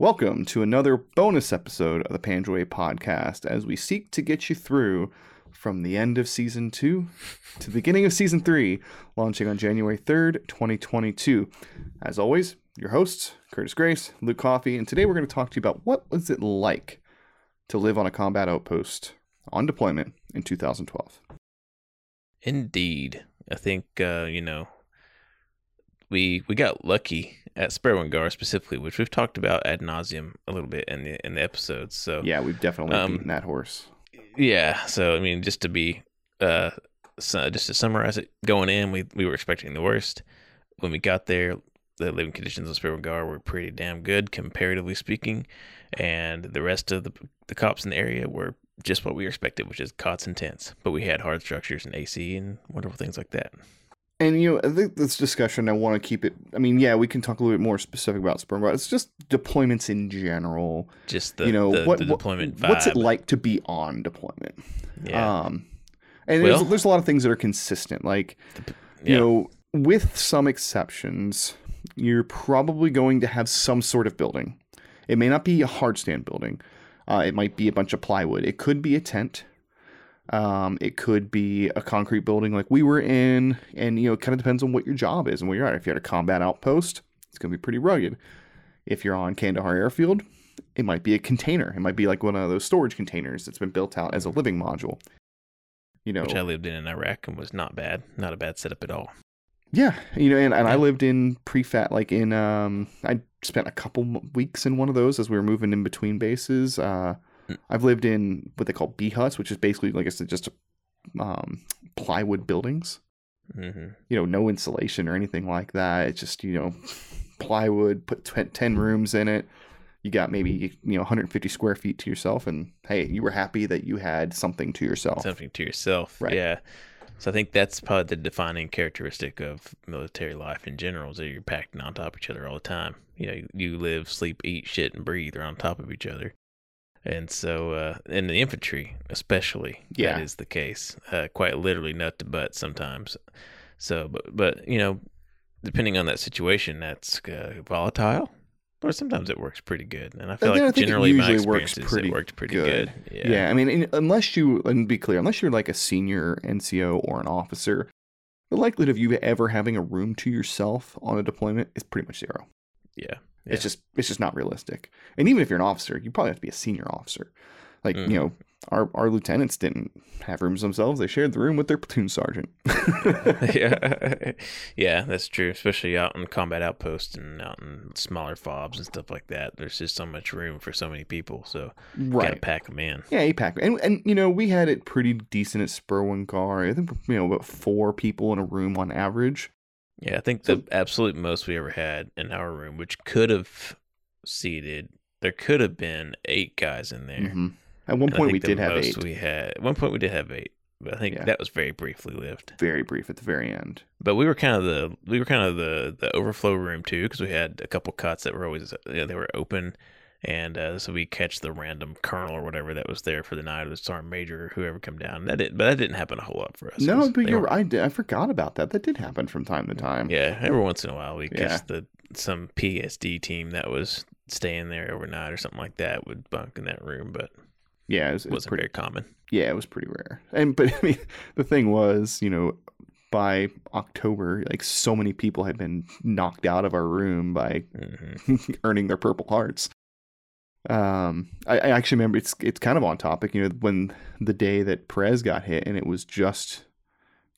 Welcome 0.00 0.46
to 0.46 0.62
another 0.62 0.96
bonus 0.96 1.52
episode 1.52 2.06
of 2.06 2.12
the 2.14 2.18
Panjwai 2.18 2.64
podcast 2.64 3.44
as 3.44 3.66
we 3.66 3.76
seek 3.76 4.10
to 4.12 4.22
get 4.22 4.48
you 4.48 4.56
through 4.56 5.12
from 5.52 5.82
the 5.82 5.98
end 5.98 6.16
of 6.16 6.26
season 6.26 6.70
two 6.70 7.08
to 7.58 7.66
the 7.66 7.74
beginning 7.74 8.06
of 8.06 8.14
season 8.14 8.40
three, 8.40 8.80
launching 9.14 9.46
on 9.46 9.58
January 9.58 9.98
3rd, 9.98 10.48
2022. 10.48 11.50
As 12.00 12.18
always, 12.18 12.56
your 12.78 12.88
hosts, 12.88 13.34
Curtis 13.52 13.74
Grace, 13.74 14.14
Luke 14.22 14.38
Coffey, 14.38 14.78
and 14.78 14.88
today 14.88 15.04
we're 15.04 15.12
going 15.12 15.26
to 15.26 15.34
talk 15.34 15.50
to 15.50 15.56
you 15.56 15.60
about 15.60 15.82
what 15.84 16.10
was 16.10 16.30
it 16.30 16.42
like 16.42 17.02
to 17.68 17.76
live 17.76 17.98
on 17.98 18.06
a 18.06 18.10
combat 18.10 18.48
outpost 18.48 19.12
on 19.52 19.66
deployment 19.66 20.14
in 20.34 20.42
2012. 20.42 21.20
Indeed. 22.40 23.26
I 23.52 23.56
think 23.56 23.84
uh, 24.00 24.24
you 24.30 24.40
know 24.40 24.66
we 26.10 26.42
we 26.48 26.54
got 26.54 26.84
lucky 26.84 27.36
at 27.56 27.70
Sperwan 27.70 28.10
Ghar 28.10 28.30
specifically, 28.30 28.78
which 28.78 28.98
we've 28.98 29.10
talked 29.10 29.38
about 29.38 29.66
ad 29.66 29.80
nauseum 29.80 30.34
a 30.46 30.52
little 30.52 30.68
bit 30.68 30.84
in 30.88 31.04
the 31.04 31.26
in 31.26 31.34
the 31.34 31.42
episodes. 31.42 31.96
So 31.96 32.22
Yeah, 32.24 32.40
we've 32.40 32.60
definitely 32.60 32.96
Um, 32.96 33.12
beaten 33.12 33.28
that 33.28 33.44
horse. 33.44 33.86
yeah. 34.36 34.84
So 34.86 35.16
I 35.16 35.20
mean, 35.20 35.42
just 35.42 35.60
to 35.62 35.68
be 35.68 36.02
uh, 36.40 36.70
so, 37.18 37.50
just 37.50 37.66
to 37.66 37.74
summarize 37.74 38.16
it, 38.16 38.30
going 38.46 38.68
in, 38.68 38.92
we 38.92 39.04
we 39.14 39.26
were 39.26 39.34
expecting 39.34 39.74
the 39.74 39.82
worst. 39.82 40.22
When 40.78 40.90
we 40.92 40.98
got 40.98 41.26
there, 41.26 41.56
the 41.98 42.12
living 42.12 42.32
conditions 42.32 42.68
of 42.68 42.76
Sperwan 42.76 43.02
Ghar 43.02 43.26
were 43.26 43.38
pretty 43.38 43.70
damn 43.70 44.00
good, 44.00 44.32
comparatively 44.32 44.94
speaking, 44.94 45.46
and 45.98 46.44
the 46.44 46.62
rest 46.62 46.90
of 46.92 47.04
the 47.04 47.12
the 47.48 47.54
cops 47.54 47.84
in 47.84 47.90
the 47.90 47.96
area 47.98 48.26
were 48.28 48.54
just 48.82 49.04
what 49.04 49.14
we 49.14 49.26
expected, 49.26 49.68
which 49.68 49.80
is 49.80 49.92
cots 49.92 50.26
and 50.26 50.34
tents. 50.34 50.74
But 50.82 50.92
we 50.92 51.02
had 51.02 51.20
hard 51.20 51.42
structures 51.42 51.84
and 51.84 51.94
AC 51.94 52.34
and 52.36 52.56
wonderful 52.70 52.96
things 52.96 53.18
like 53.18 53.30
that. 53.32 53.52
And 54.20 54.40
you 54.40 54.52
know, 54.52 54.60
I 54.62 54.72
think 54.72 54.96
this 54.96 55.16
discussion 55.16 55.68
I 55.68 55.72
want 55.72 56.00
to 56.00 56.06
keep 56.06 56.24
it. 56.26 56.34
I 56.54 56.58
mean, 56.58 56.78
yeah, 56.78 56.94
we 56.94 57.08
can 57.08 57.22
talk 57.22 57.40
a 57.40 57.42
little 57.42 57.56
bit 57.58 57.62
more 57.62 57.78
specific 57.78 58.20
about 58.20 58.38
Sperm, 58.40 58.60
but 58.60 58.74
it's 58.74 58.86
just 58.86 59.08
deployments 59.28 59.88
in 59.88 60.10
general. 60.10 60.88
Just 61.06 61.38
the 61.38 61.46
you 61.46 61.52
know, 61.52 61.72
the, 61.72 61.84
what, 61.84 61.98
the 61.98 62.04
what- 62.04 62.18
deployment 62.18 62.56
vibe. 62.58 62.68
what's 62.68 62.86
it 62.86 62.96
like 62.96 63.26
to 63.26 63.36
be 63.38 63.60
on 63.66 64.02
deployment? 64.02 64.54
Yeah. 65.04 65.40
Um, 65.40 65.64
and 66.26 66.42
Well- 66.42 66.58
there's, 66.58 66.68
there's 66.68 66.84
a 66.84 66.88
lot 66.88 66.98
of 66.98 67.06
things 67.06 67.22
that 67.22 67.30
are 67.30 67.36
consistent. 67.36 68.04
Like, 68.04 68.36
you 69.02 69.14
Yeah. 69.14 69.18
know, 69.20 69.50
with 69.72 70.16
some 70.16 70.46
exceptions, 70.46 71.54
you're 71.96 72.24
probably 72.24 72.90
going 72.90 73.20
to 73.22 73.26
have 73.26 73.48
some 73.48 73.80
sort 73.80 74.06
of 74.06 74.16
building. 74.18 74.58
It 75.08 75.16
may 75.16 75.28
not 75.30 75.44
be 75.44 75.62
a 75.62 75.66
hard 75.66 75.96
stand 75.96 76.26
building. 76.26 76.60
Uh, 77.08 77.22
it 77.24 77.34
might 77.34 77.56
be 77.56 77.68
a 77.68 77.72
bunch 77.72 77.92
of 77.94 78.00
plywood. 78.02 78.44
It 78.44 78.58
could 78.58 78.82
be 78.82 78.94
a 78.94 79.00
tent. 79.00 79.44
Um, 80.32 80.78
it 80.80 80.96
could 80.96 81.30
be 81.30 81.68
a 81.70 81.82
concrete 81.82 82.20
building 82.20 82.54
like 82.54 82.66
we 82.68 82.82
were 82.82 83.00
in, 83.00 83.58
and 83.74 84.00
you 84.00 84.08
know, 84.08 84.12
it 84.12 84.20
kind 84.20 84.32
of 84.32 84.38
depends 84.38 84.62
on 84.62 84.72
what 84.72 84.86
your 84.86 84.94
job 84.94 85.26
is 85.26 85.40
and 85.40 85.48
where 85.48 85.58
you're 85.58 85.66
at. 85.66 85.74
If 85.74 85.86
you're 85.86 85.96
at 85.96 85.98
a 85.98 86.00
combat 86.00 86.40
outpost, 86.40 87.02
it's 87.28 87.38
going 87.38 87.50
to 87.50 87.58
be 87.58 87.60
pretty 87.60 87.78
rugged. 87.78 88.16
If 88.86 89.04
you're 89.04 89.16
on 89.16 89.34
Kandahar 89.34 89.76
Airfield, 89.76 90.22
it 90.76 90.84
might 90.84 91.02
be 91.02 91.14
a 91.14 91.18
container. 91.18 91.72
It 91.76 91.80
might 91.80 91.96
be 91.96 92.06
like 92.06 92.22
one 92.22 92.36
of 92.36 92.48
those 92.48 92.64
storage 92.64 92.94
containers 92.94 93.44
that's 93.44 93.58
been 93.58 93.70
built 93.70 93.98
out 93.98 94.14
as 94.14 94.24
a 94.24 94.30
living 94.30 94.58
module. 94.58 95.00
You 96.04 96.12
know, 96.12 96.22
which 96.22 96.34
I 96.34 96.42
lived 96.42 96.64
in 96.64 96.74
in 96.74 96.86
Iraq 96.86 97.26
and 97.26 97.36
was 97.36 97.52
not 97.52 97.74
bad, 97.74 98.02
not 98.16 98.32
a 98.32 98.36
bad 98.36 98.56
setup 98.56 98.84
at 98.84 98.90
all. 98.90 99.12
Yeah, 99.72 99.94
you 100.16 100.30
know, 100.30 100.36
and, 100.36 100.54
and 100.54 100.66
I 100.68 100.76
lived 100.76 101.02
in 101.02 101.36
prefat, 101.44 101.90
like 101.90 102.12
in 102.12 102.32
um, 102.32 102.86
I 103.04 103.20
spent 103.42 103.66
a 103.66 103.72
couple 103.72 104.22
weeks 104.34 104.64
in 104.64 104.76
one 104.76 104.88
of 104.88 104.94
those 104.94 105.18
as 105.18 105.28
we 105.28 105.36
were 105.36 105.42
moving 105.42 105.72
in 105.72 105.82
between 105.82 106.18
bases. 106.18 106.78
Uh. 106.78 107.16
I've 107.68 107.84
lived 107.84 108.04
in 108.04 108.50
what 108.56 108.66
they 108.66 108.72
call 108.72 108.88
bee 108.88 109.10
huts, 109.10 109.38
which 109.38 109.50
is 109.50 109.56
basically 109.56 109.92
like 109.92 110.06
I 110.06 110.10
said, 110.10 110.28
just 110.28 110.48
um, 111.18 111.60
plywood 111.96 112.46
buildings. 112.46 113.00
hmm 113.54 113.88
You 114.08 114.16
know, 114.16 114.24
no 114.24 114.48
insulation 114.48 115.08
or 115.08 115.14
anything 115.14 115.48
like 115.48 115.72
that. 115.72 116.08
It's 116.08 116.20
just 116.20 116.44
you 116.44 116.52
know, 116.54 116.74
plywood. 117.38 118.06
Put 118.06 118.24
tw- 118.24 118.52
ten 118.52 118.76
rooms 118.78 119.14
in 119.14 119.28
it. 119.28 119.46
You 120.02 120.10
got 120.10 120.30
maybe 120.32 120.78
you 120.82 120.94
know 120.94 121.00
150 121.00 121.48
square 121.48 121.74
feet 121.74 121.98
to 121.98 122.10
yourself, 122.10 122.46
and 122.46 122.72
hey, 122.88 123.06
you 123.06 123.22
were 123.22 123.30
happy 123.30 123.66
that 123.66 123.84
you 123.84 123.96
had 123.98 124.32
something 124.32 124.72
to 124.74 124.84
yourself. 124.84 125.22
Something 125.22 125.50
to 125.50 125.62
yourself, 125.62 126.20
Right. 126.20 126.34
yeah. 126.34 126.60
So 127.18 127.30
I 127.30 127.34
think 127.34 127.52
that's 127.52 127.80
probably 127.80 128.04
the 128.04 128.16
defining 128.16 128.68
characteristic 128.68 129.40
of 129.40 129.74
military 129.86 130.32
life 130.32 130.66
in 130.66 130.78
general 130.78 131.10
is 131.10 131.18
that 131.18 131.26
you're 131.26 131.42
packed 131.42 131.76
on 131.78 131.92
top 131.92 132.14
of 132.14 132.20
each 132.22 132.30
other 132.30 132.48
all 132.48 132.54
the 132.54 132.60
time. 132.60 132.94
You 133.16 133.26
know, 133.26 133.32
you, 133.34 133.46
you 133.52 133.76
live, 133.78 134.10
sleep, 134.10 134.40
eat, 134.42 134.66
shit, 134.66 134.94
and 134.94 135.04
breathe 135.04 135.36
are 135.36 135.42
on 135.42 135.56
top 135.56 135.80
of 135.80 135.92
each 135.92 136.06
other. 136.06 136.32
And 137.04 137.30
so, 137.30 137.72
uh, 137.72 137.98
in 138.06 138.26
the 138.26 138.40
infantry, 138.42 138.96
especially, 139.08 139.80
Yeah. 139.96 140.14
that 140.18 140.22
is 140.22 140.34
the 140.34 140.44
case. 140.44 140.96
Uh, 141.10 141.28
quite 141.32 141.56
literally, 141.58 141.92
nut 141.94 142.18
to 142.18 142.24
butt 142.26 142.54
sometimes. 142.54 143.16
So, 143.78 144.08
but 144.08 144.36
but 144.36 144.68
you 144.68 144.76
know, 144.78 145.00
depending 145.64 145.96
on 145.96 146.04
that 146.06 146.18
situation, 146.18 146.78
that's 146.80 147.18
uh, 147.20 147.54
volatile, 147.66 148.30
or 148.82 148.92
sometimes 148.92 149.30
it 149.30 149.38
works 149.40 149.60
pretty 149.60 149.84
good. 149.84 150.14
And 150.14 150.30
I 150.30 150.36
feel 150.36 150.52
I 150.52 150.58
like 150.58 150.76
it 150.76 150.80
generally 150.86 151.12
my 151.14 151.26
usually 151.30 151.46
works 151.46 151.72
experiences, 151.78 151.92
pretty 151.92 152.08
it 152.08 152.12
worked 152.12 152.36
pretty 152.36 152.54
good. 152.54 152.92
good. 153.08 153.24
Yeah. 153.30 153.48
I 153.48 153.54
mean, 153.54 153.70
in- 153.70 153.88
unless 153.94 154.36
you, 154.36 154.60
and 154.66 154.86
be 154.86 154.98
clear, 154.98 155.18
unless 155.18 155.40
you're 155.40 155.50
like 155.50 155.70
a 155.70 155.74
senior 155.74 156.36
NCO 156.44 157.00
or 157.04 157.18
an 157.20 157.26
officer, 157.26 157.88
the 158.50 158.56
likelihood 158.56 158.90
of 158.90 158.98
you 158.98 159.12
ever 159.14 159.48
having 159.48 159.76
a 159.76 159.80
room 159.82 160.14
to 160.16 160.28
yourself 160.30 160.98
on 161.00 161.18
a 161.18 161.22
deployment 161.22 161.70
is 161.74 161.82
pretty 161.82 162.06
much 162.06 162.18
zero. 162.18 162.46
yeah. 162.96 163.14
It's 163.46 163.62
just, 163.62 163.80
it's 163.96 164.08
just 164.08 164.20
not 164.20 164.34
realistic. 164.36 164.90
And 165.16 165.28
even 165.28 165.42
if 165.42 165.50
you're 165.50 165.58
an 165.58 165.64
officer, 165.64 165.98
you 165.98 166.10
probably 166.10 166.30
have 166.30 166.36
to 166.36 166.42
be 166.42 166.48
a 166.48 166.52
senior 166.52 166.86
officer. 166.88 167.32
Like, 167.82 167.96
Mhm. 167.96 168.10
you 168.10 168.18
know, 168.18 168.32
our, 168.68 168.90
our 168.94 169.08
lieutenants 169.08 169.56
didn't 169.56 169.90
have 170.26 170.42
rooms 170.42 170.60
themselves. 170.60 171.00
They 171.00 171.06
shared 171.06 171.32
the 171.32 171.38
room 171.40 171.56
with 171.56 171.66
their 171.66 171.78
platoon 171.78 172.10
sergeant. 172.10 172.50
yeah, 173.54 174.32
yeah, 174.76 175.02
that's 175.02 175.28
true. 175.28 175.50
Especially 175.50 175.96
out 175.96 176.14
in 176.14 176.26
combat 176.26 176.60
outposts 176.62 177.14
and 177.14 177.40
out 177.40 177.58
in 177.62 177.90
smaller 177.94 178.36
fobs 178.36 178.76
and 178.78 178.86
stuff 178.86 179.10
like 179.10 179.28
that. 179.28 179.56
There's 179.56 179.78
just 179.78 179.96
so 179.96 180.04
much 180.04 180.32
room 180.34 180.58
for 180.58 180.72
so 180.72 180.90
many 180.90 181.04
people, 181.04 181.42
so 181.46 181.72
you 181.96 182.10
gotta 182.10 182.28
right. 182.32 182.40
pack 182.42 182.66
them 182.66 182.78
in. 182.78 183.02
Yeah, 183.10 183.26
APAC. 183.32 183.58
And, 183.62 183.80
and, 183.80 184.02
you 184.04 184.14
know, 184.14 184.28
we 184.28 184.48
had 184.50 184.68
it 184.68 184.84
pretty 184.84 185.14
decent 185.14 185.62
at 185.62 185.70
Sperwan 185.70 186.26
Ghar. 186.26 186.66
I 186.66 186.74
think, 186.74 186.90
you 187.08 187.16
know, 187.16 187.26
about 187.26 187.44
four 187.46 187.92
people 187.94 188.32
in 188.34 188.38
a 188.38 188.44
room 188.44 188.76
on 188.76 188.92
average. 188.92 189.50
Yeah, 190.00 190.16
I 190.16 190.20
think 190.20 190.44
So- 190.44 190.56
the 190.56 190.72
absolute 190.74 191.14
most 191.16 191.46
we 191.46 191.56
ever 191.56 191.70
had 191.70 192.10
in 192.16 192.32
our 192.32 192.50
room, 192.52 192.76
which 192.76 192.98
could 193.04 193.30
have 193.30 193.76
seated, 194.24 194.88
there 195.20 195.32
could 195.32 195.60
have 195.60 195.76
been 195.76 196.14
eight 196.26 196.56
guys 196.56 196.92
in 196.92 197.06
there. 197.06 197.28
hmm 197.28 197.48
At 197.88 197.98
one 197.98 198.08
And 198.10 198.16
point, 198.16 198.32
we 198.32 198.38
did 198.38 198.58
have 198.58 198.76
eight. 198.76 198.96
We 198.98 199.14
had 199.14 199.50
at 199.56 199.62
one 199.62 199.74
point 199.74 199.92
we 199.92 199.98
did 199.98 200.12
have 200.12 200.30
eight, 200.30 200.52
but 200.80 200.94
I 200.94 200.98
think 200.98 201.16
Yeah. 201.16 201.24
that 201.24 201.38
was 201.38 201.48
very 201.48 201.72
briefly 201.72 202.14
lived. 202.14 202.52
Very 202.58 202.82
brief 202.82 203.10
at 203.10 203.16
the 203.16 203.24
very 203.24 203.52
end. 203.52 203.82
But 204.00 204.14
we 204.14 204.26
were 204.26 204.34
kind 204.34 204.54
of 204.56 204.64
the 204.64 204.96
we 205.06 205.18
were 205.18 205.24
kind 205.24 205.42
of 205.42 205.56
the 205.56 205.96
the 205.98 206.14
overflow 206.16 206.54
room 206.54 206.82
too 206.84 207.02
because 207.02 207.20
we 207.20 207.28
had 207.30 207.60
a 207.62 207.66
couple 207.66 207.92
cots 207.92 208.22
that 208.24 208.34
were 208.34 208.44
always 208.46 208.72
you 208.86 208.94
know, 208.94 209.06
they 209.06 209.14
were 209.14 209.28
open, 209.34 209.74
and 210.24 210.58
uh, 210.58 210.78
so 210.78 210.92
we 210.92 211.06
catch 211.06 211.40
the 211.40 211.52
random 211.52 211.96
colonel 212.02 212.34
or 212.36 212.42
whatever 212.42 212.74
that 212.74 212.88
was 212.88 213.02
there 213.02 213.22
for 213.22 213.36
the 213.36 213.42
night 213.42 213.66
or 213.66 213.70
the 213.70 213.76
sergeant 213.76 214.08
major 214.10 214.46
or 214.46 214.48
whoever 214.48 214.78
come 214.78 214.98
down. 214.98 215.24
That 215.24 215.38
did, 215.38 215.56
but 215.56 215.64
that 215.66 215.78
didn't 215.78 215.96
happen 215.96 216.18
a 216.18 216.22
whole 216.24 216.38
lot 216.40 216.56
for 216.56 216.72
us. 216.74 216.80
No, 216.80 217.10
but 217.10 217.28
you're 217.28 217.40
were- 217.40 217.52
I, 217.52 217.62
did, 217.62 217.80
I 217.82 217.88
forgot 217.88 218.30
about 218.30 218.56
that. 218.56 218.70
That 218.70 218.82
did 218.82 218.96
happen 218.98 219.26
from 219.26 219.44
time 219.44 219.66
to 219.68 219.74
time. 219.74 220.10
Yeah, 220.10 220.38
every 220.40 220.60
once 220.60 220.84
in 220.84 220.90
a 220.90 220.94
while 220.94 221.16
we 221.16 221.28
Yeah. 221.32 221.48
catch 221.48 221.66
the 221.66 221.86
some 222.14 222.48
PSD 222.56 223.20
team 223.22 223.50
that 223.50 223.70
was 223.70 224.04
staying 224.28 224.68
there 224.68 224.92
overnight 224.92 225.32
or 225.32 225.36
something 225.36 225.60
like 225.60 225.76
that 225.76 226.06
would 226.06 226.28
bunk 226.30 226.58
in 226.58 226.64
that 226.64 226.84
room, 226.84 227.12
but 227.12 227.30
yeah, 227.88 228.10
it 228.10 228.12
was, 228.12 228.24
it 228.24 228.28
it 228.28 228.30
was 228.30 228.36
wasn't 228.36 228.48
pretty. 228.48 228.60
very 228.62 228.68
common. 228.70 229.04
Yeah, 229.30 229.48
it 229.48 229.54
was 229.56 229.66
pretty 229.66 229.88
rare. 229.88 230.20
And 230.32 230.54
but 230.56 230.72
I 230.82 230.86
mean, 230.86 230.98
the 231.36 231.44
thing 231.44 231.70
was, 231.70 232.20
you 232.20 232.28
know, 232.30 232.56
by 233.12 233.48
October, 233.74 234.44
like 234.50 234.62
so 234.62 234.94
many 234.94 235.12
people 235.12 235.44
had 235.44 235.56
been 235.58 235.84
knocked 236.04 236.46
out 236.46 236.64
of 236.64 236.74
our 236.74 236.86
room 236.86 237.32
by 237.34 237.64
hmm 237.76 238.36
earning 238.64 238.86
their 238.88 238.96
Purple 238.96 239.26
Hearts. 239.28 239.68
Um, 240.68 241.28
I, 241.46 241.58
I 241.58 241.68
actually 241.70 241.96
remember 241.96 242.18
it's 242.18 242.34
it's 242.40 242.60
kind 242.60 242.76
of 242.76 242.84
on 242.84 242.98
topic. 242.98 243.34
You 243.34 243.42
know, 243.48 243.54
when 243.60 243.92
the 244.20 244.34
day 244.34 244.62
that 244.62 244.88
Perez 244.88 245.22
got 245.22 245.44
hit 245.44 245.64
and 245.66 245.76
it 245.76 245.86
was 245.86 246.04
just 246.04 246.64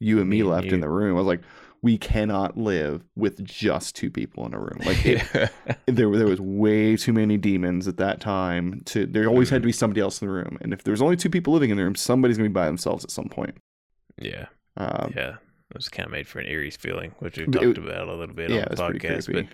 you 0.01 0.21
and 0.21 0.29
me, 0.29 0.37
Me 0.37 0.41
and 0.41 0.51
left 0.51 0.67
in 0.67 0.81
the 0.81 0.89
room, 0.89 1.15
I 1.17 1.19
was 1.19 1.27
like, 1.29 1.43
we 1.83 1.97
cannot 1.99 2.57
live 2.57 3.05
with 3.15 3.43
just 3.45 3.95
two 3.95 4.11
people 4.11 4.45
in 4.47 4.55
a 4.55 4.59
room. 4.59 4.79
Like 4.85 5.05
it, 5.07 5.23
there 5.87 6.11
there 6.17 6.27
was 6.27 6.41
way 6.41 6.97
too 6.97 7.13
many 7.13 7.37
demons 7.37 7.87
at 7.87 7.97
that 7.99 8.21
time. 8.21 8.83
To 8.87 9.07
there 9.07 9.29
always 9.29 9.51
had 9.51 9.63
to 9.63 9.67
be 9.67 9.73
somebody 9.73 10.01
else 10.01 10.21
in 10.21 10.27
the 10.29 10.35
room, 10.35 10.59
and 10.61 10.73
if 10.73 10.83
there's 10.83 11.03
only 11.03 11.17
two 11.17 11.31
people 11.31 11.53
living 11.53 11.71
in 11.71 11.77
the 11.77 11.85
room, 11.85 11.95
somebody's 11.95 12.37
gonna 12.39 12.49
be 12.49 12.53
by 12.55 12.67
themselves 12.67 13.05
at 13.05 13.11
some 13.13 13.29
point. 13.29 13.57
yeah, 14.21 14.47
Um, 14.77 15.13
yeah. 15.17 15.37
It 15.71 15.77
was 15.77 15.89
kind 15.89 16.05
of 16.07 16.13
made 16.13 16.27
for 16.29 16.39
an 16.39 16.47
eerie 16.49 16.71
feeling, 16.71 17.15
which 17.21 17.39
we 17.39 17.45
It- 17.45 17.53
talked 17.53 17.79
about 17.79 18.07
a 18.09 18.15
little 18.15 18.35
bit 18.35 18.51
yeah, 18.51 18.65
on 18.65 18.93
the 18.93 18.99
podcast. 18.99 19.33
But 19.33 19.47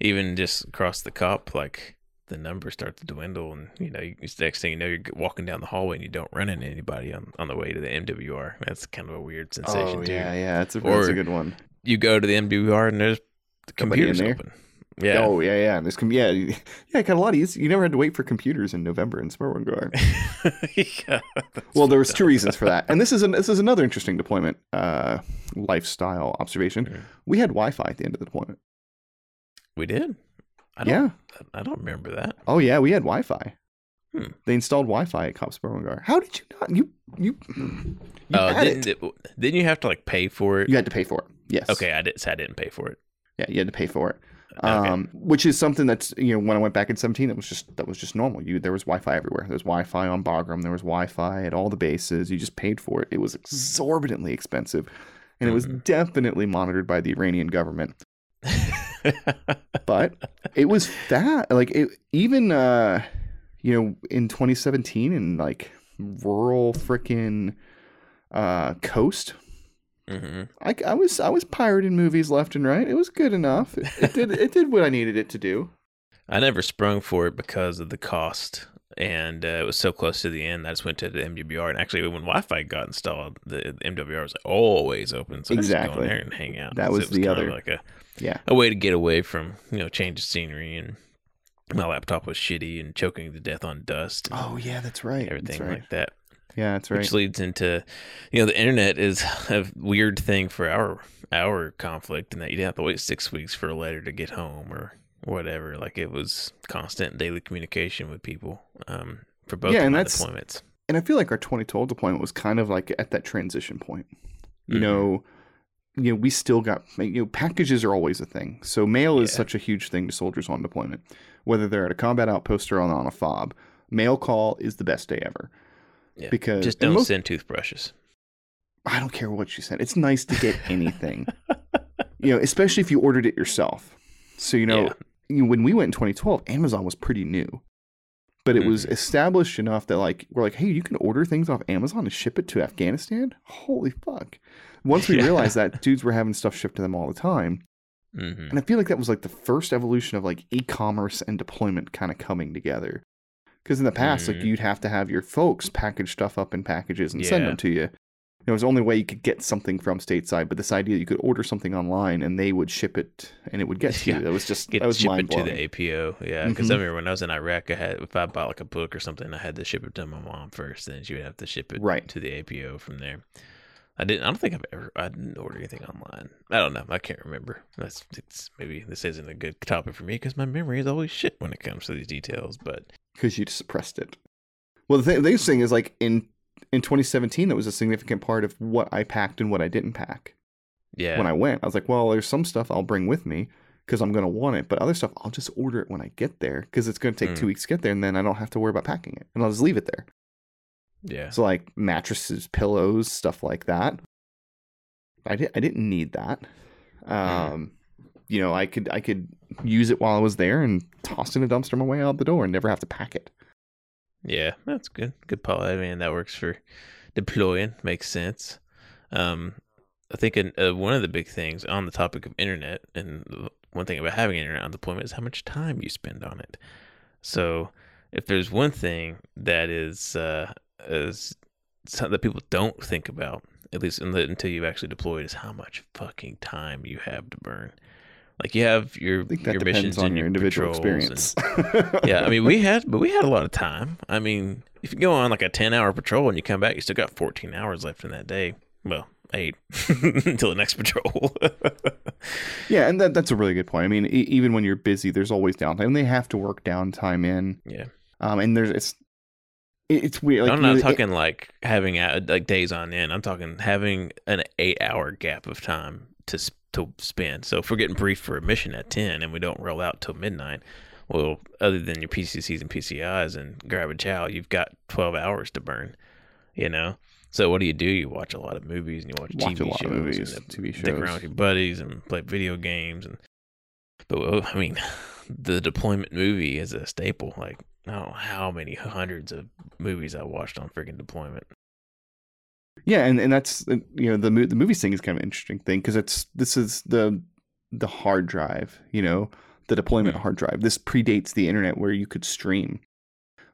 even 0.00 0.36
just 0.36 0.66
across 0.66 1.00
the 1.00 1.10
cop, 1.10 1.54
like 1.54 1.96
the 2.26 2.36
numbers 2.36 2.72
start 2.74 2.96
to 2.98 3.06
dwindle, 3.06 3.52
and 3.52 3.70
you 3.78 3.90
know, 3.90 4.00
you, 4.00 4.16
next 4.40 4.60
thing 4.60 4.72
you 4.72 4.76
know, 4.76 4.86
you're 4.86 5.00
walking 5.14 5.44
down 5.46 5.60
the 5.60 5.66
hallway 5.66 5.96
and 5.96 6.02
you 6.02 6.08
don't 6.08 6.30
run 6.32 6.48
into 6.48 6.66
anybody 6.66 7.12
on, 7.12 7.32
on 7.38 7.48
the 7.48 7.56
way 7.56 7.72
to 7.72 7.80
the 7.80 7.88
MWR. 7.88 8.54
That's 8.66 8.86
kind 8.86 9.08
of 9.08 9.14
a 9.14 9.20
weird 9.20 9.54
sensation 9.54 10.00
oh 10.00 10.04
too. 10.04 10.12
yeah, 10.12 10.34
yeah, 10.34 10.58
that's 10.58 10.76
a 10.76 10.80
that's 10.80 11.08
a 11.08 11.14
good 11.14 11.28
one. 11.28 11.56
You 11.82 11.96
go 11.98 12.18
to 12.18 12.26
the 12.26 12.34
MWR 12.34 12.88
and 12.88 13.00
there's 13.00 13.20
the 13.66 13.72
computers 13.72 14.20
open. 14.20 14.52
Yeah. 14.98 15.24
Oh 15.24 15.40
yeah, 15.40 15.56
yeah. 15.56 15.76
And 15.76 15.84
there's 15.84 15.96
com- 15.96 16.10
yeah, 16.10 16.30
yeah. 16.30 16.54
Kind 16.92 17.10
of 17.10 17.18
a 17.18 17.20
lot 17.20 17.34
easier. 17.34 17.62
You 17.62 17.68
never 17.68 17.82
had 17.82 17.92
to 17.92 17.98
wait 17.98 18.16
for 18.16 18.22
computers 18.22 18.72
in 18.72 18.82
November 18.82 19.20
in 19.20 19.28
Sperwan 19.28 19.64
Ghar. 19.64 19.90
yeah, 20.74 21.20
that's 21.54 21.74
well, 21.74 21.86
there 21.86 21.98
was 21.98 22.12
two 22.14 22.24
reasons 22.24 22.56
for 22.56 22.64
that, 22.64 22.86
and 22.88 23.00
this 23.00 23.12
is 23.12 23.22
an, 23.22 23.32
this 23.32 23.48
is 23.48 23.58
another 23.58 23.84
interesting 23.84 24.16
deployment 24.16 24.56
uh, 24.72 25.18
lifestyle 25.54 26.34
observation. 26.40 26.86
Mhm. 26.86 27.00
We 27.26 27.38
had 27.38 27.50
Wi-Fi 27.50 27.84
at 27.86 27.98
the 27.98 28.04
end 28.06 28.14
of 28.14 28.20
the 28.20 28.24
deployment. 28.24 28.58
We 29.76 29.84
did. 29.84 30.16
I 30.76 30.84
don't, 30.84 30.94
Yeah. 30.94 31.10
I 31.54 31.62
don't 31.62 31.78
remember 31.78 32.14
that. 32.14 32.36
Oh 32.46 32.58
yeah, 32.58 32.78
we 32.78 32.90
had 32.92 33.02
Wi-Fi. 33.02 33.54
Hmm. 34.14 34.24
They 34.44 34.54
installed 34.54 34.86
Wi-Fi 34.86 35.28
at 35.28 35.34
Cops 35.34 35.58
Beauregard. 35.58 36.00
How 36.04 36.20
did 36.20 36.38
you 36.38 36.44
not? 36.60 36.70
You 36.70 36.88
you. 37.18 37.36
you 37.56 37.96
Oh, 38.34 38.48
had 38.48 38.64
didn't 38.82 38.86
it. 38.86 39.38
didn't 39.38 39.60
you 39.60 39.64
have 39.64 39.80
to 39.80 39.88
like 39.88 40.04
pay 40.06 40.28
for 40.28 40.60
it? 40.60 40.68
You 40.68 40.76
had 40.76 40.84
to 40.86 40.90
pay 40.90 41.04
for 41.04 41.20
it. 41.20 41.26
Yes. 41.48 41.68
Okay, 41.70 41.92
I 41.92 42.02
did. 42.02 42.20
So 42.20 42.30
I 42.30 42.34
didn't 42.34 42.56
pay 42.56 42.68
for 42.70 42.88
it. 42.88 42.98
Yeah, 43.38 43.46
you 43.48 43.58
had 43.58 43.66
to 43.68 43.72
pay 43.72 43.86
for 43.86 44.10
it. 44.10 44.16
Okay. 44.58 44.68
Um, 44.68 45.08
which 45.12 45.44
is 45.44 45.58
something 45.58 45.86
that's 45.86 46.14
you 46.16 46.32
know 46.32 46.38
when 46.38 46.56
I 46.56 46.60
went 46.60 46.72
back 46.72 46.88
in 46.88 46.96
17, 46.96 47.28
that 47.28 47.36
was 47.36 47.46
just 47.46 47.76
that 47.76 47.86
was 47.86 47.98
just 47.98 48.14
normal. 48.14 48.42
You 48.42 48.58
there 48.58 48.72
was 48.72 48.84
Wi-Fi 48.84 49.14
everywhere. 49.14 49.44
There 49.46 49.52
was 49.54 49.62
Wi-Fi 49.64 50.08
on 50.08 50.24
Bagram. 50.24 50.62
There 50.62 50.72
was 50.72 50.80
Wi-Fi 50.80 51.44
at 51.44 51.52
all 51.52 51.68
the 51.68 51.76
bases. 51.76 52.30
You 52.30 52.38
just 52.38 52.56
paid 52.56 52.80
for 52.80 53.02
it. 53.02 53.08
It 53.10 53.20
was 53.20 53.34
exorbitantly 53.34 54.32
expensive, 54.32 54.88
and 55.40 55.50
it 55.50 55.52
was 55.52 55.66
Mhm. 55.66 55.84
definitely 55.84 56.46
monitored 56.46 56.86
by 56.86 57.02
the 57.02 57.10
Iranian 57.10 57.48
government. 57.48 58.02
But 59.86 60.14
it 60.54 60.66
was 60.66 60.86
fat. 60.86 61.50
Like 61.50 61.70
it 61.70 61.88
even 62.12 62.50
uh, 62.52 63.02
you 63.62 63.72
know 63.80 63.96
in 64.10 64.28
2017 64.28 65.12
in 65.12 65.36
like 65.36 65.70
rural 65.98 66.72
frickin' 66.72 67.54
uh, 68.32 68.74
Khost. 68.74 69.32
hmm 70.08 70.42
I, 70.62 70.74
I 70.86 70.94
was 70.94 71.20
I 71.20 71.28
was 71.28 71.44
pirating 71.44 71.96
movies 71.96 72.30
left 72.30 72.54
and 72.56 72.66
right. 72.66 72.86
It 72.88 72.94
was 72.94 73.08
good 73.10 73.32
enough. 73.32 73.76
It, 73.78 73.88
it 74.02 74.12
did 74.14 74.30
it 74.32 74.52
did 74.52 74.72
what 74.72 74.82
I 74.82 74.88
needed 74.88 75.16
it 75.16 75.28
to 75.30 75.38
do. 75.38 75.70
I 76.28 76.40
never 76.40 76.60
sprung 76.62 77.00
for 77.00 77.28
it 77.28 77.36
because 77.36 77.78
of 77.78 77.88
the 77.90 77.96
cost, 77.96 78.66
and 78.98 79.44
uh, 79.44 79.48
it 79.48 79.64
was 79.64 79.78
so 79.78 79.92
close 79.92 80.22
to 80.22 80.30
the 80.30 80.44
end. 80.44 80.66
I 80.66 80.70
just 80.72 80.84
went 80.84 80.98
to 80.98 81.08
the 81.08 81.20
MWR, 81.20 81.70
and 81.70 81.78
actually, 81.78 82.02
when 82.02 82.22
Wi-Fi 82.22 82.64
got 82.64 82.88
installed, 82.88 83.38
the, 83.46 83.58
the 83.80 83.88
MWR 83.90 84.22
was 84.24 84.34
like 84.34 84.44
always 84.44 85.12
open, 85.12 85.44
so 85.44 85.54
I 85.54 85.58
just 85.58 85.70
go 85.70 85.76
Exactly. 85.78 86.02
in 86.02 86.08
there 86.08 86.18
and 86.18 86.34
hang 86.34 86.58
out. 86.58 86.74
That 86.74 86.88
So 86.90 86.96
was 86.96 87.10
the 87.10 87.28
other- 87.28 87.48
like 87.48 87.68
a 87.68 87.78
Yeah. 88.18 88.38
a 88.46 88.54
way 88.54 88.68
to 88.68 88.74
get 88.74 88.92
away 88.94 89.22
from 89.22 89.54
you 89.70 89.78
know 89.78 89.88
change 89.88 90.20
of 90.20 90.24
scenery, 90.24 90.76
and 90.76 90.96
my 91.74 91.86
laptop 91.86 92.26
was 92.26 92.36
shitty 92.36 92.80
and 92.80 92.94
choking 92.94 93.32
to 93.32 93.40
death 93.40 93.64
on 93.64 93.82
dust. 93.84 94.28
Oh 94.32 94.56
yeah, 94.56 94.80
that's 94.80 95.04
right. 95.04 95.26
everything 95.28 95.44
that's 95.46 95.60
right. 95.60 95.80
like 95.80 95.88
that. 95.90 96.10
yeah, 96.56 96.72
that's 96.74 96.90
right. 96.90 96.98
which 96.98 97.12
leads 97.12 97.40
into 97.40 97.84
you 98.32 98.40
know 98.40 98.46
the 98.46 98.58
internet 98.58 98.98
is 98.98 99.22
a 99.50 99.66
weird 99.76 100.18
thing 100.18 100.48
for 100.48 100.68
our 100.70 101.00
our 101.32 101.72
conflict 101.72 102.32
in 102.34 102.40
that 102.40 102.50
you 102.50 102.56
didn't 102.56 102.66
have 102.68 102.74
to 102.76 102.82
wait 102.82 103.00
six 103.00 103.32
weeks 103.32 103.54
for 103.54 103.68
a 103.68 103.74
letter 103.74 104.00
to 104.00 104.12
get 104.12 104.30
home 104.30 104.72
or 104.72 104.94
whatever 105.24 105.76
like 105.76 105.98
it 105.98 106.10
was 106.12 106.52
constant 106.68 107.18
daily 107.18 107.40
communication 107.40 108.08
with 108.08 108.22
people 108.22 108.62
um 108.86 109.18
for 109.48 109.56
both 109.56 109.74
Yeah, 109.74 109.82
and 109.82 109.92
that's- 109.94 110.22
deployments 110.24 110.62
and 110.88 110.96
I 110.96 111.00
feel 111.00 111.16
like 111.16 111.32
our 111.32 111.36
2012 111.36 111.88
deployment 111.88 112.20
was 112.20 112.30
kind 112.30 112.60
of 112.60 112.68
like 112.70 112.94
at 112.96 113.10
that 113.10 113.24
transition 113.24 113.80
point. 113.80 114.06
You 114.68 114.76
Mhm. 114.78 114.80
know, 114.82 115.24
you 115.96 116.12
know, 116.12 116.16
we 116.20 116.30
still 116.30 116.60
got 116.60 116.84
you 116.98 117.22
know 117.22 117.26
packages 117.26 117.82
are 117.84 117.94
always 117.94 118.20
a 118.20 118.26
thing. 118.26 118.58
So 118.62 118.86
mail 118.86 119.20
is 119.20 119.30
Yeah. 119.32 119.36
such 119.36 119.54
a 119.54 119.58
huge 119.58 119.88
thing 119.88 120.06
to 120.08 120.12
soldiers 120.12 120.48
on 120.48 120.62
deployment, 120.62 121.00
whether 121.44 121.66
they're 121.68 121.84
at 121.86 121.90
a 121.90 121.94
combat 121.94 122.28
outpost 122.28 122.70
or 122.72 122.80
on, 122.80 122.90
on 122.90 123.06
a 123.06 123.10
fob. 123.10 123.54
Mail 123.90 124.16
call 124.16 124.56
is 124.60 124.76
the 124.76 124.84
best 124.84 125.08
day 125.08 125.20
ever. 125.24 125.50
Yeah, 126.16 126.28
Because 126.30 126.64
just 126.64 126.80
don't 126.80 126.94
most- 126.94 127.08
send 127.08 127.24
toothbrushes 127.24 127.92
I 128.88 129.00
don't 129.00 129.12
care 129.12 129.30
what 129.30 129.56
you 129.56 129.62
send. 129.64 129.80
It's 129.80 129.96
nice 129.96 130.24
to 130.26 130.36
get 130.36 130.56
anything. 130.70 131.26
you 132.20 132.32
know, 132.32 132.38
especially 132.38 132.82
if 132.82 132.90
you 132.90 133.00
ordered 133.00 133.26
it 133.26 133.36
yourself. 133.36 133.96
So 134.38 134.56
you 134.56 134.64
know, 134.66 134.84
Yeah. 134.84 134.92
you 135.28 135.42
know, 135.42 135.48
when 135.48 135.62
we 135.64 135.72
went 135.74 135.88
in 135.88 135.92
2012, 135.92 136.42
Amazon 136.46 136.84
was 136.84 136.94
pretty 136.94 137.24
new, 137.24 137.60
but 138.46 138.56
it 138.56 138.64
was 138.64 138.86
Mhm. 138.86 138.92
established 138.92 139.58
enough 139.58 139.86
that 139.88 139.98
like 139.98 140.26
we're 140.30 140.42
like, 140.42 140.54
hey, 140.54 140.68
you 140.68 140.82
can 140.82 140.96
order 140.96 141.24
things 141.26 141.50
off 141.50 141.60
Amazon 141.68 142.00
and 142.00 142.12
ship 142.12 142.38
it 142.38 142.48
to 142.48 142.62
Afghanistan. 142.62 143.34
Holy 143.44 143.90
fuck! 143.90 144.38
Once 144.84 145.08
we 145.08 145.16
Yeah. 145.18 145.24
realized 145.24 145.56
that, 145.56 145.82
dudes 145.82 146.02
were 146.02 146.12
having 146.12 146.32
stuff 146.32 146.56
shipped 146.56 146.76
to 146.76 146.82
them 146.82 146.94
all 146.94 147.08
the 147.08 147.14
time, 147.20 147.60
hmm 148.14 148.22
and 148.48 148.58
I 148.58 148.62
feel 148.62 148.78
like 148.78 148.88
that 148.88 148.98
was 148.98 149.08
like 149.10 149.20
the 149.22 149.28
first 149.28 149.72
evolution 149.74 150.16
of 150.16 150.24
like 150.24 150.44
e-commerce 150.50 151.20
and 151.22 151.36
deployment 151.38 151.92
kind 151.92 152.10
of 152.10 152.16
coming 152.18 152.54
together. 152.54 153.02
Because 153.62 153.80
in 153.80 153.84
the 153.84 153.92
past, 153.92 154.28
like 154.28 154.38
Mhm. 154.38 154.44
you'd 154.44 154.60
have 154.60 154.80
to 154.82 154.88
have 154.88 155.10
your 155.10 155.22
folks 155.22 155.68
package 155.68 156.12
stuff 156.12 156.38
up 156.38 156.54
in 156.54 156.62
packages 156.62 157.12
and 157.12 157.26
send 157.26 157.46
them 157.46 157.56
to 157.58 157.68
you. 157.68 157.88
It 158.46 158.52
was 158.52 158.60
the 158.60 158.68
only 158.68 158.80
way 158.82 158.94
you 158.96 159.04
could 159.04 159.22
get 159.22 159.42
something 159.42 159.78
from 159.80 159.98
stateside, 159.98 160.48
but 160.48 160.56
this 160.56 160.70
idea 160.70 160.96
you 160.96 161.04
could 161.06 161.18
order 161.20 161.42
something 161.42 161.74
online 161.74 162.22
and 162.22 162.38
they 162.38 162.52
would 162.52 162.70
ship 162.70 162.96
it 162.96 163.32
and 163.50 163.60
it 163.60 163.66
would 163.66 163.80
get 163.80 163.94
to 163.94 164.10
Yeah. 164.10 164.18
you. 164.18 164.24
That 164.24 164.32
was 164.32 164.46
just 164.46 164.70
Get 164.70 164.80
that 164.82 164.86
was 164.86 164.98
ship 164.98 165.10
it 165.18 165.30
to 165.32 165.42
the 165.42 165.62
APO, 165.64 166.16
yeah. 166.24 166.48
Because 166.48 166.68
Mhm. 166.68 166.70
I 166.70 166.74
remember 166.74 166.94
when 166.94 167.08
I 167.08 167.10
was 167.10 167.22
in 167.22 167.30
Iraq, 167.30 167.70
I 167.70 167.74
had 167.74 168.00
if 168.00 168.14
I 168.14 168.26
bought 168.26 168.46
like 168.48 168.60
a 168.60 168.64
book 168.64 168.94
or 168.94 169.00
something, 169.00 169.34
I 169.34 169.38
had 169.38 169.56
to 169.56 169.64
ship 169.64 169.84
it 169.84 169.94
to 169.96 170.06
my 170.06 170.20
mom 170.20 170.50
first, 170.50 170.86
then 170.86 171.02
she 171.02 171.14
would 171.14 171.24
have 171.24 171.36
to 171.38 171.46
ship 171.46 171.72
it 171.72 171.82
Right. 171.82 172.06
to 172.08 172.20
the 172.20 172.32
APO 172.32 172.78
from 172.78 172.98
there. 172.98 173.20
I 173.98 174.04
didn't. 174.04 174.24
I 174.24 174.26
don't 174.26 174.38
think 174.38 174.52
I've 174.54 174.64
ever. 174.74 174.92
I 174.94 175.08
didn't 175.08 175.38
order 175.38 175.56
anything 175.56 175.82
online. 175.84 176.28
I 176.50 176.58
don't 176.58 176.74
know. 176.74 176.84
I 176.90 176.98
can't 176.98 177.24
remember. 177.24 177.62
That's. 177.78 178.04
It's 178.16 178.50
maybe 178.58 178.84
this 178.86 179.06
isn't 179.06 179.26
a 179.28 179.32
good 179.34 179.58
topic 179.62 179.94
for 179.94 180.04
me 180.04 180.16
because 180.16 180.36
my 180.36 180.44
memory 180.44 180.80
is 180.80 180.86
always 180.86 181.10
shit 181.10 181.34
when 181.38 181.50
it 181.52 181.60
comes 181.60 181.86
to 181.86 181.94
these 181.94 182.06
details. 182.06 182.58
But 182.62 182.92
because 183.14 183.38
you 183.38 183.46
suppressed 183.48 183.98
it. 183.98 184.18
Well, 184.86 184.98
the 184.98 185.04
thing, 185.04 185.22
the 185.22 185.36
thing 185.38 185.60
is 185.60 185.72
like 185.72 185.96
in 185.98 186.28
in 186.76 186.82
2017, 186.82 187.48
that 187.48 187.56
was 187.56 187.66
a 187.66 187.72
significant 187.72 188.20
part 188.22 188.44
of 188.44 188.54
what 188.60 188.88
I 188.92 189.02
packed 189.02 189.40
and 189.40 189.50
what 189.50 189.60
I 189.60 189.68
didn't 189.68 189.94
pack. 189.94 190.34
yeah, 190.96 191.18
When 191.18 191.26
I 191.26 191.32
went, 191.32 191.62
I 191.62 191.66
was 191.66 191.74
like, 191.74 191.88
well, 191.88 192.10
there's 192.10 192.26
some 192.26 192.44
stuff 192.44 192.70
I'll 192.70 192.82
bring 192.82 193.06
with 193.06 193.26
me 193.26 193.48
because 193.84 194.00
I'm 194.00 194.12
gonna 194.12 194.28
want 194.28 194.56
it, 194.56 194.68
but 194.68 194.78
other 194.80 194.94
stuff 194.94 195.12
I'll 195.18 195.30
just 195.30 195.50
order 195.56 195.80
it 195.80 195.90
when 195.90 196.00
I 196.00 196.10
get 196.16 196.40
there 196.40 196.60
because 196.62 196.86
it's 196.88 196.98
gonna 196.98 197.14
take 197.14 197.30
Mm. 197.30 197.36
two 197.36 197.46
weeks 197.46 197.62
to 197.62 197.68
get 197.68 197.82
there, 197.82 197.92
and 197.92 198.02
then 198.04 198.16
I 198.16 198.22
don't 198.22 198.36
have 198.36 198.50
to 198.50 198.58
worry 198.60 198.70
about 198.70 198.84
packing 198.84 199.14
it, 199.16 199.26
and 199.34 199.42
I'll 199.44 199.50
just 199.50 199.62
leave 199.62 199.76
it 199.76 199.86
there. 199.86 200.06
yeah, 201.02 201.30
So 201.30 201.42
like 201.42 201.70
mattresses, 201.76 202.46
pillows, 202.48 203.10
stuff 203.10 203.42
like 203.42 203.66
that. 203.66 204.00
I 205.24 205.36
did 205.36 205.50
I 205.54 205.60
didn't 205.60 205.88
need 205.88 206.12
that. 206.12 206.40
Um, 207.06 207.72
you 208.28 208.40
know, 208.40 208.52
I 208.54 208.66
could 208.66 208.88
I 208.90 209.00
could 209.00 209.28
use 209.62 209.90
it 209.90 210.00
while 210.00 210.16
I 210.16 210.20
was 210.20 210.36
there 210.36 210.62
and 210.62 210.84
toss 211.02 211.36
it 211.36 211.38
in 211.38 211.44
a 211.44 211.48
dumpster 211.48 211.74
on 211.74 211.78
my 211.80 211.84
way 211.84 212.00
out 212.02 212.18
the 212.18 212.24
door 212.24 212.44
and 212.44 212.52
never 212.52 212.68
have 212.68 212.80
to 212.80 212.86
pack 212.86 213.14
it. 213.14 213.30
Yeah. 214.26 214.52
That's 214.64 214.88
good. 214.88 215.12
Good, 215.26 215.42
Paul. 215.42 215.62
I 215.62 215.76
mean, 215.76 215.98
that 215.98 216.12
works 216.12 216.34
for 216.34 216.58
deploying. 217.14 217.74
Makes 217.82 218.10
sense. 218.10 218.58
Um, 219.12 219.54
I 220.12 220.16
think 220.16 220.36
uh, 220.36 220.74
one 220.74 220.92
of 220.92 221.02
the 221.02 221.08
big 221.08 221.28
things 221.28 221.64
on 221.64 221.86
the 221.86 221.92
topic 221.92 222.26
of 222.26 222.34
internet, 222.38 222.82
and 222.94 223.48
one 223.72 223.86
thing 223.86 223.98
about 223.98 224.12
having 224.14 224.38
internet 224.38 224.62
on 224.62 224.70
deployment 224.70 225.04
is 225.04 225.12
how 225.12 225.22
much 225.22 225.44
time 225.44 225.80
you 225.82 225.88
spend 225.88 226.24
on 226.24 226.40
it. 226.40 226.56
So, 227.22 227.70
if 228.12 228.26
there's 228.26 228.50
one 228.50 228.70
thing 228.70 229.16
that 229.36 229.68
is 229.68 230.14
uh, 230.14 230.52
is 230.88 231.34
something 231.86 232.12
that 232.12 232.22
people 232.22 232.40
don't 232.50 232.82
think 232.82 233.08
about, 233.08 233.44
at 233.72 233.82
least 233.82 234.00
until 234.00 234.50
you've 234.50 234.64
actually 234.64 234.88
deployed, 234.88 235.24
is 235.24 235.34
how 235.34 235.52
much 235.52 235.84
fucking 235.94 236.38
time 236.40 236.86
you 236.86 236.98
have 237.04 237.28
to 237.30 237.36
burn. 237.38 237.72
Like 238.42 238.54
you 238.54 238.64
have 238.64 238.96
your 238.96 239.22
I 239.22 239.24
think 239.26 239.44
that 239.44 239.52
your 239.54 239.58
depends 239.60 239.78
missions 239.78 239.98
on 239.98 240.06
and 240.06 240.18
your 240.18 240.26
individual 240.26 240.72
patrols 240.74 241.08
and- 241.08 241.12
experience. 241.12 242.00
yeah, 242.04 242.20
I 242.24 242.28
mean, 242.28 242.44
we 242.44 242.58
had, 242.62 242.84
but 242.86 242.98
we 242.98 243.10
had 243.10 243.24
a 243.24 243.28
lot 243.28 243.44
of 243.44 243.50
time. 243.50 243.96
I 244.08 244.18
mean, 244.18 244.62
if 244.82 244.92
you 244.92 244.98
go 244.98 245.12
on 245.12 245.30
like 245.30 245.42
a 245.42 245.48
10 245.48 245.72
hour 245.72 245.92
patrol 245.92 246.28
and 246.28 246.36
you 246.36 246.42
come 246.42 246.60
back, 246.60 246.74
you 246.74 246.80
still 246.82 246.94
got 246.94 247.10
14 247.16 247.54
hours 247.54 247.84
left 247.84 248.04
in 248.04 248.10
that 248.10 248.26
day. 248.26 248.54
Well, 248.84 249.08
eight 249.34 249.56
until 249.88 250.50
the 250.50 250.54
next 250.54 250.74
patrol. 250.74 251.34
yeah, 252.68 252.88
and 252.88 253.00
that 253.00 253.14
that's 253.14 253.30
a 253.30 253.36
really 253.36 253.54
good 253.54 253.66
point. 253.66 253.84
I 253.84 253.88
mean, 253.88 254.06
e- 254.06 254.08
even 254.28 254.52
when 254.52 254.64
you're 254.64 254.76
busy, 254.76 255.10
there's 255.10 255.30
always 255.30 255.56
downtime. 255.56 255.94
They 255.94 256.04
have 256.04 256.28
to 256.30 256.36
work 256.36 256.62
downtime 256.64 257.24
in. 257.24 257.60
yeah. 257.64 257.86
Um, 258.20 258.38
and 258.38 258.56
there's 258.56 258.70
it's 258.70 258.94
it's 259.88 260.22
weird. 260.22 260.44
Like, 260.44 260.52
I'm 260.52 260.58
you 260.58 260.62
not 260.62 260.72
know, 260.74 260.78
it- 260.78 260.82
talking 260.82 261.10
like 261.10 261.50
having 261.62 261.96
like 262.26 262.46
days 262.46 262.72
on 262.72 262.92
end. 262.92 263.12
I'm 263.12 263.22
talking 263.22 263.58
having 263.58 264.12
an 264.26 264.42
eight 264.58 264.78
hour 264.80 265.10
gap 265.12 265.46
of 265.46 265.60
time 265.60 266.08
to 266.26 266.38
to 266.76 266.92
spend. 266.98 267.44
So 267.44 267.58
if 267.58 267.70
we're 267.70 267.76
getting 267.76 267.96
briefed 267.96 268.22
for 268.22 268.36
a 268.36 268.42
mission 268.42 268.74
at 268.74 268.90
10 268.90 269.22
and 269.22 269.32
we 269.32 269.38
don't 269.38 269.58
roll 269.60 269.80
out 269.80 270.00
till 270.00 270.14
midnight, 270.14 270.62
well, 271.08 271.40
other 271.60 271.78
than 271.78 272.00
your 272.00 272.08
PCCs 272.08 272.60
and 272.60 272.70
PCIs 272.70 273.36
and 273.36 273.58
grab 273.68 273.90
a 273.90 273.94
chow, 273.94 274.26
you've 274.26 274.48
got 274.48 274.68
12 274.88 275.14
hours 275.14 275.50
to 275.52 275.60
burn, 275.60 275.96
you 276.54 276.68
know? 276.68 276.96
So 277.30 277.50
what 277.50 277.60
do 277.60 277.66
you 277.66 277.72
do? 277.72 277.86
You 277.86 278.08
watch 278.08 278.34
a 278.34 278.40
lot 278.40 278.56
of 278.56 278.64
movies 278.64 279.04
and 279.04 279.12
you 279.12 279.20
watch, 279.20 279.32
Watch 279.34 279.60
a 279.60 279.64
TV 279.64 279.70
lot 279.70 279.80
of 279.80 279.88
shows 279.88 279.90
movies, 279.90 280.36
and 280.36 280.48
TV 280.48 280.82
dick 280.82 280.94
around 280.94 281.14
with 281.14 281.22
your 281.24 281.32
buddies 281.32 281.80
and 281.80 282.04
play 282.06 282.20
video 282.20 282.56
games 282.56 283.04
and 283.04 283.18
but 284.08 284.54
I 284.54 284.58
mean 284.58 284.78
the 285.28 285.60
deployment 285.60 286.12
movie 286.12 286.58
is 286.58 286.72
a 286.72 286.86
staple 286.86 287.34
like 287.36 287.58
I 287.86 287.92
don't 287.92 288.06
know 288.08 288.12
how 288.14 288.50
many 288.50 288.74
hundreds 288.74 289.32
of 289.32 289.46
movies 289.78 290.14
I 290.14 290.22
watched 290.22 290.58
on 290.58 290.68
freaking 290.70 290.96
deployment. 290.96 291.46
Yeah, 292.86 293.04
and, 293.04 293.20
and 293.20 293.32
that's 293.32 293.66
uh, 293.68 293.76
you 293.94 294.10
know 294.10 294.16
the 294.16 294.30
the 294.46 294.56
movies 294.56 294.80
thing 294.80 294.92
is 294.94 295.00
kind 295.00 295.18
of 295.18 295.20
an 295.22 295.26
interesting 295.26 295.58
thing 295.58 295.80
because 295.80 295.96
it's 295.96 296.26
this 296.34 296.56
is 296.56 296.82
the 296.82 297.20
the 297.72 297.86
hard 297.88 298.26
drive, 298.26 298.80
you 298.92 299.02
know, 299.02 299.28
the 299.68 299.76
deployment 299.76 300.16
Hmm. 300.16 300.22
hard 300.22 300.36
drive. 300.36 300.60
This 300.62 300.78
predates 300.78 301.34
the 301.34 301.48
internet 301.48 301.76
where 301.78 301.90
you 301.90 302.06
could 302.06 302.24
stream 302.24 302.78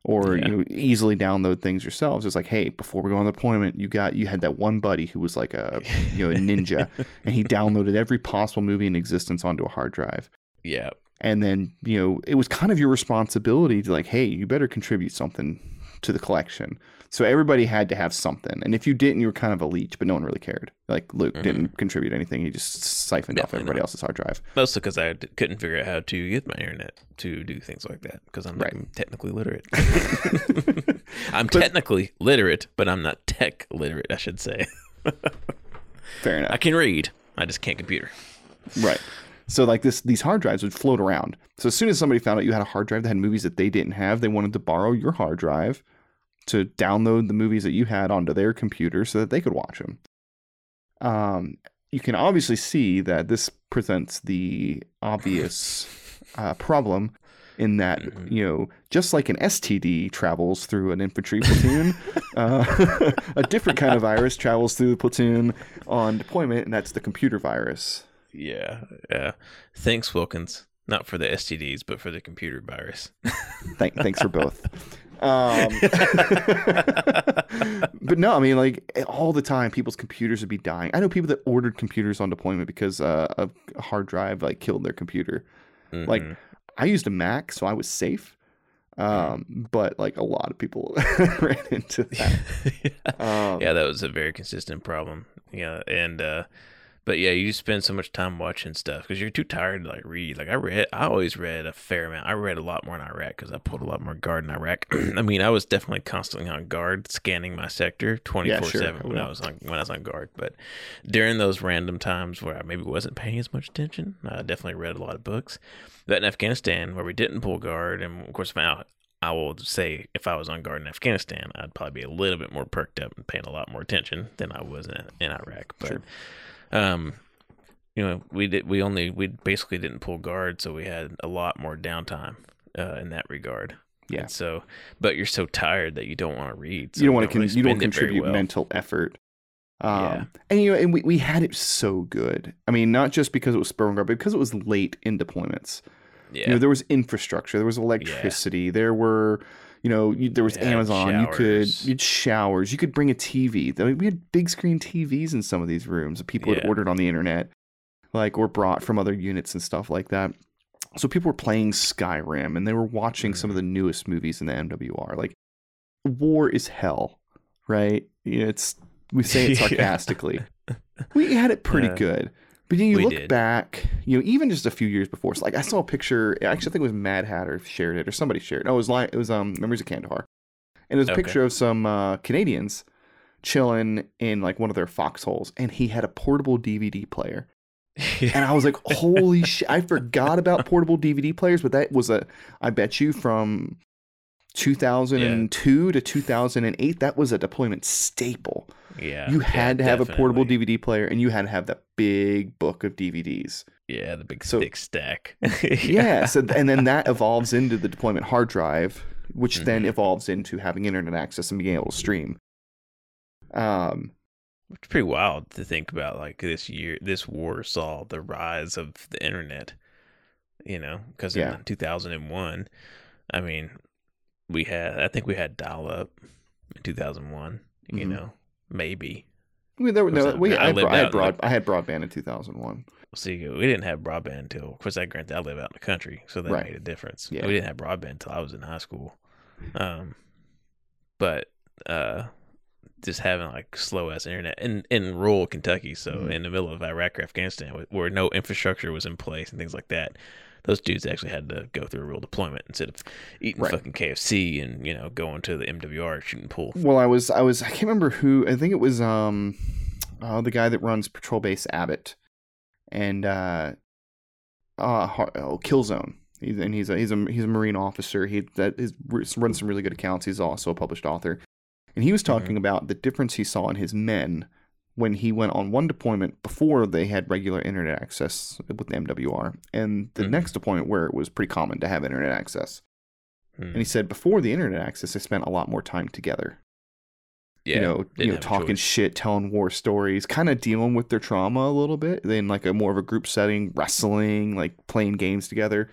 or 0.05 0.37
Yeah. 0.37 0.49
you 0.49 0.57
know, 0.59 0.65
easily 0.69 1.17
download 1.17 1.63
things 1.63 1.83
yourselves. 1.85 2.27
It's 2.27 2.35
like, 2.37 2.47
hey, 2.47 2.69
before 2.71 3.03
we 3.03 3.11
go 3.11 3.17
on 3.17 3.25
deployment, 3.27 3.79
you 3.81 3.89
got 3.89 4.15
you 4.15 4.27
had 4.27 4.41
that 4.43 4.59
one 4.59 4.81
buddy 4.81 5.07
who 5.07 5.19
was 5.21 5.37
like 5.37 5.55
a 5.55 5.81
you 6.15 6.27
know 6.29 6.31
a 6.31 6.35
ninja, 6.39 6.89
and 7.25 7.35
he 7.35 7.43
downloaded 7.43 7.95
every 7.97 8.19
possible 8.19 8.63
movie 8.63 8.87
in 8.87 8.95
existence 8.97 9.45
onto 9.45 9.65
a 9.65 9.69
hard 9.69 9.93
drive. 9.93 10.29
yeah. 10.63 10.91
And 11.25 11.41
then 11.41 11.73
you 11.85 11.97
know 11.99 12.21
it 12.27 12.35
was 12.35 12.49
kind 12.49 12.73
of 12.73 12.79
your 12.81 12.89
responsibility 12.89 13.81
to 13.83 13.93
like, 13.93 14.07
hey, 14.07 14.25
you 14.25 14.45
better 14.47 14.67
contribute 14.69 15.13
something 15.13 15.61
to 16.03 16.13
the 16.13 16.19
collection. 16.19 16.79
So 17.15 17.27
everybody 17.27 17.67
had 17.67 17.91
to 17.91 17.95
have 17.95 18.15
something. 18.15 18.63
And 18.65 18.75
if 18.75 18.87
you 18.87 18.95
didn't, 18.95 19.21
you 19.21 19.27
were 19.27 19.35
kind 19.35 19.53
of 19.53 19.61
a 19.61 19.67
leech, 19.67 19.99
but 19.99 20.09
no 20.09 20.15
one 20.15 20.25
really 20.25 20.39
cared. 20.39 20.73
Like 20.89 21.13
Luke 21.13 21.35
Mhm. 21.35 21.43
didn't 21.43 21.77
contribute 21.77 22.15
anything. 22.15 22.41
He 22.43 22.49
just 22.49 22.83
siphoned 22.83 23.39
off 23.39 23.53
everybody 23.53 23.77
not. 23.81 23.83
else's 23.83 24.01
hard 24.01 24.15
drive. 24.17 24.41
Mostly 24.57 24.81
because 24.81 24.97
I 24.97 25.13
d- 25.13 25.29
couldn't 25.37 25.59
figure 25.61 25.79
out 25.79 25.85
how 25.85 26.01
to 26.01 26.31
get 26.31 26.47
my 26.49 26.55
internet 26.55 26.99
to 27.19 27.45
do 27.45 27.61
things 27.61 27.87
like 27.87 28.01
that 28.01 28.23
because 28.25 28.47
I'm 28.47 28.57
not 28.57 28.73
Right. 28.73 28.93
technically 28.95 29.31
literate. 29.31 29.67
I'm 31.35 31.51
technically 31.51 32.13
literate, 32.19 32.67
but 32.77 32.89
I'm 32.89 33.03
not 33.03 33.27
tech 33.27 33.67
literate, 33.71 34.07
I 34.11 34.17
should 34.17 34.41
say. 34.41 34.67
Fair 36.23 36.39
enough. 36.39 36.51
I 36.51 36.57
can 36.57 36.75
read, 36.75 37.11
I 37.37 37.45
just 37.45 37.61
can't 37.61 37.77
computer. 37.77 38.11
Right. 38.81 39.01
So 39.49 39.65
like 39.65 39.83
this, 39.83 40.01
these 40.01 40.23
hard 40.23 40.41
drives 40.41 40.63
would 40.63 40.73
float 40.73 40.99
around. 41.01 41.37
So 41.59 41.67
as 41.67 41.75
soon 41.75 41.91
as 41.91 41.99
somebody 41.99 42.21
found 42.21 42.39
out 42.39 42.47
you 42.47 42.53
had 42.53 42.63
a 42.63 42.67
hard 42.67 42.87
drive 42.89 43.03
that 43.03 43.09
had 43.09 43.19
movies 43.19 43.43
that 43.43 43.59
they 43.59 43.69
didn't 43.69 43.93
have, 43.93 44.23
they 44.23 44.29
wanted 44.29 44.53
to 44.55 44.59
borrow 44.59 44.93
your 44.93 45.13
hard 45.13 45.39
drive 45.39 45.83
to 46.47 46.65
download 46.65 47.29
the 47.29 47.35
movies 47.35 47.63
that 47.65 47.73
you 47.73 47.85
had 47.85 48.11
onto 48.11 48.33
their 48.33 48.53
computer 48.53 49.05
so 49.05 49.21
that 49.21 49.31
they 49.31 49.41
could 49.41 49.53
watch 49.53 49.79
them. 49.79 49.99
Um, 51.01 51.57
you 51.91 52.01
can 52.01 52.15
obviously 52.15 52.57
see 52.57 53.01
that 53.03 53.29
this 53.29 53.51
presents 53.71 54.21
the 54.21 54.83
obvious 55.03 55.87
uh, 56.37 56.55
problem 56.55 57.13
in 57.59 57.77
that 57.77 58.01
Mhm. 58.01 58.33
you 58.33 58.43
know 58.45 58.69
just 58.89 59.13
like 59.13 59.29
an 59.29 59.37
STD 59.37 60.11
travels 60.11 60.65
through 60.65 60.91
an 60.93 61.01
infantry 61.03 61.41
platoon, 61.41 61.95
uh, 62.37 63.13
a 63.37 63.43
different 63.43 63.79
kind 63.79 63.95
of 63.95 64.01
virus 64.01 64.37
travels 64.37 64.75
through 64.75 64.91
the 64.91 64.97
platoon 64.97 65.53
on 65.87 66.17
deployment, 66.19 66.65
and 66.65 66.73
that's 66.73 66.93
the 66.93 67.01
computer 67.01 67.39
virus. 67.39 68.05
Yeah, 68.33 68.85
yeah. 69.11 69.33
Thanks, 69.75 70.15
Wilkins. 70.15 70.65
Not 70.89 71.07
for 71.07 71.19
the 71.19 71.27
STDs, 71.29 71.83
but 71.87 72.01
for 72.01 72.11
the 72.11 72.21
computer 72.21 72.61
virus. 72.61 73.11
Thank, 73.79 73.95
thanks 73.97 74.21
for 74.23 74.29
both. 74.29 74.67
Um, 75.23 75.69
but 78.03 78.19
no, 78.19 78.35
I 78.35 78.39
mean, 78.41 78.57
like 78.57 78.91
all 79.07 79.33
the 79.33 79.43
time, 79.43 79.71
people's 79.71 79.97
computers 79.97 80.41
would 80.41 80.49
be 80.49 80.59
dying. 80.59 80.91
I 80.95 81.01
know 81.01 81.09
people 81.09 81.29
that 81.29 81.41
ordered 81.47 81.79
computers 81.79 82.21
on 82.21 82.31
deployment 82.31 82.67
because 82.67 83.01
uh, 83.01 83.27
a 83.39 83.81
hard 83.81 84.07
drive 84.07 84.43
like 84.43 84.61
killed 84.61 84.85
their 84.85 84.93
computer. 84.93 85.45
Like 85.93 86.23
Mhm. 86.23 86.37
I 86.79 86.87
used 86.87 87.07
a 87.07 87.11
Mac, 87.11 87.53
so 87.53 87.67
I 87.67 87.75
was 87.75 87.87
safe. 87.87 88.37
Um, 88.99 89.67
but 89.71 89.99
like 89.99 90.17
a 90.17 90.25
lot 90.25 90.51
of 90.51 90.59
people 90.59 90.95
ran 91.41 91.59
into 91.71 92.05
that. 92.05 92.93
Um, 93.21 93.61
yeah, 93.61 93.73
that 93.73 93.87
was 93.87 94.03
a 94.03 94.09
very 94.09 94.33
consistent 94.33 94.85
problem. 94.85 95.27
Yeah, 95.53 95.83
and 95.87 96.21
uh 96.21 96.45
but 97.05 97.19
yeah, 97.19 97.31
you 97.31 97.53
spend 97.53 97.83
so 97.83 97.93
much 97.93 98.13
time 98.13 98.39
watching 98.39 98.75
stuff 98.75 99.03
because 99.03 99.21
you're 99.21 99.31
too 99.31 99.45
tired 99.45 99.85
to 99.85 99.91
like 99.91 100.05
read. 100.05 100.39
Like 100.39 100.49
I 100.49 100.55
read, 100.55 100.87
I 100.93 101.07
always 101.07 101.37
read 101.37 101.67
a 101.67 101.73
fair 101.73 102.07
amount. 102.07 102.27
I 102.27 102.33
read 102.33 102.59
a 102.59 102.63
lot 102.63 102.85
more 102.87 102.95
in 102.95 103.01
Iraq 103.01 103.37
because 103.37 103.53
I 103.53 103.59
pulled 103.59 103.83
a 103.83 103.85
lot 103.85 104.01
more 104.01 104.15
guard 104.15 104.45
in 104.45 104.51
Iraq. 104.51 104.87
I 104.93 105.23
mean, 105.23 105.43
I 105.43 105.51
was 105.51 105.65
definitely 105.65 106.01
constantly 106.01 106.49
on 106.49 106.69
guard, 106.69 107.11
scanning 107.11 107.57
my 107.57 107.69
sector 107.69 108.19
twenty 108.19 108.51
four 108.61 108.71
seven 108.81 109.09
when 109.09 109.19
I 109.19 109.29
was 109.29 109.41
on 109.41 109.59
when 109.63 109.75
I 109.75 109.83
was 109.83 109.91
on 109.91 110.03
guard. 110.03 110.31
But 110.37 110.55
during 111.07 111.39
those 111.39 111.61
random 111.61 111.99
times 111.99 112.41
where 112.43 112.57
I 112.57 112.63
maybe 112.63 112.83
wasn't 112.83 113.17
paying 113.17 113.39
as 113.39 113.53
much 113.53 113.69
attention, 113.69 114.17
I 114.25 114.43
definitely 114.43 114.75
read 114.75 114.97
a 114.97 115.01
lot 115.03 115.15
of 115.15 115.25
books. 115.25 115.59
But 116.07 116.19
in 116.19 116.25
Afghanistan, 116.25 116.95
where 116.95 117.05
we 117.05 117.13
didn't 117.13 117.41
pull 117.41 117.59
guard, 117.59 118.03
and 118.03 118.27
of 118.27 118.33
course 118.33 118.55
now 118.55 118.85
I 119.23 119.31
will 119.31 119.57
say 119.59 120.07
if 120.15 120.27
I 120.27 120.35
was 120.35 120.49
on 120.49 120.63
guard 120.63 120.83
in 120.83 120.89
Afghanistan, 120.89 121.53
I'd 121.55 121.75
probably 121.75 122.01
be 122.01 122.07
a 122.07 122.11
little 122.11 122.39
bit 122.39 122.53
more 122.53 122.65
perked 122.65 123.01
up 123.01 123.13
and 123.17 123.25
paying 123.27 123.45
a 123.47 123.51
lot 123.51 123.71
more 123.71 123.81
attention 123.81 124.31
than 124.37 124.51
I 124.51 124.63
was 124.63 124.87
in, 124.87 125.05
in 125.21 125.31
Iraq. 125.31 125.75
But, 125.79 125.89
Sure. 125.89 126.03
Um, 126.73 127.15
you 127.95 128.03
know, 128.03 128.23
we 128.33 128.47
did 128.47 128.67
we 128.69 128.83
only 128.83 129.11
we 129.11 129.27
basically 129.27 129.79
didn't 129.79 129.99
pull 130.01 130.19
guard, 130.19 130.61
so 130.63 130.73
we 130.73 130.85
had 130.87 131.15
a 131.23 131.29
lot 131.29 131.59
more 131.59 131.77
downtime 131.77 132.37
uh, 132.79 132.95
in 133.01 133.11
that 133.11 133.25
regard. 133.29 133.77
Yeah. 134.09 134.23
And 134.23 134.31
so, 134.31 134.63
but 135.01 135.17
you're 135.17 135.27
so 135.27 135.47
tired 135.47 135.95
that 135.95 136.07
you 136.07 136.17
don't 136.17 136.37
want 136.37 136.51
to 136.51 136.55
read. 136.55 136.97
so 136.97 137.01
you 137.03 137.07
don't 137.07 137.15
want 137.15 137.31
to 137.31 137.39
really 137.39 137.53
you 137.55 137.63
don't 137.63 137.79
spend 137.79 137.83
it 137.83 137.95
very 137.95 138.07
contribute 138.09 138.23
well. 138.25 138.33
mental 138.33 138.67
effort. 138.71 139.17
Um, 139.81 140.03
Yeah. 140.03 140.25
and 140.51 140.61
you 140.63 140.73
know, 140.73 140.79
and 140.79 140.93
we, 140.93 141.03
we 141.03 141.19
had 141.19 141.43
it 141.43 141.55
so 141.55 142.03
good. 142.03 142.53
I 142.69 142.71
mean, 142.73 142.93
not 142.93 143.11
just 143.13 143.33
because 143.33 143.55
it 143.55 143.59
was 143.59 143.69
spur 143.69 143.87
guard, 143.93 144.07
but 144.07 144.19
because 144.19 144.35
it 144.35 144.39
was 144.39 144.55
late 144.55 144.97
in 145.03 145.19
deployments. 145.19 145.83
Yeah. 146.33 146.43
You 146.47 146.53
know, 146.55 146.59
there 146.59 146.69
was 146.69 146.83
infrastructure, 146.89 147.59
there 147.59 147.67
was 147.67 147.79
electricity, 147.79 148.71
there 148.71 148.95
were, 148.95 149.41
you 149.83 149.91
know, 149.91 150.13
you, 150.13 150.31
there 150.31 150.45
was 150.45 150.57
had 150.57 150.69
Amazon. 150.69 151.21
You 151.21 151.27
could 151.33 151.83
you 151.85 151.91
had 151.91 152.01
showers. 152.01 152.71
You 152.73 152.79
could 152.79 152.93
bring 152.93 153.11
a 153.11 153.15
TV. 153.15 153.79
I 153.81 153.85
mean, 153.85 153.99
we 153.99 154.05
had 154.07 154.31
big 154.33 154.49
screen 154.49 154.79
TVs 154.79 155.33
in 155.35 155.43
some 155.43 155.61
of 155.61 155.69
these 155.69 155.87
rooms 155.87 156.19
that 156.19 156.27
people 156.27 156.55
had 156.55 156.65
ordered 156.67 156.89
on 156.89 156.97
the 156.97 157.09
internet, 157.09 157.51
like 158.13 158.39
or 158.39 158.49
brought 158.49 158.83
from 158.83 158.99
other 158.99 159.13
units 159.13 159.55
and 159.55 159.63
stuff 159.63 159.91
like 159.91 160.09
that. 160.09 160.33
So 160.97 161.09
people 161.09 161.31
were 161.31 161.35
playing 161.35 161.73
Skyrim 161.73 162.57
and 162.57 162.67
they 162.69 162.75
were 162.75 162.85
watching 162.85 163.35
some 163.35 163.49
of 163.51 163.57
the 163.57 163.63
newest 163.63 164.07
movies 164.07 164.41
in 164.41 164.47
the 164.47 164.53
MWR. 164.53 165.17
Like, 165.17 165.33
war 166.05 166.49
is 166.51 166.69
hell, 166.69 167.19
right? 167.67 168.07
Yeah, 168.25 168.47
It's 168.47 168.77
we 169.13 169.23
say 169.23 169.47
it 169.47 169.51
Yeah. 169.61 169.69
sarcastically. 169.69 170.41
we 171.15 171.33
had 171.35 171.51
it 171.51 171.65
pretty 171.65 171.89
good. 171.89 172.31
But 172.73 172.79
then 172.79 172.89
you 172.89 172.97
we 172.97 173.03
look 173.03 173.13
did. 173.13 173.29
back, 173.29 173.87
you 174.07 174.17
know, 174.17 174.25
even 174.25 174.49
just 174.49 174.65
a 174.65 174.71
few 174.71 174.89
years 174.89 175.07
before. 175.07 175.35
So 175.35 175.45
like 175.45 175.55
I 175.55 175.61
saw 175.61 175.81
a 175.81 175.85
picture. 175.85 176.39
Actually, 176.43 176.71
I 176.71 176.73
think 176.73 176.77
it 176.77 176.81
was 176.81 176.93
Mad 176.95 177.27
Hatter 177.27 177.59
shared 177.59 177.99
it, 177.99 178.09
or 178.09 178.13
somebody 178.13 178.41
shared. 178.41 178.63
it. 178.63 178.65
No, 178.65 178.73
it 178.73 178.77
was 178.79 178.89
like 178.89 179.11
it 179.13 179.19
was 179.19 179.31
um 179.31 179.55
Memories 179.61 179.81
of 179.81 179.87
Kandahar, 179.87 180.25
and 180.89 180.99
it 180.99 181.03
was 181.03 181.09
a 181.09 181.13
Okay. 181.13 181.23
picture 181.23 181.45
of 181.45 181.53
some 181.53 181.85
uh, 181.85 182.17
Canadians 182.17 182.87
chilling 183.43 184.09
in 184.19 184.41
like 184.41 184.59
one 184.59 184.71
of 184.71 184.75
their 184.75 184.87
foxholes, 184.87 185.53
and 185.59 185.71
he 185.71 185.89
had 185.89 186.03
a 186.03 186.09
portable 186.09 186.59
DVD 186.59 187.05
player. 187.11 187.47
And 188.35 188.43
I 188.43 188.53
was 188.53 188.65
like, 188.65 188.79
holy 188.87 189.45
shit! 189.45 189.69
I 189.69 189.83
forgot 189.83 190.39
about 190.39 190.65
portable 190.65 190.97
DVD 190.97 191.37
players, 191.37 191.61
but 191.61 191.73
that 191.73 191.93
was 191.93 192.09
a, 192.09 192.27
I 192.63 192.71
bet 192.71 193.01
you 193.01 193.13
from 193.13 193.77
2002 194.53 195.93
to 195.93 196.01
2008, 196.01 197.01
that 197.01 197.17
was 197.17 197.33
a 197.33 197.39
deployment 197.39 197.85
staple. 197.85 198.69
yeah. 199.01 199.31
You 199.31 199.41
yeah, 199.41 199.47
had 199.49 199.79
to 199.79 199.85
have 199.85 200.01
a 200.01 200.07
portable. 200.07 200.45
DVD 200.45 200.81
player, 200.81 201.07
and 201.07 201.21
you 201.21 201.31
had 201.31 201.43
to 201.43 201.49
have 201.49 201.67
that 201.67 201.83
big 201.97 202.59
book 202.59 202.85
of 202.85 202.95
DVDs. 202.97 203.65
Yeah, 203.89 204.17
the 204.17 204.25
big 204.25 204.45
So- 204.45 204.61
thick 204.61 204.77
stack. 204.77 205.37
Yeah. 205.63 206.27
so 206.27 206.41
and 206.55 206.69
then 206.69 206.85
that 206.85 207.09
evolves 207.09 207.53
into 207.53 207.77
the 207.77 207.89
deployment 207.89 208.27
hard 208.27 208.49
drive, 208.49 209.05
which 209.35 209.59
then 209.61 209.83
Mhm. 209.85 209.89
evolves 209.89 210.29
into 210.29 210.59
having 210.59 210.85
internet 210.85 211.15
access 211.15 211.51
and 211.51 211.59
being 211.59 211.75
able 211.75 211.91
to 211.91 211.97
stream. 211.97 212.39
Um, 213.55 214.13
It's 214.75 214.89
pretty 214.89 215.03
wild 215.05 215.51
to 215.51 215.65
think 215.65 215.93
about. 215.93 216.17
Like 216.19 216.39
this 216.41 216.69
year, 216.71 216.97
this 217.03 217.29
war 217.29 217.63
saw 217.63 218.05
the 218.05 218.21
rise 218.23 218.77
of 218.79 218.95
the 219.11 219.23
internet. 219.25 219.75
You 220.65 220.79
know, 220.79 221.01
because 221.17 221.35
Yeah. 221.37 221.57
in 221.59 221.65
2001, 221.65 222.69
I 223.35 223.41
mean, 223.41 223.71
we 224.49 224.65
had 224.65 225.01
I 225.01 225.09
think 225.09 225.27
we 225.27 225.35
had 225.35 225.57
dial 225.57 225.89
up 225.89 226.11
in 226.77 226.83
2001. 226.83 227.61
You 227.89 228.07
Mhm. 228.07 228.09
know, 228.09 228.33
maybe. 228.71 229.27
we, 229.79 229.91
there, 229.91 230.05
were- 230.05 230.11
no, 230.11 230.37
we, 230.37 230.57
I 230.57 230.69
I, 230.71 230.91
I, 230.93 230.97
had 230.99 231.11
broad, 231.11 231.37
I 231.43 231.49
had 231.49 231.65
broadband 231.67 232.03
in 232.05 232.09
2001. 232.09 232.85
See, 233.15 233.47
we 233.49 233.61
didn't 233.67 233.83
have 233.83 234.01
broadband 234.01 234.39
until, 234.39 234.73
of 234.73 234.79
course, 234.79 234.97
I 234.97 235.05
granted 235.07 235.37
I 235.37 235.41
live 235.41 235.59
out 235.59 235.71
in 235.71 235.75
the 235.75 235.79
country, 235.81 236.23
so 236.29 236.41
that 236.41 236.51
Right. 236.53 236.65
made 236.67 236.77
a 236.77 236.81
difference. 236.81 237.29
Yeah. 237.31 237.45
We 237.47 237.53
didn't 237.53 237.67
have 237.67 237.77
broadband 237.77 238.11
until 238.13 238.33
I 238.33 238.39
was 238.41 238.55
in 238.55 238.63
high 238.63 238.79
school. 238.79 239.17
Um, 239.75 240.15
but 241.19 241.51
uh, 241.87 242.25
just 243.05 243.21
having 243.21 243.49
like 243.49 243.77
slow 243.77 244.11
ass 244.11 244.27
internet 244.27 244.59
in 244.61 244.85
in 244.91 245.17
rural 245.17 245.47
Kentucky, 245.47 245.95
so 245.95 246.13
Mhm. 246.13 246.31
in 246.31 246.43
the 246.45 246.51
middle 246.51 246.71
of 246.71 246.83
Iraq 246.83 247.19
or 247.19 247.23
Afghanistan, 247.23 247.85
where 247.91 248.11
no 248.11 248.29
infrastructure 248.31 248.93
was 248.93 249.05
in 249.07 249.17
place 249.17 249.51
and 249.51 249.59
things 249.59 249.75
like 249.75 249.89
that. 249.89 250.17
Those 250.65 250.81
dudes 250.81 251.07
actually 251.07 251.31
had 251.31 251.49
to 251.49 251.69
go 251.73 251.87
through 251.87 252.03
a 252.03 252.05
real 252.05 252.21
deployment 252.21 252.63
instead 252.69 252.89
of 252.89 252.97
eating 253.41 253.63
Right. 253.63 253.73
fucking 253.73 253.93
KFC 253.93 254.63
and 254.63 254.87
you 254.87 254.95
know 254.95 255.11
going 255.11 255.43
to 255.43 255.57
the 255.57 255.67
MWR 255.67 256.23
shooting 256.23 256.49
pool. 256.49 256.73
Well, 256.77 256.99
I 256.99 257.07
was, 257.07 257.31
I 257.31 257.41
was, 257.41 257.63
I 257.63 257.69
can't 257.69 257.83
remember 257.83 258.11
who. 258.11 258.47
I 258.47 258.55
think 258.57 258.73
it 258.73 258.81
was 258.81 259.01
um, 259.01 259.57
uh, 260.21 260.41
the 260.41 260.51
guy 260.53 260.69
that 260.69 260.79
runs 260.81 261.09
Patrol 261.09 261.41
Base 261.41 261.67
Abbott, 261.73 262.15
and 262.93 263.25
uh, 263.27 263.73
uh, 264.79 265.09
oh, 265.35 265.59
Killzone. 265.63 266.15
He's, 266.41 266.59
and 266.59 266.75
he's 266.75 266.91
a 266.91 266.97
he's 266.99 267.13
a 267.13 267.27
he's 267.29 267.45
a 267.45 267.49
Marine 267.49 267.77
officer. 267.77 268.27
He 268.27 268.43
that 268.57 268.75
is 268.79 268.93
runs 269.09 269.59
some 269.59 269.69
really 269.69 269.83
good 269.83 269.93
accounts. 269.93 270.27
He's 270.27 270.41
also 270.41 270.71
a 270.71 270.75
published 270.75 271.07
author, 271.07 271.39
and 271.95 272.05
he 272.05 272.13
was 272.13 272.23
talking 272.23 272.57
about 272.57 272.89
the 272.89 272.95
difference 272.95 273.35
he 273.35 273.45
saw 273.45 273.69
in 273.69 273.77
his 273.77 273.95
men 273.95 274.47
when 274.95 275.15
he 275.15 275.33
went 275.33 275.53
on 275.53 275.71
one 275.71 275.87
deployment 275.87 276.43
before 276.43 276.87
they 276.87 277.07
had 277.07 277.31
regular 277.31 277.61
internet 277.63 278.01
access 278.03 278.61
with 278.69 278.77
the 278.77 278.85
MWR, 278.95 279.55
and 279.73 280.11
the 280.15 280.25
Mhm. 280.25 280.31
next 280.31 280.53
deployment 280.53 280.87
where 280.89 281.07
it 281.07 281.15
was 281.15 281.29
pretty 281.29 281.49
common 281.49 281.79
to 281.81 281.89
have 281.89 282.05
internet 282.05 282.31
access. 282.33 282.83
Hmm. 283.57 283.63
And 283.65 283.77
he 283.77 283.85
said 283.85 284.09
before 284.09 284.41
the 284.41 284.53
internet 284.53 284.81
access, 284.83 285.13
they 285.15 285.21
spent 285.21 285.45
a 285.45 285.51
lot 285.51 285.69
more 285.69 285.83
time 285.83 286.09
together 286.09 286.59
yeah, 287.65 287.77
you 287.77 287.81
know, 287.81 288.05
you 288.17 288.27
know, 288.33 288.37
talking 288.39 288.75
shit, 288.75 289.15
telling 289.15 289.51
war 289.51 289.71
stories, 289.71 290.27
kind 290.27 290.49
of 290.49 290.61
dealing 290.61 290.95
with 290.95 291.11
their 291.11 291.21
trauma 291.21 291.61
a 291.61 291.71
little 291.71 291.97
bit. 291.97 292.23
Then 292.25 292.49
like 292.49 292.67
a 292.67 292.73
more 292.75 292.91
of 292.91 292.97
a 292.97 293.03
group 293.03 293.27
setting, 293.27 293.71
wrestling, 293.75 294.57
like 294.57 294.87
playing 294.89 295.13
games 295.15 295.47
together. 295.49 295.91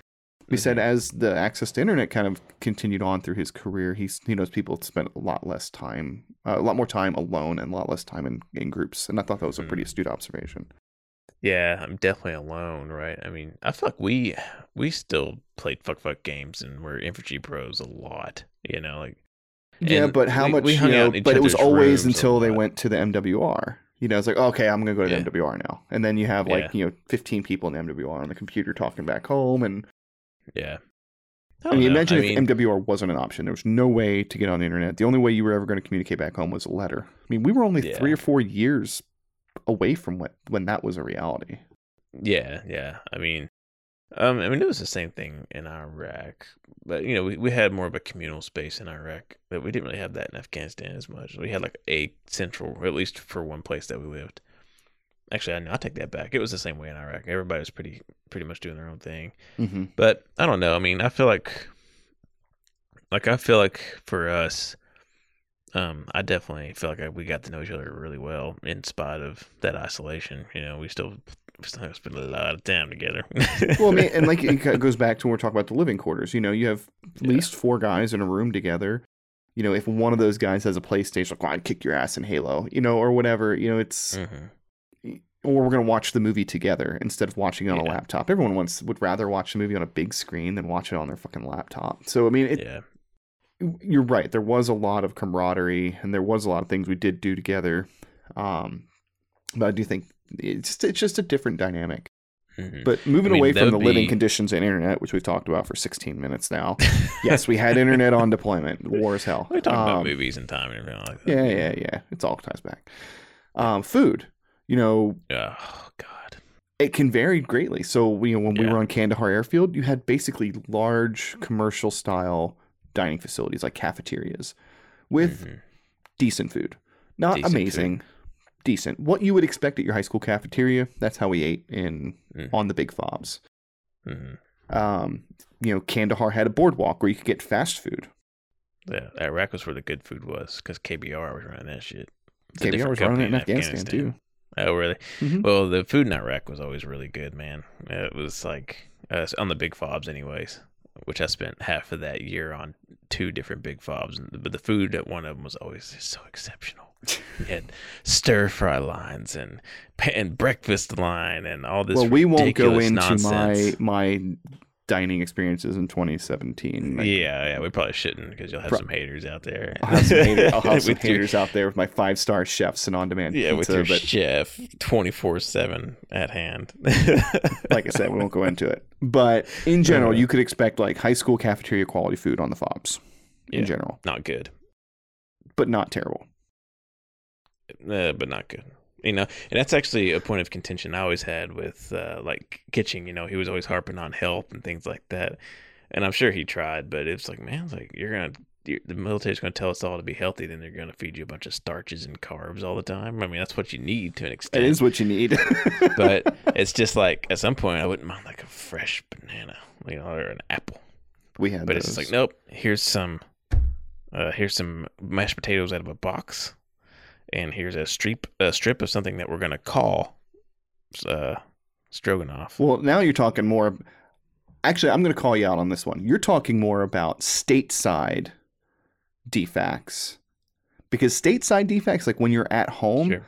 He 0.49 0.57
said 0.57 0.77
Mhm. 0.77 0.81
as 0.81 1.09
the 1.09 1.35
access 1.35 1.71
to 1.73 1.81
internet 1.81 2.09
kind 2.09 2.27
of 2.27 2.41
continued 2.59 3.01
on 3.01 3.21
through 3.21 3.35
his 3.35 3.51
career, 3.51 3.93
he's 3.93 4.19
he 4.25 4.35
knows 4.35 4.49
people 4.49 4.79
spent 4.81 5.09
a 5.15 5.19
lot 5.19 5.45
less 5.45 5.69
time, 5.69 6.23
uh, 6.45 6.55
a 6.57 6.61
lot 6.61 6.75
more 6.75 6.87
time 6.87 7.13
alone, 7.15 7.59
and 7.59 7.71
a 7.71 7.75
lot 7.75 7.89
less 7.89 8.03
time 8.03 8.25
in, 8.25 8.41
in 8.53 8.69
groups. 8.69 9.09
And 9.09 9.19
I 9.19 9.23
thought 9.23 9.39
that 9.39 9.47
was 9.47 9.59
a 9.59 9.63
pretty 9.63 9.83
Mhm. 9.83 9.87
astute 9.87 10.07
observation. 10.07 10.65
Yeah, 11.41 11.79
I'm 11.81 11.95
definitely 11.95 12.33
alone, 12.33 12.89
right? 12.89 13.17
I 13.23 13.29
mean, 13.29 13.57
I 13.63 13.71
feel 13.71 13.87
like 13.87 13.99
we 13.99 14.35
we 14.75 14.91
still 14.91 15.37
played 15.55 15.83
fuck 15.83 15.99
fuck 15.99 16.23
games 16.23 16.61
and 16.61 16.81
we're 16.81 16.99
infantry 16.99 17.39
pros 17.39 17.79
a 17.79 17.87
lot. 17.87 18.43
You 18.67 18.81
know, 18.81 18.99
like 18.99 19.17
Yeah, 19.79 20.07
but 20.07 20.27
how 20.29 20.47
we- 20.47 20.51
much? 20.51 20.63
we 20.65 20.73
you 20.75 20.87
know, 20.89 21.07
out 21.07 21.23
but 21.23 21.37
it 21.37 21.43
was 21.43 21.55
always 21.55 22.05
until 22.05 22.39
they 22.39 22.51
went 22.51 22.75
to 22.77 22.89
the 22.89 22.97
MWR. 22.97 23.77
You 23.99 24.07
know, 24.07 24.17
it's 24.17 24.27
like 24.27 24.37
okay, 24.37 24.67
I'm 24.67 24.79
gonna 24.79 24.95
go 24.95 25.03
to 25.05 25.09
Yeah. 25.09 25.19
the 25.19 25.31
MWR 25.31 25.57
now, 25.57 25.81
and 25.91 26.03
then 26.03 26.17
you 26.17 26.25
have 26.27 26.47
like 26.47 26.65
Yeah. 26.65 26.69
you 26.73 26.85
know 26.87 26.91
15 27.07 27.43
people 27.43 27.67
in 27.67 27.73
the 27.73 27.79
MWR 27.93 28.21
on 28.21 28.27
the 28.29 28.35
computer 28.35 28.73
talking 28.73 29.05
back 29.05 29.27
home, 29.27 29.63
and 29.63 29.85
Yeah. 30.55 30.77
I 31.65 31.71
mean, 31.71 31.81
know. 31.81 31.87
imagine 31.87 32.17
I 32.19 32.21
if 32.21 32.35
mean, 32.37 32.47
MWR 32.47 32.85
wasn't 32.85 33.11
an 33.11 33.17
option. 33.17 33.45
There 33.45 33.53
was 33.53 33.65
no 33.65 33.87
way 33.87 34.23
to 34.23 34.37
get 34.37 34.49
on 34.49 34.59
the 34.59 34.65
internet. 34.65 34.97
The 34.97 35.03
only 35.03 35.19
way 35.19 35.31
you 35.31 35.43
were 35.43 35.51
ever 35.51 35.65
going 35.65 35.81
to 35.81 35.85
communicate 35.85 36.17
back 36.17 36.35
home 36.35 36.51
was 36.51 36.65
a 36.65 36.71
letter. 36.71 37.05
I 37.09 37.25
mean, 37.29 37.43
we 37.43 37.51
were 37.51 37.63
only 37.65 37.81
Yeah. 37.81 37.97
three 37.97 38.13
or 38.13 38.17
four 38.17 38.39
years 38.41 39.03
away 39.67 39.95
from 39.95 40.17
what 40.19 40.35
when 40.49 40.65
that 40.65 40.83
was 40.83 40.97
a 40.97 41.03
reality. 41.03 41.59
Yeah, 42.13 42.61
yeah. 42.67 42.99
I 43.13 43.17
mean, 43.17 43.49
um, 44.17 44.39
I 44.39 44.49
mean, 44.49 44.61
it 44.61 44.67
was 44.67 44.79
the 44.79 44.85
same 44.85 45.11
thing 45.11 45.45
in 45.51 45.67
Iraq, 45.67 46.47
but 46.85 47.03
you 47.03 47.13
know, 47.13 47.23
we, 47.25 47.37
we 47.37 47.51
had 47.51 47.71
more 47.73 47.85
of 47.85 47.93
a 47.95 47.99
communal 47.99 48.41
space 48.41 48.79
in 48.79 48.87
Iraq, 48.87 49.35
but 49.49 49.61
we 49.63 49.71
didn't 49.71 49.85
really 49.87 49.99
have 49.99 50.13
that 50.13 50.29
in 50.31 50.39
Afghanistan 50.39 50.95
as 50.95 51.07
much. 51.09 51.37
We 51.37 51.49
had 51.49 51.61
like 51.61 51.77
a 51.89 52.13
central, 52.27 52.75
or 52.79 52.85
at 52.87 52.93
least 52.93 53.19
for 53.19 53.43
one 53.43 53.61
place 53.61 53.85
that 53.87 53.99
we 54.01 54.07
lived. 54.07 54.41
Actually, 55.31 55.55
I 55.55 55.59
know 55.59 55.73
I 55.73 55.77
take 55.77 55.95
that 55.95 56.11
back. 56.11 56.33
It 56.33 56.39
was 56.39 56.51
the 56.51 56.57
same 56.57 56.77
way 56.77 56.89
in 56.89 56.95
Iraq. 56.95 57.23
Everybody 57.27 57.59
was 57.59 57.69
pretty, 57.69 58.01
pretty 58.29 58.45
much 58.47 58.59
doing 58.59 58.75
their 58.77 58.87
own 58.89 58.97
thing. 58.99 59.31
Mm-hmm. 59.59 59.85
But 59.95 60.23
I 60.37 60.45
don't 60.45 60.59
know. 60.59 60.75
I 60.75 60.79
mean, 60.79 61.01
I 61.01 61.09
feel 61.09 61.27
like, 61.27 61.67
like 63.11 63.27
I 63.27 63.37
feel 63.37 63.57
like 63.57 63.79
for 64.05 64.29
us, 64.29 64.75
um, 65.73 66.05
I 66.13 66.21
definitely 66.23 66.73
feel 66.73 66.89
like 66.91 67.15
we 67.15 67.25
got 67.25 67.43
to 67.43 67.51
know 67.51 67.61
each 67.61 67.69
other 67.71 67.93
really 67.95 68.17
well 68.17 68.55
in 68.63 68.83
spite 68.83 69.21
of 69.21 69.47
that 69.61 69.75
isolation. 69.75 70.45
You 70.55 70.61
know, 70.61 70.77
we 70.79 70.87
still, 70.87 71.13
we 71.59 71.65
still 71.67 71.93
spend 71.93 72.15
a 72.15 72.21
lot 72.21 72.55
of 72.55 72.63
time 72.63 72.89
together. 72.89 73.23
Well, 73.79 73.89
I 73.89 73.95
mean, 73.95 74.09
and 74.13 74.25
like 74.27 74.43
it 74.43 74.55
goes 74.79 74.95
back 74.95 75.19
to 75.19 75.27
when 75.27 75.31
we're 75.31 75.37
talking 75.37 75.55
about 75.55 75.67
the 75.67 75.75
living 75.75 75.97
quarters. 75.97 76.33
You 76.33 76.41
know, 76.41 76.51
you 76.51 76.67
have 76.67 76.87
at 77.15 77.21
Yeah. 77.21 77.29
least 77.29 77.55
four 77.55 77.77
guys 77.77 78.13
in 78.15 78.21
a 78.21 78.25
room 78.25 78.51
together. 78.51 79.03
You 79.55 79.63
know, 79.63 79.73
if 79.73 79.87
one 79.87 80.13
of 80.13 80.19
those 80.19 80.37
guys 80.37 80.63
has 80.63 80.77
a 80.77 80.81
PlayStation, 80.81 81.31
like, 81.31 81.43
well, 81.43 81.51
I'd 81.51 81.63
kick 81.65 81.83
your 81.83 81.93
ass 81.93 82.17
in 82.17 82.23
Halo, 82.23 82.67
you 82.71 82.81
know, 82.81 82.97
or 82.97 83.11
whatever. 83.11 83.53
You 83.53 83.69
know, 83.69 83.77
it's 83.79 84.15
Mhm. 84.17 84.49
Or 85.43 85.63
we're 85.63 85.69
gonna 85.69 85.81
watch 85.83 86.11
the 86.11 86.19
movie 86.19 86.45
together 86.45 86.97
instead 87.01 87.29
of 87.29 87.37
watching 87.37 87.67
it 87.67 87.71
on 87.71 87.77
a 87.79 87.83
laptop. 87.83 88.29
Everyone 88.29 88.55
wants 88.55 88.81
would 88.83 89.01
rather 89.01 89.27
watch 89.29 89.53
the 89.53 89.59
movie 89.59 89.75
on 89.75 89.81
a 89.81 89.85
big 89.87 90.13
screen 90.13 90.55
than 90.55 90.67
watch 90.67 90.91
it 90.91 90.95
on 90.95 91.07
their 91.07 91.17
fucking 91.17 91.45
laptop. 91.45 92.07
So 92.07 92.27
I 92.27 92.29
mean, 92.29 92.45
it, 92.47 92.59
yeah, 92.59 92.81
you're 93.81 94.01
right. 94.03 94.31
There 94.31 94.41
was 94.41 94.69
a 94.69 94.73
lot 94.73 95.03
of 95.03 95.15
camaraderie, 95.15 95.97
and 96.01 96.13
there 96.13 96.21
was 96.21 96.45
a 96.45 96.49
lot 96.49 96.63
of 96.63 96.69
things 96.69 96.87
we 96.87 96.95
did 96.95 97.19
do 97.21 97.35
together. 97.35 97.87
Um, 98.35 98.83
but 99.55 99.67
I 99.67 99.71
do 99.71 99.83
think 99.83 100.05
it's 100.37 100.69
just, 100.69 100.83
it's 100.83 100.99
just 100.99 101.19
a 101.19 101.21
different 101.23 101.57
dynamic. 101.57 102.09
Mhm. 102.57 102.83
But 102.83 103.05
moving 103.05 103.31
I 103.31 103.33
mean, 103.33 103.39
away 103.41 103.53
from 103.53 103.71
the 103.71 103.77
would 103.77 103.85
living 103.85 104.07
conditions 104.09 104.51
and 104.51 104.63
internet, 104.65 105.01
which 105.01 105.13
we've 105.13 105.23
talked 105.23 105.47
about 105.47 105.65
for 105.65 105.75
16 105.75 106.19
minutes 106.19 106.51
now. 106.51 106.75
yes, 107.23 107.47
we 107.47 107.55
had 107.57 107.77
internet 107.77 108.13
on 108.13 108.29
deployment. 108.29 108.85
War 108.85 109.15
as 109.15 109.23
hell. 109.23 109.47
we 109.49 109.61
talk 109.61 109.73
about 109.73 109.97
Um, 109.99 110.03
movies 110.03 110.35
and 110.35 110.47
time 110.49 110.71
and 110.71 110.79
everything 110.79 110.99
like 111.07 111.23
that. 111.23 111.31
Yeah, 111.31 111.43
yeah, 111.45 111.73
yeah. 111.77 112.01
It's 112.11 112.23
all 112.25 112.35
ties 112.35 112.59
back. 112.61 112.89
Um, 113.55 113.81
food. 113.81 114.27
You 114.69 114.75
know, 114.75 115.15
Oh 115.31 115.87
God. 115.97 116.37
it 116.77 116.93
can 116.93 117.09
vary 117.09 117.41
greatly. 117.41 117.81
So 117.81 118.23
you 118.23 118.35
know, 118.39 118.45
when 118.45 118.53
we 118.53 118.67
were 118.71 118.77
on 118.77 118.85
Kandahar 118.85 119.29
Airfield, 119.31 119.75
you 119.75 119.81
had 119.81 120.05
basically 120.05 120.53
large 120.67 121.35
commercial 121.39 121.89
style 121.89 122.55
dining 122.93 123.17
facilities 123.17 123.63
like 123.63 123.73
cafeterias 123.73 124.53
with 125.09 125.45
Mhm. 125.47 125.59
decent 126.19 126.53
food. 126.53 126.75
Not 127.17 127.37
Decent 127.37 127.53
amazing, 127.55 128.01
decent. 128.63 128.99
What 128.99 129.23
you 129.23 129.33
would 129.33 129.43
expect 129.43 129.79
at 129.79 129.85
your 129.85 129.95
high 129.95 130.01
school 130.01 130.19
cafeteria. 130.19 130.87
That's 130.99 131.17
how 131.17 131.29
we 131.29 131.41
ate 131.43 131.65
in 131.67 132.13
Mm. 132.35 132.53
on 132.53 132.67
the 132.67 132.75
big 132.75 132.91
fobs. 132.93 133.41
Mhm. 134.05 134.37
Um, 134.69 135.23
you 135.61 135.73
know, 135.73 135.81
Kandahar 135.81 136.29
had 136.29 136.45
a 136.45 136.49
boardwalk 136.51 137.01
where 137.01 137.09
you 137.09 137.15
could 137.15 137.25
get 137.25 137.41
fast 137.41 137.79
food. 137.79 138.07
Yeah, 138.87 139.09
Iraq 139.19 139.51
was 139.51 139.65
where 139.65 139.73
the 139.73 139.81
good 139.81 140.03
food 140.03 140.25
was 140.25 140.57
because 140.57 140.77
KBR 140.77 141.33
was 141.33 141.43
running 141.45 141.65
that 141.65 141.81
shit. 141.81 142.09
It's 142.53 142.63
KBR 142.63 142.87
was 142.89 142.99
running 143.01 143.21
it 143.21 143.25
in 143.25 143.31
company 143.31 143.57
Afghanistan, 143.57 143.85
too. 143.85 144.13
Oh, 144.57 144.73
really? 144.73 144.95
Mhm. 145.19 145.43
Well, 145.43 145.69
the 145.69 145.83
food 145.83 146.07
in 146.07 146.13
Iraq 146.13 146.49
was 146.49 146.59
always 146.59 146.83
really 146.85 147.07
good, 147.07 147.33
man. 147.33 147.63
It 147.89 148.15
was 148.15 148.43
like 148.43 148.89
uh, 149.09 149.25
on 149.37 149.47
the 149.47 149.55
big 149.55 149.75
fobs, 149.75 150.07
anyways. 150.07 150.59
Which 151.05 151.21
I 151.21 151.27
spent 151.27 151.61
half 151.61 151.91
of 151.93 152.01
that 152.01 152.21
year 152.21 152.51
on 152.51 152.75
two 153.09 153.31
different 153.31 153.63
big 153.63 153.81
fobs, 153.81 154.19
but 154.19 154.51
the 154.51 154.59
food 154.59 154.93
at 154.95 155.07
one 155.07 155.23
of 155.23 155.37
them 155.37 155.43
was 155.45 155.55
always 155.55 155.95
so 155.99 156.19
exceptional. 156.27 156.93
You 157.39 157.45
had 157.45 157.71
stir 158.03 158.49
fry 158.49 158.79
lines 158.79 159.33
and 159.35 159.61
and 160.13 160.37
breakfast 160.37 160.97
line 160.97 161.45
and 161.45 161.65
all 161.65 161.85
this. 161.85 161.95
Well, 161.95 162.09
we 162.09 162.25
won't 162.25 162.53
go 162.55 162.79
into 162.79 162.91
nonsense. 162.95 163.79
my 163.79 164.17
my 164.19 164.35
dining 164.89 165.21
experiences 165.21 165.77
in 165.77 165.87
2017. 165.87 166.97
Like, 166.97 167.05
yeah, 167.07 167.13
yeah, 167.47 167.59
we 167.59 167.69
probably 167.69 167.93
shouldn't 167.93 168.31
because 168.31 168.51
you'll 168.51 168.59
have 168.59 168.69
Pro- 168.69 168.79
some 168.79 168.89
haters 168.89 169.23
out 169.25 169.43
there. 169.43 169.75
I'll 169.81 169.95
have 169.95 170.05
some, 170.07 170.17
hater, 170.17 170.49
I'll 170.53 170.59
have 170.61 170.81
some 170.83 170.93
With 170.95 171.03
your- 171.05 171.13
haters 171.13 171.33
out 171.33 171.53
there 171.53 171.67
with 171.67 171.77
my 171.77 171.85
five 171.87 172.19
star 172.19 172.43
chefs 172.45 172.87
and 172.87 172.95
on 172.95 173.07
demand 173.07 173.35
Yeah, 173.35 173.53
with 173.53 173.69
your 173.69 173.85
but 173.85 174.01
chef 174.01 174.59
twenty 174.79 175.11
four 175.11 175.39
seven 175.39 175.95
at 176.11 176.31
hand. 176.31 176.73
like 177.71 177.85
I 177.87 177.89
said, 177.91 178.09
we 178.11 178.19
won't 178.19 178.31
go 178.33 178.43
into 178.43 178.67
it. 178.67 178.85
But 179.01 179.45
in 179.65 179.83
general, 179.83 180.11
Uh. 180.11 180.15
you 180.15 180.27
could 180.27 180.39
expect 180.41 180.79
like 180.79 180.97
high 180.97 181.13
school 181.13 181.37
cafeteria 181.37 181.85
quality 181.85 182.17
food 182.17 182.39
on 182.41 182.49
the 182.49 182.55
fobs 182.57 182.99
in 183.51 183.65
general, 183.65 183.99
not 184.05 184.23
good, 184.25 184.49
but 185.55 185.69
not 185.69 185.91
terrible. 185.91 186.25
uh, 187.89 188.11
but 188.13 188.27
not 188.27 188.47
good. 188.47 188.63
You 189.03 189.13
know, 189.13 189.21
and 189.51 189.59
that's 189.59 189.73
actually 189.73 190.11
a 190.11 190.19
point 190.19 190.41
of 190.41 190.49
contention 190.49 190.95
I 190.95 191.01
always 191.01 191.21
had 191.21 191.53
with 191.53 191.93
uh, 191.93 192.21
like 192.23 192.61
Kitching. 192.71 193.07
You 193.07 193.13
know, 193.13 193.27
he 193.27 193.35
was 193.35 193.47
always 193.47 193.65
harping 193.65 193.97
on 193.97 194.11
health 194.11 194.51
and 194.51 194.63
things 194.63 194.85
like 194.85 195.03
that, 195.09 195.37
and 195.91 196.05
I'm 196.05 196.11
sure 196.11 196.31
he 196.31 196.45
tried, 196.45 196.89
but 196.89 197.07
it's 197.07 197.29
like, 197.29 197.41
man, 197.41 197.65
it's 197.65 197.73
like 197.73 197.91
you're 197.93 198.11
gonna. 198.11 198.31
You're, 198.65 198.79
the 198.85 198.93
military's 198.93 199.39
going 199.39 199.53
to 199.53 199.57
tell 199.57 199.69
us 199.69 199.83
all 199.85 199.95
to 199.95 200.03
be 200.03 200.13
healthy, 200.13 200.45
then 200.45 200.59
they're 200.59 200.69
going 200.69 200.89
to 200.89 200.93
feed 200.93 201.17
you 201.17 201.23
a 201.23 201.25
bunch 201.25 201.45
of 201.45 201.53
starches 201.53 202.05
and 202.05 202.19
carbs 202.19 202.61
all 202.61 202.75
the 202.75 202.83
time. 202.83 203.23
I 203.23 203.27
mean, 203.27 203.39
that's 203.39 203.55
what 203.55 203.71
you 203.71 203.79
need 203.79 204.17
to 204.17 204.25
an 204.25 204.33
extent. 204.33 204.63
It 204.63 204.69
is 204.69 204.81
what 204.81 204.99
you 204.99 205.05
need. 205.05 205.39
but 205.97 206.35
it's 206.55 206.73
just 206.73 206.97
like 206.97 207.25
at 207.29 207.39
some 207.39 207.55
point 207.55 207.81
I 207.81 207.85
wouldn't 207.85 208.07
mind 208.07 208.25
like 208.25 208.43
a 208.43 208.45
fresh 208.45 209.01
banana, 209.09 209.57
you 209.87 209.95
know, 209.95 210.05
or 210.07 210.19
an 210.19 210.39
apple. 210.49 210.81
we 211.39 211.51
had 211.51 211.65
But 211.65 211.77
it's 211.77 211.85
just 211.85 211.97
like, 211.97 212.11
nope. 212.11 212.33
Here's 212.47 212.83
some, 212.83 213.21
uh, 214.11 214.31
here's 214.33 214.55
some 214.55 214.87
mashed 215.01 215.37
potatoes 215.37 215.71
out 215.71 215.79
of 215.79 215.87
a 215.87 215.95
box, 215.95 216.53
and 217.33 217.53
here's 217.53 217.75
a 217.75 217.85
strip, 217.85 218.27
a 218.39 218.51
strip 218.53 218.81
of 218.81 218.89
something 218.89 219.17
that 219.17 219.29
we're 219.29 219.37
gonna 219.37 219.57
call, 219.57 220.17
uh, 221.07 221.35
stroganoff. 221.89 222.59
Well, 222.59 222.77
now 222.77 222.99
you're 222.99 223.13
talking 223.13 223.45
more. 223.45 223.77
Actually, 224.63 224.91
I'm 224.91 225.01
going 225.01 225.15
to 225.15 225.19
call 225.21 225.37
you 225.37 225.47
out 225.47 225.57
on 225.57 225.69
this 225.69 225.85
one. 225.85 226.03
You're 226.05 226.17
talking 226.17 226.59
more 226.59 226.81
about 226.81 227.21
stateside 227.21 228.31
DFACs 229.29 230.17
because 230.89 231.19
stateside 231.19 231.69
DFACs, 231.69 232.05
like 232.05 232.19
when 232.19 232.31
you're 232.33 232.47
at 232.51 232.69
home, 232.69 233.09
Sure. 233.09 233.25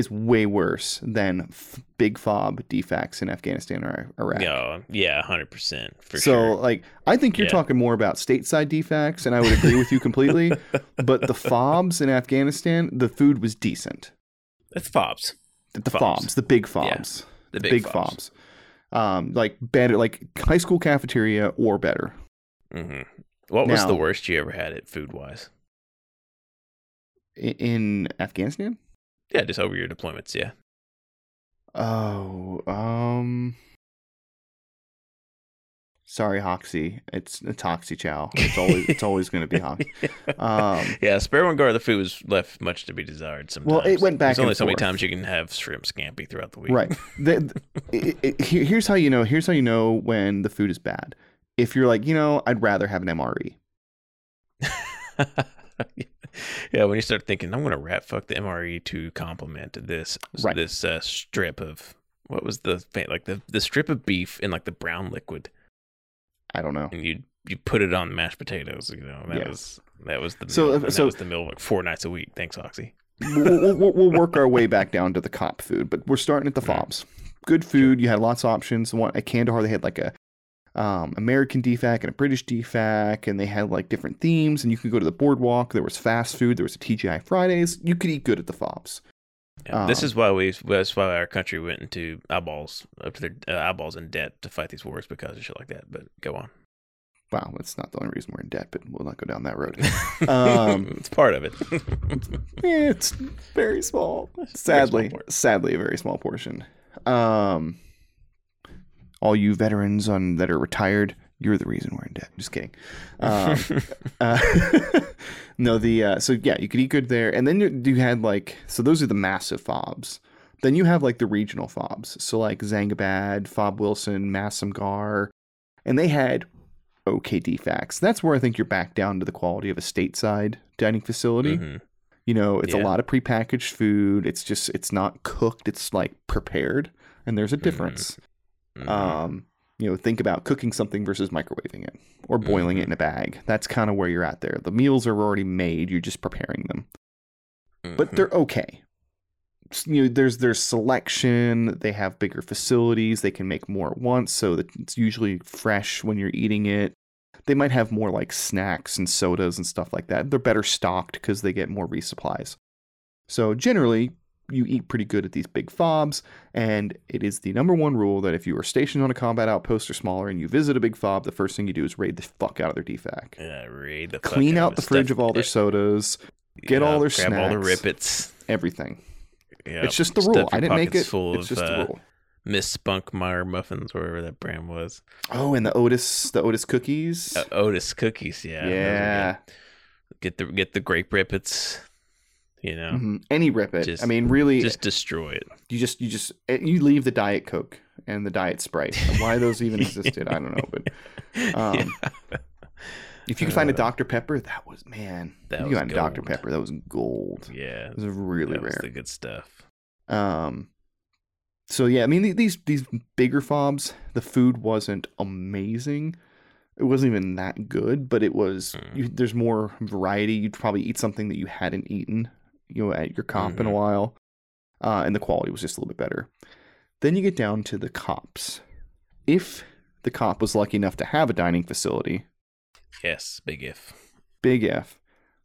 Is 0.00 0.10
way 0.10 0.46
worse 0.46 0.98
than 1.02 1.42
f- 1.50 1.80
big 1.98 2.18
fob 2.18 2.62
DFACs 2.68 3.20
in 3.22 3.28
Afghanistan 3.30 3.84
or 3.84 4.10
Iraq. 4.18 4.40
No, 4.40 4.82
yeah, 4.90 5.22
hundred 5.22 5.50
percent 5.50 5.92
for 6.02 6.16
so, 6.18 6.32
sure. 6.32 6.54
like, 6.56 6.82
I 7.06 7.16
think 7.16 7.36
you're 7.38 7.46
Yeah. 7.46 7.52
talking 7.52 7.76
more 7.76 7.92
about 7.94 8.16
stateside 8.16 8.66
DFACs, 8.68 9.26
and 9.26 9.34
I 9.34 9.40
would 9.40 9.52
agree 9.52 9.76
with 9.76 9.92
you 9.92 10.00
completely. 10.00 10.52
but 11.04 11.26
the 11.26 11.34
fobs 11.34 12.00
in 12.00 12.08
Afghanistan, 12.08 12.88
the 12.92 13.08
food 13.08 13.40
was 13.42 13.54
decent. 13.54 14.12
It's 14.74 14.88
fobs, 14.88 15.34
The, 15.74 15.80
the 15.82 15.90
Fobs. 15.90 16.00
fobs, 16.22 16.34
the 16.34 16.42
big 16.42 16.66
fobs, 16.66 17.26
the 17.52 17.60
big, 17.60 17.70
big, 17.70 17.88
fobs. 17.88 18.30
Um, 18.92 19.34
like 19.34 19.56
better, 19.60 19.96
like 19.96 20.20
high 20.38 20.58
school 20.58 20.78
cafeteria 20.78 21.48
or 21.56 21.78
better. 21.78 22.14
hmm 22.72 23.02
What 23.48 23.68
was 23.68 23.84
the 23.86 23.94
worst 23.94 24.28
you 24.28 24.38
ever 24.40 24.52
had 24.52 24.72
it 24.72 24.88
food 24.88 25.12
wise? 25.12 25.50
In 27.36 28.08
Afghanistan. 28.18 28.78
Yeah, 29.32 29.44
just 29.44 29.58
over 29.60 29.76
your 29.76 29.88
deployments. 29.88 30.34
Yeah. 30.34 30.50
Oh, 31.74 32.60
um, 32.66 33.54
sorry, 36.04 36.40
Hoxie. 36.40 37.00
It's 37.12 37.40
it's 37.42 37.62
Hoxie 37.62 37.94
Chow. 37.96 38.30
It's 38.34 38.58
always 38.58 38.88
it's 38.88 39.02
always 39.04 39.28
going 39.28 39.42
to 39.42 39.46
be 39.48 39.58
Hoxie. 39.58 39.92
Um, 40.38 40.84
yeah, 41.02 41.16
Sperwan 41.16 41.56
Ghar. 41.56 41.72
The 41.72 41.80
food 41.80 41.98
was 41.98 42.22
left 42.26 42.60
much 42.60 42.86
to 42.86 42.92
be 42.94 43.04
desired. 43.04 43.50
Sometimes. 43.50 43.72
Well, 43.72 43.80
it 43.86 44.00
went 44.00 44.18
back 44.18 44.36
There's 44.36 44.38
only 44.40 44.50
and 44.50 44.56
so 44.56 44.64
many 44.64 44.76
times 44.76 45.02
you 45.02 45.08
can 45.08 45.22
have 45.24 45.52
shrimp 45.52 45.84
scampi 45.84 46.28
throughout 46.28 46.52
the 46.52 46.60
week. 46.60 46.72
Right. 46.72 46.96
The, 47.18 47.52
it- 47.92 48.18
it- 48.22 48.40
here's 48.40 48.86
how 48.86 48.94
you 48.94 49.10
know. 49.10 49.22
Here's 49.24 49.46
how 49.46 49.52
you 49.52 49.62
know 49.62 49.92
when 49.92 50.42
the 50.42 50.48
food 50.50 50.70
is 50.70 50.78
bad. 50.78 51.14
If 51.56 51.76
you're 51.76 51.86
like, 51.86 52.06
you 52.06 52.14
know, 52.14 52.42
I'd 52.46 52.62
rather 52.62 52.86
have 52.86 53.02
an. 53.02 53.08
MRE. 53.08 53.54
yeah, 55.96 56.04
when 56.72 56.94
you 56.94 57.00
start 57.02 57.26
thinking, 57.26 57.52
I'm 57.54 57.60
going 57.60 57.72
to 57.72 57.76
rat 57.78 58.04
fuck 58.04 58.26
the 58.26 58.34
MRE 58.36 58.82
to 58.84 59.10
complement 59.12 59.86
this 59.86 60.18
Right. 60.42 60.56
this 60.56 60.84
uh, 60.84 61.00
strip 61.00 61.60
of 61.60 61.94
what 62.26 62.44
was 62.44 62.60
the 62.60 62.84
like 63.08 63.24
the 63.24 63.40
the 63.48 63.60
strip 63.60 63.88
of 63.88 64.04
beef 64.06 64.38
in 64.40 64.50
like 64.50 64.64
the 64.64 64.72
brown 64.72 65.10
liquid, 65.10 65.50
I 66.54 66.62
don't 66.62 66.74
know. 66.74 66.88
and 66.92 67.04
you 67.04 67.22
you 67.48 67.56
put 67.56 67.80
it 67.82 67.94
on 67.94 68.14
mashed 68.14 68.38
potatoes. 68.38 68.90
You 68.90 69.02
know 69.02 69.24
that 69.28 69.36
Yeah. 69.38 69.48
was 69.48 69.80
that 70.06 70.20
was 70.20 70.34
the 70.36 70.48
So, 70.48 70.78
meal, 70.78 70.90
so- 70.90 71.02
that 71.02 71.06
was 71.06 71.14
the 71.16 71.24
meal 71.24 71.44
like 71.46 71.58
four 71.60 71.82
nights 71.82 72.04
a 72.04 72.10
week. 72.10 72.30
Thanks, 72.36 72.56
Oxy. 72.58 72.94
we'll, 73.20 73.76
we'll, 73.76 73.92
we'll 73.92 74.10
work 74.12 74.36
our 74.36 74.48
way 74.48 74.66
back 74.66 74.92
down 74.92 75.12
to 75.14 75.20
the 75.20 75.28
cop 75.28 75.60
food, 75.60 75.90
but 75.90 76.06
we're 76.06 76.16
starting 76.16 76.46
at 76.46 76.54
the 76.54 76.62
fobs. 76.72 77.04
Good 77.46 77.64
food. 77.64 78.00
You 78.00 78.08
had 78.08 78.18
lots 78.18 78.44
of 78.44 78.50
options. 78.50 78.92
One 78.94 79.10
at 79.14 79.26
Kandahar, 79.26 79.62
they 79.62 79.68
had 79.68 79.82
like 79.82 79.98
a 79.98 80.12
um, 80.74 81.14
American 81.16 81.62
DFAC 81.62 82.00
and 82.00 82.08
a 82.10 82.12
British 82.12 82.44
DFAC, 82.44 83.26
and 83.26 83.38
they 83.40 83.46
had 83.46 83.70
like 83.70 83.88
different 83.88 84.20
themes. 84.20 84.62
And 84.62 84.70
you 84.70 84.78
could 84.78 84.90
go 84.90 84.98
to 84.98 85.04
the 85.04 85.12
boardwalk. 85.12 85.72
There 85.72 85.82
was 85.82 85.96
fast 85.96 86.36
food. 86.36 86.56
There 86.56 86.64
was 86.64 86.76
a 86.76 86.78
TGI 86.78 87.22
Fridays. 87.22 87.78
You 87.82 87.94
could 87.96 88.10
eat 88.10 88.24
good 88.24 88.38
at 88.38 88.46
the 88.46 88.52
fobs. 88.52 89.00
Yeah, 89.66 89.86
this 89.86 90.00
Um, 90.02 90.06
is 90.06 90.14
why 90.14 90.30
we. 90.32 90.52
That's 90.64 90.96
why 90.96 91.16
our 91.16 91.26
country 91.26 91.58
went 91.58 91.80
into 91.80 92.20
eyeballs 92.30 92.86
up 93.02 93.14
to 93.14 93.20
their 93.20 93.34
uh, 93.48 93.60
eyeballs 93.68 93.96
in 93.96 94.08
debt 94.08 94.40
to 94.42 94.48
fight 94.48 94.70
these 94.70 94.84
wars 94.84 95.06
because 95.06 95.36
of 95.36 95.44
shit 95.44 95.58
like 95.58 95.68
that. 95.68 95.90
But 95.90 96.04
go 96.20 96.34
on. 96.34 96.48
Wow, 97.32 97.52
that's 97.56 97.78
not 97.78 97.92
the 97.92 98.00
only 98.00 98.10
reason 98.16 98.32
we're 98.34 98.40
in 98.42 98.48
debt, 98.48 98.68
but 98.72 98.82
we'll 98.90 99.06
not 99.06 99.16
go 99.16 99.24
down 99.32 99.44
that 99.44 99.56
road. 99.58 99.78
Um, 100.28 100.88
it's 100.98 101.08
part 101.08 101.34
of 101.34 101.44
it. 101.44 101.52
It's 102.64 103.12
very 103.54 103.82
small. 103.82 104.28
Very 104.34 104.48
Sadly, 104.54 105.08
small 105.10 105.20
sadly, 105.28 105.74
a 105.74 105.78
very 105.78 105.96
small 105.96 106.18
portion. 106.18 106.64
Um, 107.06 107.78
all 109.20 109.36
you 109.36 109.54
veterans 109.54 110.08
on 110.08 110.36
that 110.36 110.50
are 110.50 110.58
retired, 110.58 111.14
you're 111.38 111.58
the 111.58 111.66
reason 111.66 111.96
we're 111.96 112.06
in 112.06 112.12
debt. 112.14 112.30
Just 112.36 112.52
kidding. 112.52 112.70
Um, 113.20 113.58
uh, 114.20 114.38
no, 115.58 115.78
the 115.78 116.04
uh, 116.04 116.18
so 116.18 116.36
yeah, 116.42 116.56
you 116.60 116.68
could 116.68 116.80
eat 116.80 116.88
good 116.90 117.08
there, 117.08 117.34
and 117.34 117.46
then 117.46 117.60
you, 117.60 117.82
you 117.84 117.96
had 117.96 118.22
like 118.22 118.56
so 118.66 118.82
those 118.82 119.02
are 119.02 119.06
the 119.06 119.14
massive 119.14 119.60
fobs. 119.60 120.20
Then 120.62 120.74
you 120.74 120.84
have 120.84 121.02
like 121.02 121.18
the 121.18 121.26
regional 121.26 121.68
fobs, 121.68 122.22
so 122.22 122.38
like 122.38 122.58
Zangabad, 122.58 123.48
Fob 123.48 123.80
Wilson, 123.80 124.30
Masum 124.30 124.74
Ghar, 124.74 125.30
and 125.86 125.98
they 125.98 126.08
had 126.08 126.44
okay 127.06 127.40
DFACs. 127.40 127.98
That's 127.98 128.22
where 128.22 128.36
I 128.36 128.38
think 128.38 128.58
you're 128.58 128.66
back 128.66 128.94
down 128.94 129.18
to 129.20 129.24
the 129.24 129.32
quality 129.32 129.70
of 129.70 129.78
a 129.78 129.82
stateside 129.82 130.56
dining 130.76 131.00
facility. 131.00 131.56
Mhm. 131.56 131.80
You 132.26 132.34
know, 132.34 132.60
it's 132.60 132.74
a 132.74 132.78
lot 132.78 133.00
of 133.00 133.06
prepackaged 133.06 133.72
food. 133.72 134.26
It's 134.26 134.44
just 134.44 134.68
it's 134.70 134.92
not 134.92 135.22
cooked. 135.22 135.66
It's 135.66 135.94
like 135.94 136.12
prepared, 136.26 136.90
and 137.24 137.36
there's 137.38 137.54
a 137.54 137.56
difference. 137.56 138.18
Mhm. 138.76 138.88
Um, 138.88 139.46
you 139.78 139.88
know, 139.88 139.96
think 139.96 140.20
about 140.20 140.44
cooking 140.44 140.72
something 140.72 141.04
versus 141.04 141.30
microwaving 141.30 141.84
it 141.84 141.98
or 142.28 142.38
boiling 142.38 142.78
it 142.78 142.86
in 142.86 142.92
a 142.92 142.96
bag. 142.96 143.38
That's 143.46 143.66
kind 143.66 143.88
of 143.90 143.96
where 143.96 144.08
you're 144.08 144.24
at 144.24 144.40
there. 144.42 144.60
The 144.62 144.70
meals 144.70 145.06
are 145.06 145.18
already 145.18 145.44
made. 145.44 145.90
You're 145.90 146.00
just 146.00 146.20
preparing 146.20 146.66
them, 146.68 146.86
but 147.96 148.10
Mhm. 148.10 148.16
they're 148.16 148.28
okay. 148.28 148.82
You 149.86 150.02
know, 150.02 150.08
there's 150.08 150.38
there's 150.38 150.62
selection. 150.62 151.78
They 151.80 151.92
have 151.92 152.18
bigger 152.18 152.42
facilities. 152.42 153.22
They 153.22 153.30
can 153.30 153.46
make 153.48 153.68
more 153.68 153.92
at 153.92 153.98
once, 153.98 154.32
so 154.32 154.56
that 154.56 154.74
it's 154.76 154.98
usually 154.98 155.38
fresh 155.44 156.02
when 156.02 156.18
you're 156.18 156.30
eating 156.34 156.66
it. 156.66 156.92
They 157.46 157.54
might 157.54 157.70
have 157.70 157.92
more 157.92 158.10
like 158.10 158.32
snacks 158.32 158.98
and 158.98 159.08
sodas 159.08 159.56
and 159.56 159.66
stuff 159.66 159.92
like 159.92 160.08
that. 160.08 160.30
They're 160.30 160.38
better 160.38 160.62
stocked 160.62 161.12
because 161.14 161.42
they 161.42 161.52
get 161.52 161.68
more 161.68 161.86
resupplies. 161.88 162.56
So 163.28 163.54
generally, 163.54 164.10
you 164.50 164.64
eat 164.66 164.88
pretty 164.88 165.04
good 165.04 165.24
at 165.24 165.32
these 165.32 165.46
big 165.46 165.70
fobs, 165.70 166.22
and 166.54 166.96
it 167.08 167.22
is 167.22 167.40
the 167.40 167.52
number 167.52 167.74
one 167.74 167.96
rule 167.96 168.20
that 168.20 168.34
if 168.34 168.46
you 168.46 168.56
are 168.58 168.62
stationed 168.62 169.02
on 169.04 169.10
a 169.10 169.14
combat 169.14 169.48
outpost 169.48 169.88
or 169.90 169.94
smaller 169.94 170.28
and 170.28 170.40
you 170.40 170.48
visit 170.48 170.76
a 170.76 170.80
big 170.80 170.96
fob, 170.96 171.24
the 171.24 171.32
first 171.32 171.56
thing 171.56 171.66
you 171.66 171.72
do 171.72 171.84
is 171.84 171.98
raid 171.98 172.16
the 172.16 172.22
fuck 172.22 172.60
out 172.60 172.70
of 172.70 172.74
their 172.74 172.84
DFAC. 172.84 173.38
Yeah, 173.38 173.64
raid 173.66 174.10
the 174.10 174.18
Clean 174.18 174.56
out 174.56 174.76
the 174.76 174.82
stuff. 174.82 174.88
fridge 174.88 175.10
of 175.10 175.20
all 175.20 175.32
their 175.32 175.42
Yeah, 175.42 175.48
sodas, 175.48 176.18
get 176.62 176.82
all 176.82 177.00
their 177.00 177.10
grab 177.10 177.32
all 177.32 177.48
the 177.48 177.64
snacks. 177.64 177.66
Rip 177.84 177.86
Its. 177.86 178.32
everything. 178.48 179.02
Yeah, 179.66 179.84
it's 179.84 179.96
just 179.96 180.14
the 180.14 180.22
rule. 180.22 180.48
I 180.52 180.60
didn't 180.60 180.76
make 180.76 180.94
it. 180.94 181.04
Full 181.04 181.34
It's 181.34 181.50
of, 181.50 181.56
just 181.58 181.66
the 181.66 181.80
uh, 181.80 181.84
rule. 181.84 182.00
Miss 182.46 182.74
Spunkmeyer 182.74 183.46
muffins, 183.46 183.92
whatever 183.92 184.22
that 184.22 184.40
brand 184.40 184.68
was. 184.68 185.02
Oh, 185.30 185.52
and 185.54 185.66
the 185.66 185.72
Otis, 185.74 186.30
the 186.30 186.42
Otis 186.42 186.64
cookies. 186.64 187.36
Uh, 187.36 187.44
Otis 187.52 187.92
cookies, 187.92 188.44
yeah. 188.44 188.66
yeah. 188.66 189.36
Get 190.22 190.38
the 190.38 190.46
get 190.46 190.72
the 190.72 190.80
grape 190.80 191.12
Rip 191.12 191.32
Its. 191.34 191.78
You 192.62 192.76
know, 192.76 192.92
Mhm. 192.92 193.22
Any 193.30 193.50
Rip 193.50 193.74
It. 193.74 193.84
Just- 193.84 194.02
I 194.02 194.06
mean, 194.06 194.28
really, 194.28 194.60
just 194.60 194.80
destroy 194.82 195.30
it. 195.30 195.48
you 195.70 195.78
just 195.78 196.00
you 196.00 196.08
just 196.08 196.32
eh, 196.48 196.58
you 196.60 196.82
leave 196.82 197.04
the 197.04 197.10
Diet 197.10 197.46
Coke 197.46 197.80
and 198.06 198.26
the 198.26 198.30
Diet 198.30 198.60
Sprite. 198.60 198.94
Why 199.18 199.38
those 199.38 199.62
even 199.62 199.80
existed, 199.86 200.28
I 200.28 200.34
don't 200.38 200.56
know. 200.56 200.68
But 200.70 201.54
um, 201.54 201.92
if 203.26 203.40
you 203.40 203.46
could 203.46 203.54
find 203.54 203.70
a 203.70 203.72
Uh, 203.72 203.76
Dr 203.76 204.04
Pepper, 204.04 204.40
that 204.40 204.66
was 204.66 204.84
man. 204.86 205.34
that 205.48 205.60
you 205.60 205.66
was 205.68 205.78
find 205.78 205.90
a 205.90 205.94
Dr. 205.94 206.22
Pepper, 206.22 206.50
that 206.50 206.60
was 206.60 206.72
gold. 206.88 207.48
yeah, 207.52 207.90
It 207.90 207.96
was 207.96 208.04
really 208.06 208.52
that 208.54 208.62
was 208.62 208.72
rare. 208.74 208.80
the 208.82 208.90
good 208.90 209.08
stuff. 209.08 209.62
Um, 210.08 210.68
so 211.68 211.86
yeah, 211.86 212.02
I 212.02 212.06
mean 212.08 212.34
these 212.36 212.58
these 212.66 212.84
bigger 213.16 213.40
fobs, 213.40 213.94
the 214.14 214.20
food 214.20 214.58
wasn't 214.58 215.06
amazing. 215.18 216.16
It 216.76 216.84
wasn't 216.84 217.12
even 217.12 217.34
that 217.36 217.68
good, 217.68 218.08
but 218.08 218.22
it 218.22 218.34
was. 218.34 218.74
Mm. 218.78 218.96
You, 218.96 219.08
there's 219.08 219.34
more 219.34 219.70
variety. 219.80 220.32
You'd 220.34 220.54
probably 220.54 220.82
eat 220.82 220.98
something 220.98 221.28
that 221.28 221.36
you 221.38 221.46
hadn't 221.46 221.90
eaten, 221.90 222.28
you 222.74 222.86
know, 222.86 222.92
at 222.92 223.16
your 223.16 223.24
comp 223.24 223.60
in 223.60 223.66
a 223.66 223.70
Mhm. 223.70 223.74
while, 223.74 224.16
uh, 224.80 225.02
and 225.04 225.14
the 225.14 225.20
quality 225.20 225.50
was 225.50 225.60
just 225.60 225.76
a 225.76 225.80
little 225.80 225.88
bit 225.88 225.96
better. 225.96 226.28
Then 227.00 227.16
you 227.16 227.22
get 227.22 227.36
down 227.36 227.62
to 227.64 227.78
the 227.78 227.88
cops. 227.88 228.60
If 229.26 229.64
the 230.02 230.10
cop 230.10 230.40
was 230.40 230.54
lucky 230.54 230.76
enough 230.76 230.96
to 230.96 231.04
have 231.06 231.30
a 231.30 231.34
dining 231.34 231.62
facility, 231.64 232.26
Yes, 233.02 233.40
big 233.44 233.62
if. 233.62 233.92
big 234.42 234.62
if, 234.64 234.98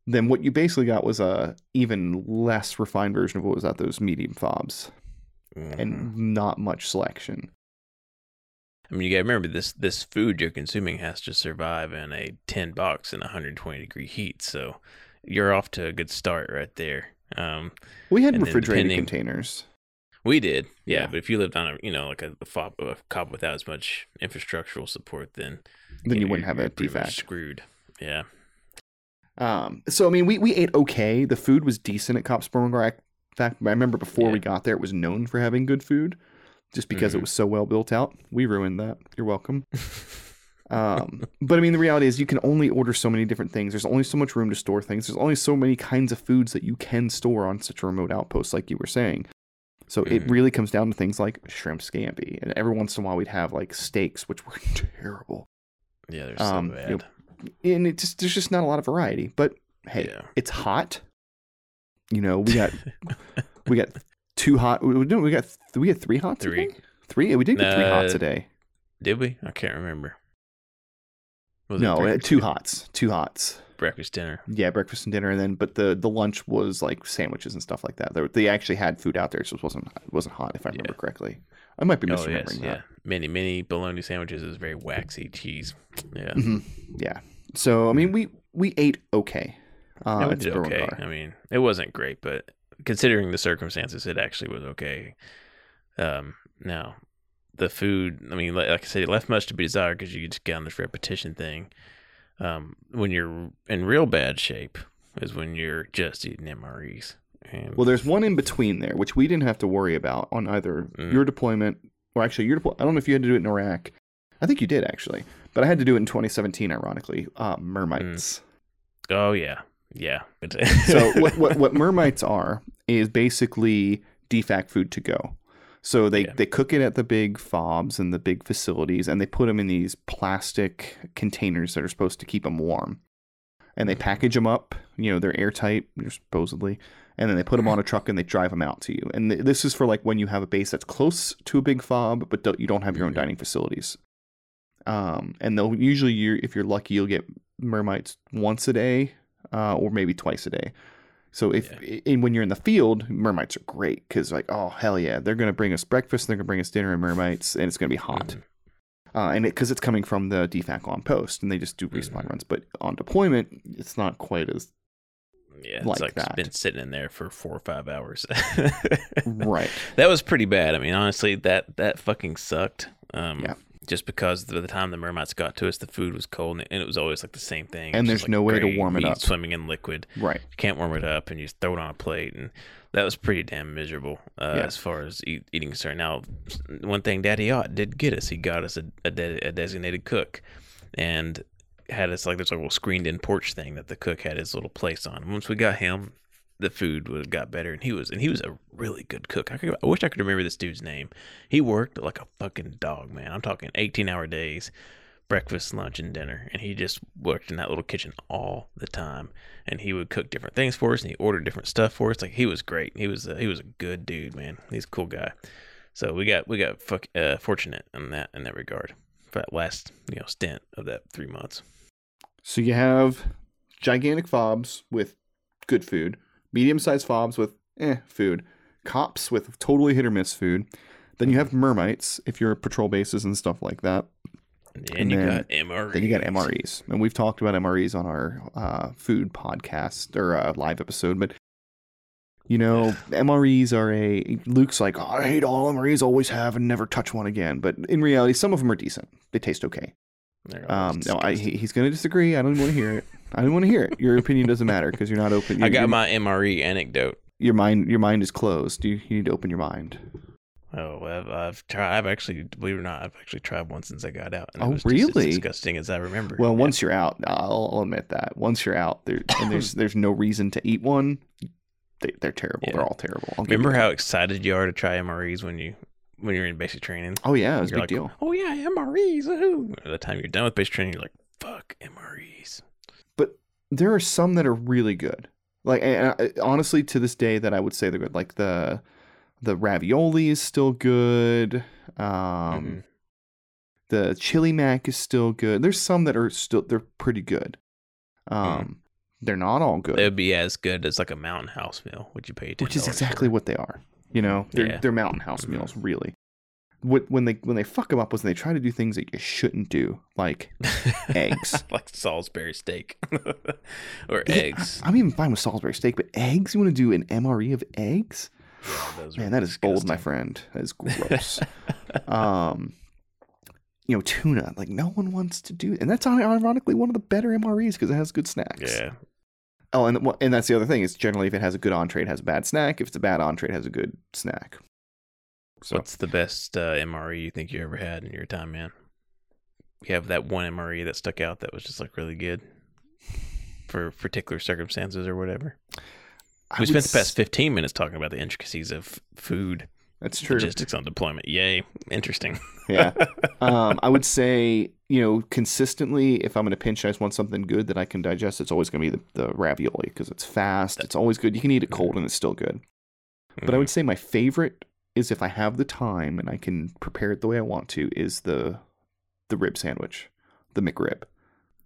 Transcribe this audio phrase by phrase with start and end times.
[0.07, 3.77] then what you basically got was a even less refined version of what was at
[3.77, 4.91] those medium fobs,
[5.55, 5.79] Mhm.
[5.79, 7.51] and not much selection.
[8.91, 12.37] I mean, you gotta remember this: this food you're consuming has to survive in a
[12.45, 14.41] tin box in 120 degree heat.
[14.41, 14.79] So
[15.23, 17.14] you're off to a good start right there.
[17.37, 17.71] Um,
[18.09, 19.65] We had refrigerated containers.
[20.23, 21.07] we did, yeah, Yeah.
[21.07, 23.53] But if you lived on a, you know, like a, a, fob, a cop without
[23.55, 25.59] as much infrastructural support, then
[26.03, 27.63] Then you know, wouldn't have a much Screwed.
[27.99, 28.23] Yeah.
[29.37, 31.25] Um, so I mean, we, we ate okay.
[31.25, 32.85] The food was decent at COP Sperwan Ghar.
[32.87, 32.93] In
[33.35, 36.15] fact, I remember before we got there, it was known for having good food,
[36.73, 37.21] just because it Mhm.
[37.21, 38.15] was so well built out.
[38.31, 38.97] We ruined that.
[39.17, 39.65] You're welcome.
[40.71, 43.73] Um, but I mean, the reality is you can only order so many different things.
[43.73, 45.07] There's only so much room to store things.
[45.07, 48.11] There's only so many kinds of foods that you can store on such a remote
[48.11, 49.27] outpost, like you were saying.
[49.87, 50.31] So it Mhm.
[50.31, 53.27] really comes down to things like shrimp scampi, and every once in a while we'd
[53.27, 54.53] have like steaks, which were
[54.99, 55.45] terrible.
[56.09, 57.05] yeah, they're Um, so you bad.
[57.63, 59.31] And it just there's just not a lot of variety.
[59.35, 59.53] But
[59.87, 60.21] hey, Yeah.
[60.35, 61.01] it's hot.
[62.09, 62.71] You know, we got
[63.67, 63.89] we got
[64.35, 64.83] two hot.
[64.83, 66.43] We, we, we got we got three hots.
[66.43, 66.67] Three.
[66.67, 66.79] today?
[67.07, 67.35] Three.
[67.35, 68.47] We did get three Uh, a day.
[69.03, 69.37] Did we?
[69.43, 70.15] I can't remember.
[71.69, 72.89] It No, uh, two hots.
[72.93, 73.59] Two hots.
[73.77, 74.39] breakfast dinner.
[74.47, 77.83] Yeah, breakfast and dinner, and then but the the lunch was like sandwiches and stuff
[77.83, 78.13] like that.
[78.13, 80.69] They, they actually had food out there, so it wasn't it wasn't hot if I
[80.69, 80.97] remember Yeah.
[80.99, 81.39] correctly.
[81.79, 82.63] I might be Oh misremembering yes, that.
[82.63, 82.81] yeah.
[83.03, 85.73] Many many bologna sandwiches is very waxy cheese.
[86.15, 86.33] Yeah.
[86.33, 86.57] hmm
[86.97, 87.19] Yeah.
[87.53, 89.57] So I mean, we we ate okay.
[90.05, 90.87] Uh, we did okay.
[90.99, 92.51] I mean, it wasn't great, but
[92.85, 95.15] considering the circumstances, it actually was okay.
[95.97, 96.95] Um, now
[97.57, 100.13] the food, I mean, like, like I said, it left much to be desired because
[100.15, 101.67] you just get on this repetition thing.
[102.39, 104.77] Um, when you're in real bad shape
[105.21, 107.15] is when you're just eating MREs.
[107.51, 110.47] And Well, there's one in between there, which we didn't have to worry about on
[110.47, 111.13] either Mm.
[111.13, 111.77] your deployment
[112.13, 112.81] or actually your deployment.
[112.81, 113.91] I don't know if you had to do it in Iraq.
[114.41, 116.71] I think you did actually, but I had to do it in 2017.
[116.71, 118.41] Ironically, uh, mermites.
[119.09, 119.61] oh yeah,
[119.93, 120.23] yeah.
[120.87, 125.35] so what, what what mermites are is basically DFAC food to go.
[125.85, 126.33] So they, Yeah.
[126.35, 129.59] they cook it at the big fobs and the big facilities, and they put them
[129.59, 133.01] in these plastic containers that are supposed to keep them warm.
[133.77, 134.73] And they package them up.
[134.97, 136.79] You know, they're airtight, supposedly.
[137.17, 139.09] And then they put them on a truck and they drive them out to you.
[139.13, 141.61] And th- this is for like when you have a base that's close to a
[141.61, 143.15] big fob, but don't, you don't have your own Mhm.
[143.17, 143.97] dining facilities.
[144.87, 147.25] Um, and they'll usually, you if you're lucky, you'll get
[147.61, 149.13] mermites once a day,
[149.53, 150.73] uh, or maybe twice a day.
[151.35, 151.69] So if
[152.05, 155.35] and when you're in the field, mermites are great because like oh hell yeah, they're
[155.35, 157.97] gonna bring us breakfast, they're gonna bring us dinner and mermites, and it's gonna be
[157.97, 158.27] hot.
[158.29, 158.43] Mhm.
[159.13, 162.23] Uh, and because it's coming from the DFAC on post, and they just do resupply
[162.23, 162.29] Mhm.
[162.29, 162.43] runs.
[162.45, 164.71] But on deployment, it's not quite as
[165.61, 166.25] Yeah, it's like like, that.
[166.27, 168.25] it's been sitting in there for four or five hours.
[169.25, 169.69] right.
[169.97, 170.73] That was pretty bad.
[170.73, 172.87] I mean, honestly, that that fucking sucked.
[173.13, 173.55] Um, Yeah.
[173.85, 176.81] Just because by the time the mermites got to us, the food was cold, and
[176.81, 177.93] it, was always like the same thing.
[177.95, 179.19] And there's just, no way to warm it up.
[179.19, 180.41] Swimming in liquid, Right.
[180.41, 182.49] you can't warm it up, and you just throw it on a plate, and
[182.91, 184.63] that was pretty damn miserable uh, Yeah.
[184.65, 185.97] as far as eat, eating concerned.
[185.97, 186.21] Now,
[186.81, 190.05] one thing Daddy Ott did get us, he got us a, a, de- a designated
[190.05, 190.41] cook,
[190.95, 191.43] and
[191.89, 195.05] had us like this little screened-in porch thing that the cook had his little place
[195.05, 195.23] on.
[195.23, 196.13] And once we got him,
[196.59, 199.51] the food got better, and he was and he was a really good cook.
[199.51, 201.09] I, could, I wish I could remember this dude's name.
[201.49, 203.31] He worked like a fucking dog, man.
[203.31, 204.71] I'm talking 18-hour days,
[205.27, 209.29] breakfast, lunch, and dinner, and he just worked in that little kitchen all the time.
[209.67, 212.21] And he would cook different things for us, and he ordered different stuff for us.
[212.21, 212.93] Like he was great.
[212.95, 214.57] He was a, he was a good dude, man.
[214.69, 215.31] He's a cool guy.
[215.93, 218.93] So we got we got fuck, uh, fortunate in that in that regard
[219.25, 221.61] for that last you know stint of that three months.
[222.43, 223.25] So you have
[223.81, 225.15] gigantic fobs with
[225.67, 226.17] good food,
[226.55, 228.43] medium sized fobs with eh food,
[228.85, 230.65] cops with totally hit or miss food.
[231.19, 234.05] Then you have mermites if you're patrol bases and stuff like that.
[234.73, 235.93] And, And you then- got MREs.
[235.93, 240.35] Then you got MREs, and we've talked about MREs on our uh, food podcast or
[240.35, 241.19] uh, live episode.
[241.19, 241.31] But
[242.47, 246.67] you know, MREs are a Luke's like oh, I hate all MREs, always have, and
[246.67, 247.59] never touch one again.
[247.59, 249.07] But in reality, some of them are decent.
[249.31, 249.93] They taste okay.
[250.67, 252.35] Um, no, I, he, he's going to disagree.
[252.35, 253.05] I don't even want to hear it.
[253.35, 253.99] I don't want to hear it.
[253.99, 255.61] Your opinion doesn't matter because you're not open.
[255.63, 257.19] I got my MRE anecdote.
[257.39, 257.89] your mind.
[257.89, 258.83] Your mind is closed.
[258.85, 259.97] You, you need to open your mind.
[260.73, 261.97] Oh, I've, I've tried.
[261.97, 264.49] I've actually, believe it or not, I've actually tried one since I got out.
[264.53, 265.25] And Oh, it was just as really?
[265.27, 266.35] disgusting as I remember.
[266.37, 266.57] Well, Yeah.
[266.57, 268.35] once you're out, I'll, I'll admit that.
[268.35, 271.19] Once you're out, there and there's there's no reason to eat one.
[272.01, 272.59] They, they're terrible.
[272.67, 272.73] Yeah.
[272.73, 273.33] They're all terrible.
[273.37, 275.75] I'll remember how excited you are to try MREs when you
[276.19, 277.15] when you're in basic training.
[277.23, 278.11] Oh yeah, it was a big like, deal.
[278.21, 279.25] Oh yeah, MREs.
[279.27, 279.81] Woohoo.
[279.83, 282.61] By the time you're done with basic training, you're like, fuck MREs.
[283.77, 285.27] There are some that are really good.
[285.63, 288.15] Like I, honestly, to this day, that I would say they're good.
[288.15, 288.81] Like the
[289.41, 291.63] the ravioli is still good.
[291.97, 292.83] Um, Mhm.
[293.89, 295.61] the chili mac is still good.
[295.61, 297.57] There's some that are still they're pretty good.
[298.27, 298.79] Um,
[299.21, 302.09] they're not all good, It would be as good as like a mountain house meal.
[302.13, 302.89] Would you pay $10 which is for?
[302.91, 303.81] exactly what they are.
[304.11, 304.77] You know, they're Yeah.
[304.79, 306.13] they're mountain house meals, really.
[306.85, 308.95] What when they when they fuck them up was when they try to do things
[308.95, 310.51] that you shouldn't do, like
[311.15, 311.63] eggs.
[311.71, 312.97] like Salisbury steak
[314.09, 314.81] or Yeah, eggs.
[314.83, 316.53] I, am even fine with Salisbury steak, but eggs?
[316.53, 318.29] You want to do an MRE of eggs?
[318.97, 320.39] Yeah, Man, that is bold, my friend.
[320.53, 321.39] That is gross.
[322.07, 322.73] um,
[323.87, 324.53] you know, tuna.
[324.57, 327.89] Like no one wants to do, and that's ironically one of the better MREs because
[327.89, 328.77] it has good snacks.
[328.79, 328.91] Yeah.
[329.73, 332.03] Oh, and and that's the other thing is generally if it has a good entree,
[332.03, 332.79] it has a bad snack.
[332.79, 334.57] If it's a bad entree, it has a good snack.
[335.65, 338.71] So What's the best uh, MRE you think you ever had in your time, man?
[339.83, 342.41] You have that one MRE that stuck out that was just like really good
[343.67, 345.57] for particular circumstances or whatever.
[346.51, 349.67] I We spent the past 15 minutes talking about the intricacies of food
[350.01, 350.35] That's true.
[350.35, 351.27] logistics on deployment.
[351.27, 352.39] Yay, interesting.
[352.69, 352.93] Yeah.
[353.41, 357.15] um, I would say, you know, consistently, if I'm going to pinch, I just want
[357.15, 358.39] something good that I can digest.
[358.39, 360.83] It's always going to be the, the ravioli because it's fast.
[360.83, 361.33] It's always good.
[361.35, 362.59] You can eat it cold and it's still good.
[363.43, 364.63] But I would say my favorite
[364.95, 367.67] is if I have the time and I can prepare it the way I want
[367.69, 368.59] to is the
[369.29, 370.09] the rib sandwich,
[370.53, 371.03] the McRib.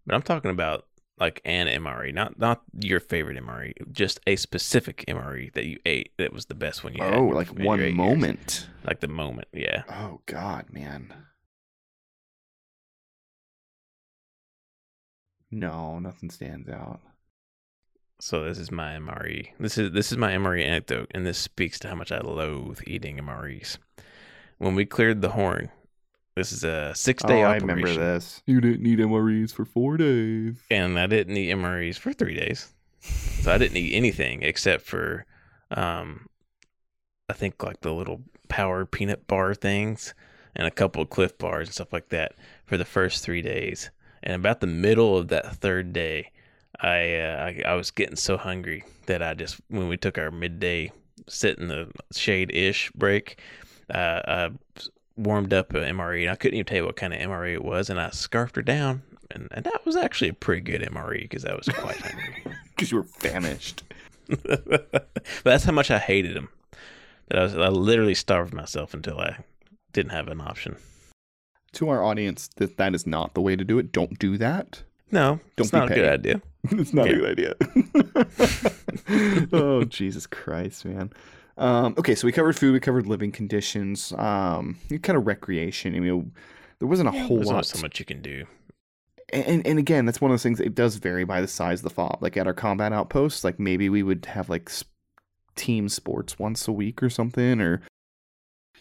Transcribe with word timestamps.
But 0.06 0.16
I'm 0.16 0.22
talking 0.22 0.52
about 0.52 0.86
like 1.20 1.42
an 1.46 1.68
MRE, 1.68 2.14
not 2.14 2.40
not 2.40 2.64
your 2.80 3.00
favorite 3.00 3.38
MRE, 3.38 3.92
just 3.92 4.20
a 4.26 4.36
specific 4.36 5.04
MRE 5.08 5.54
that 5.54 5.66
you 5.66 5.78
ate 5.86 6.12
that 6.18 6.34
was 6.34 6.46
the 6.46 6.56
best 6.56 6.84
one 6.84 6.94
you 6.96 7.04
had. 7.04 7.14
Oh, 7.14 7.30
in 7.30 7.36
like 7.36 7.50
one 7.50 7.80
eight 7.80 7.88
years. 7.88 7.96
moment. 7.96 8.68
like 8.86 9.02
the 9.02 9.08
moment. 9.08 9.48
Yeah. 9.54 9.84
Oh 9.90 10.22
God, 10.26 10.68
man. 10.72 11.14
No, 15.52 16.00
nothing 16.00 16.30
stands 16.30 16.70
out. 16.70 17.02
So 18.20 18.44
this 18.44 18.58
is 18.58 18.72
my 18.72 18.96
MRE. 18.96 19.50
This 19.60 19.78
is 19.78 19.92
this 19.92 20.12
is 20.12 20.18
my 20.18 20.34
MRE 20.34 20.64
anecdote, 20.64 21.10
and 21.12 21.26
this 21.26 21.38
speaks 21.38 21.80
to 21.80 21.88
how 21.88 21.96
much 21.96 22.12
I 22.12 22.20
loathe 22.20 22.82
eating 22.86 23.18
MREs. 23.18 23.78
When 24.58 24.76
we 24.76 24.86
cleared 24.86 25.22
the 25.22 25.30
horn, 25.30 25.72
this 26.36 26.52
is 26.52 26.64
a 26.64 26.94
six 26.96 27.24
day 27.24 27.44
oh, 27.44 27.48
I 27.50 27.56
remember 27.56 27.94
this. 27.94 28.42
You 28.46 28.60
didn't 28.60 28.82
need 28.84 29.00
MREs 29.00 29.54
for 29.54 29.64
four 29.64 29.98
days. 29.98 30.56
and 30.70 31.00
I 31.00 31.08
didn't 31.08 31.38
eat 31.38 31.52
MREs 31.52 31.98
for 31.98 32.12
three 32.12 32.36
days. 32.36 32.74
So 33.02 33.54
I 33.54 33.58
didn't 33.58 33.78
eat 33.78 33.96
anything 33.96 34.44
except 34.44 34.86
for, 34.86 35.26
um, 35.72 36.28
I 37.30 37.34
think 37.34 37.64
like 37.64 37.80
the 37.80 37.94
little 37.94 38.22
power 38.50 38.86
peanut 38.86 39.28
bar 39.28 39.54
things 39.54 40.14
and 40.56 40.68
a 40.68 40.72
couple 40.72 41.02
of 41.02 41.10
Clif 41.10 41.38
bars 41.38 41.70
and 41.70 41.74
stuff 41.74 41.94
like 41.94 42.10
that 42.10 42.34
for 42.66 42.78
the 42.78 42.84
first 42.86 43.24
three 43.24 43.42
days. 43.42 43.92
And 44.22 44.36
about 44.36 44.60
the 44.60 44.68
middle 44.68 45.18
of 45.18 45.30
that 45.30 45.56
third 45.56 45.94
day, 45.94 46.32
I, 46.82 47.16
uh, 47.16 47.52
I 47.66 47.72
I 47.72 47.74
was 47.76 47.92
getting 47.92 48.16
so 48.16 48.38
hungry 48.38 48.84
that 49.08 49.22
I 49.22 49.34
just 49.34 49.60
when 49.70 49.88
we 49.88 49.98
took 49.98 50.18
our 50.18 50.32
midday 50.32 50.92
sit 51.28 51.60
in 51.60 51.68
the 51.68 51.92
shade 52.14 52.52
ish 52.54 52.92
break, 52.94 53.40
uh, 53.94 54.22
I 54.26 54.50
warmed 55.18 55.54
up 55.54 55.74
an 55.74 55.84
MRE 55.98 56.22
and 56.22 56.32
I 56.32 56.36
couldn't 56.36 56.56
even 56.56 56.66
tell 56.66 56.78
you 56.78 56.86
what 56.86 56.96
kind 56.96 57.14
of 57.14 57.20
MRE 57.20 57.54
it 57.54 57.66
was, 57.66 57.90
and 57.90 58.00
I 58.00 58.10
scarfed 58.12 58.56
her 58.56 58.62
down, 58.62 59.02
and, 59.32 59.48
and 59.52 59.66
that 59.66 59.86
was 59.86 59.96
actually 59.98 60.30
a 60.30 60.34
pretty 60.34 60.62
good 60.62 60.82
MRE 60.82 61.22
because 61.24 61.46
I 61.46 61.54
was 61.56 61.68
quite 61.68 61.98
hungry. 61.98 62.44
Because 62.76 62.92
you 62.92 62.98
were 63.00 63.04
famished. 63.04 63.84
but 64.30 65.10
that's 65.44 65.66
how 65.66 65.74
much 65.74 65.92
I 65.92 66.00
hated 66.00 66.34
them. 66.34 66.48
That 67.28 67.40
I 67.40 67.44
was 67.44 67.58
I 67.58 67.68
literally 67.68 68.16
starved 68.16 68.54
myself 68.54 68.94
until 68.94 69.20
I 69.20 69.40
didn't 69.92 70.12
have 70.14 70.30
an 70.30 70.40
option. 70.40 70.78
to 71.74 71.90
our 71.90 72.02
audience 72.04 72.48
that 72.56 72.78
that 72.78 72.96
is 72.96 73.06
not 73.06 73.34
the 73.34 73.42
way 73.42 73.58
to 73.58 73.66
do 73.66 73.80
it. 73.80 73.92
Don't 73.92 74.18
do 74.18 74.38
that. 74.38 74.84
No, 75.12 75.40
Don't 75.56 75.66
it's 75.66 75.72
be 75.72 75.78
not 75.78 75.92
a 75.92 75.96
good 75.96 76.10
idea. 76.10 76.42
it's 76.72 76.94
not 76.94 77.08
Yeah. 77.08 77.14
a 77.14 77.18
good 77.18 77.30
idea. 77.32 77.56
oh 79.54 79.84
Jesus 79.86 80.28
Christ, 80.28 80.86
man. 80.86 81.12
Um, 81.58 81.94
okay, 81.98 82.16
so 82.16 82.26
we 82.26 82.32
covered 82.32 82.58
food, 82.58 82.74
we 82.74 82.80
covered 82.80 83.06
living 83.08 83.32
conditions, 83.32 84.14
um, 84.18 84.78
kind 85.04 85.18
of 85.18 85.28
recreation. 85.28 85.94
I 85.96 86.00
mean, 86.00 86.32
there 86.80 86.88
wasn't 86.88 87.10
a 87.10 87.12
whole 87.12 87.38
There's 87.38 87.48
lot. 87.50 87.66
so 87.66 87.82
much 87.82 88.00
you 88.00 88.06
can 88.06 88.22
do. 88.22 88.46
and 89.34 89.66
and 89.68 89.78
again, 89.80 90.06
that's 90.06 90.22
one 90.22 90.32
of 90.32 90.34
those 90.34 90.44
things. 90.44 90.60
It 90.60 90.76
does 90.76 90.96
vary 90.96 91.26
by 91.26 91.42
the 91.42 91.48
size 91.48 91.80
of 91.80 91.84
the 91.84 91.90
fob. 91.90 92.20
Like 92.22 92.38
at 92.38 92.48
our 92.48 92.54
combat 92.54 92.94
outposts, 92.94 93.44
like 93.44 93.60
maybe 93.60 93.90
we 93.90 94.04
would 94.04 94.26
have 94.28 94.48
like 94.50 94.72
team 95.56 95.90
sports 95.90 96.40
once 96.40 96.68
a 96.68 96.72
week 96.72 97.04
or 97.04 97.10
something, 97.10 97.60
or 97.60 97.82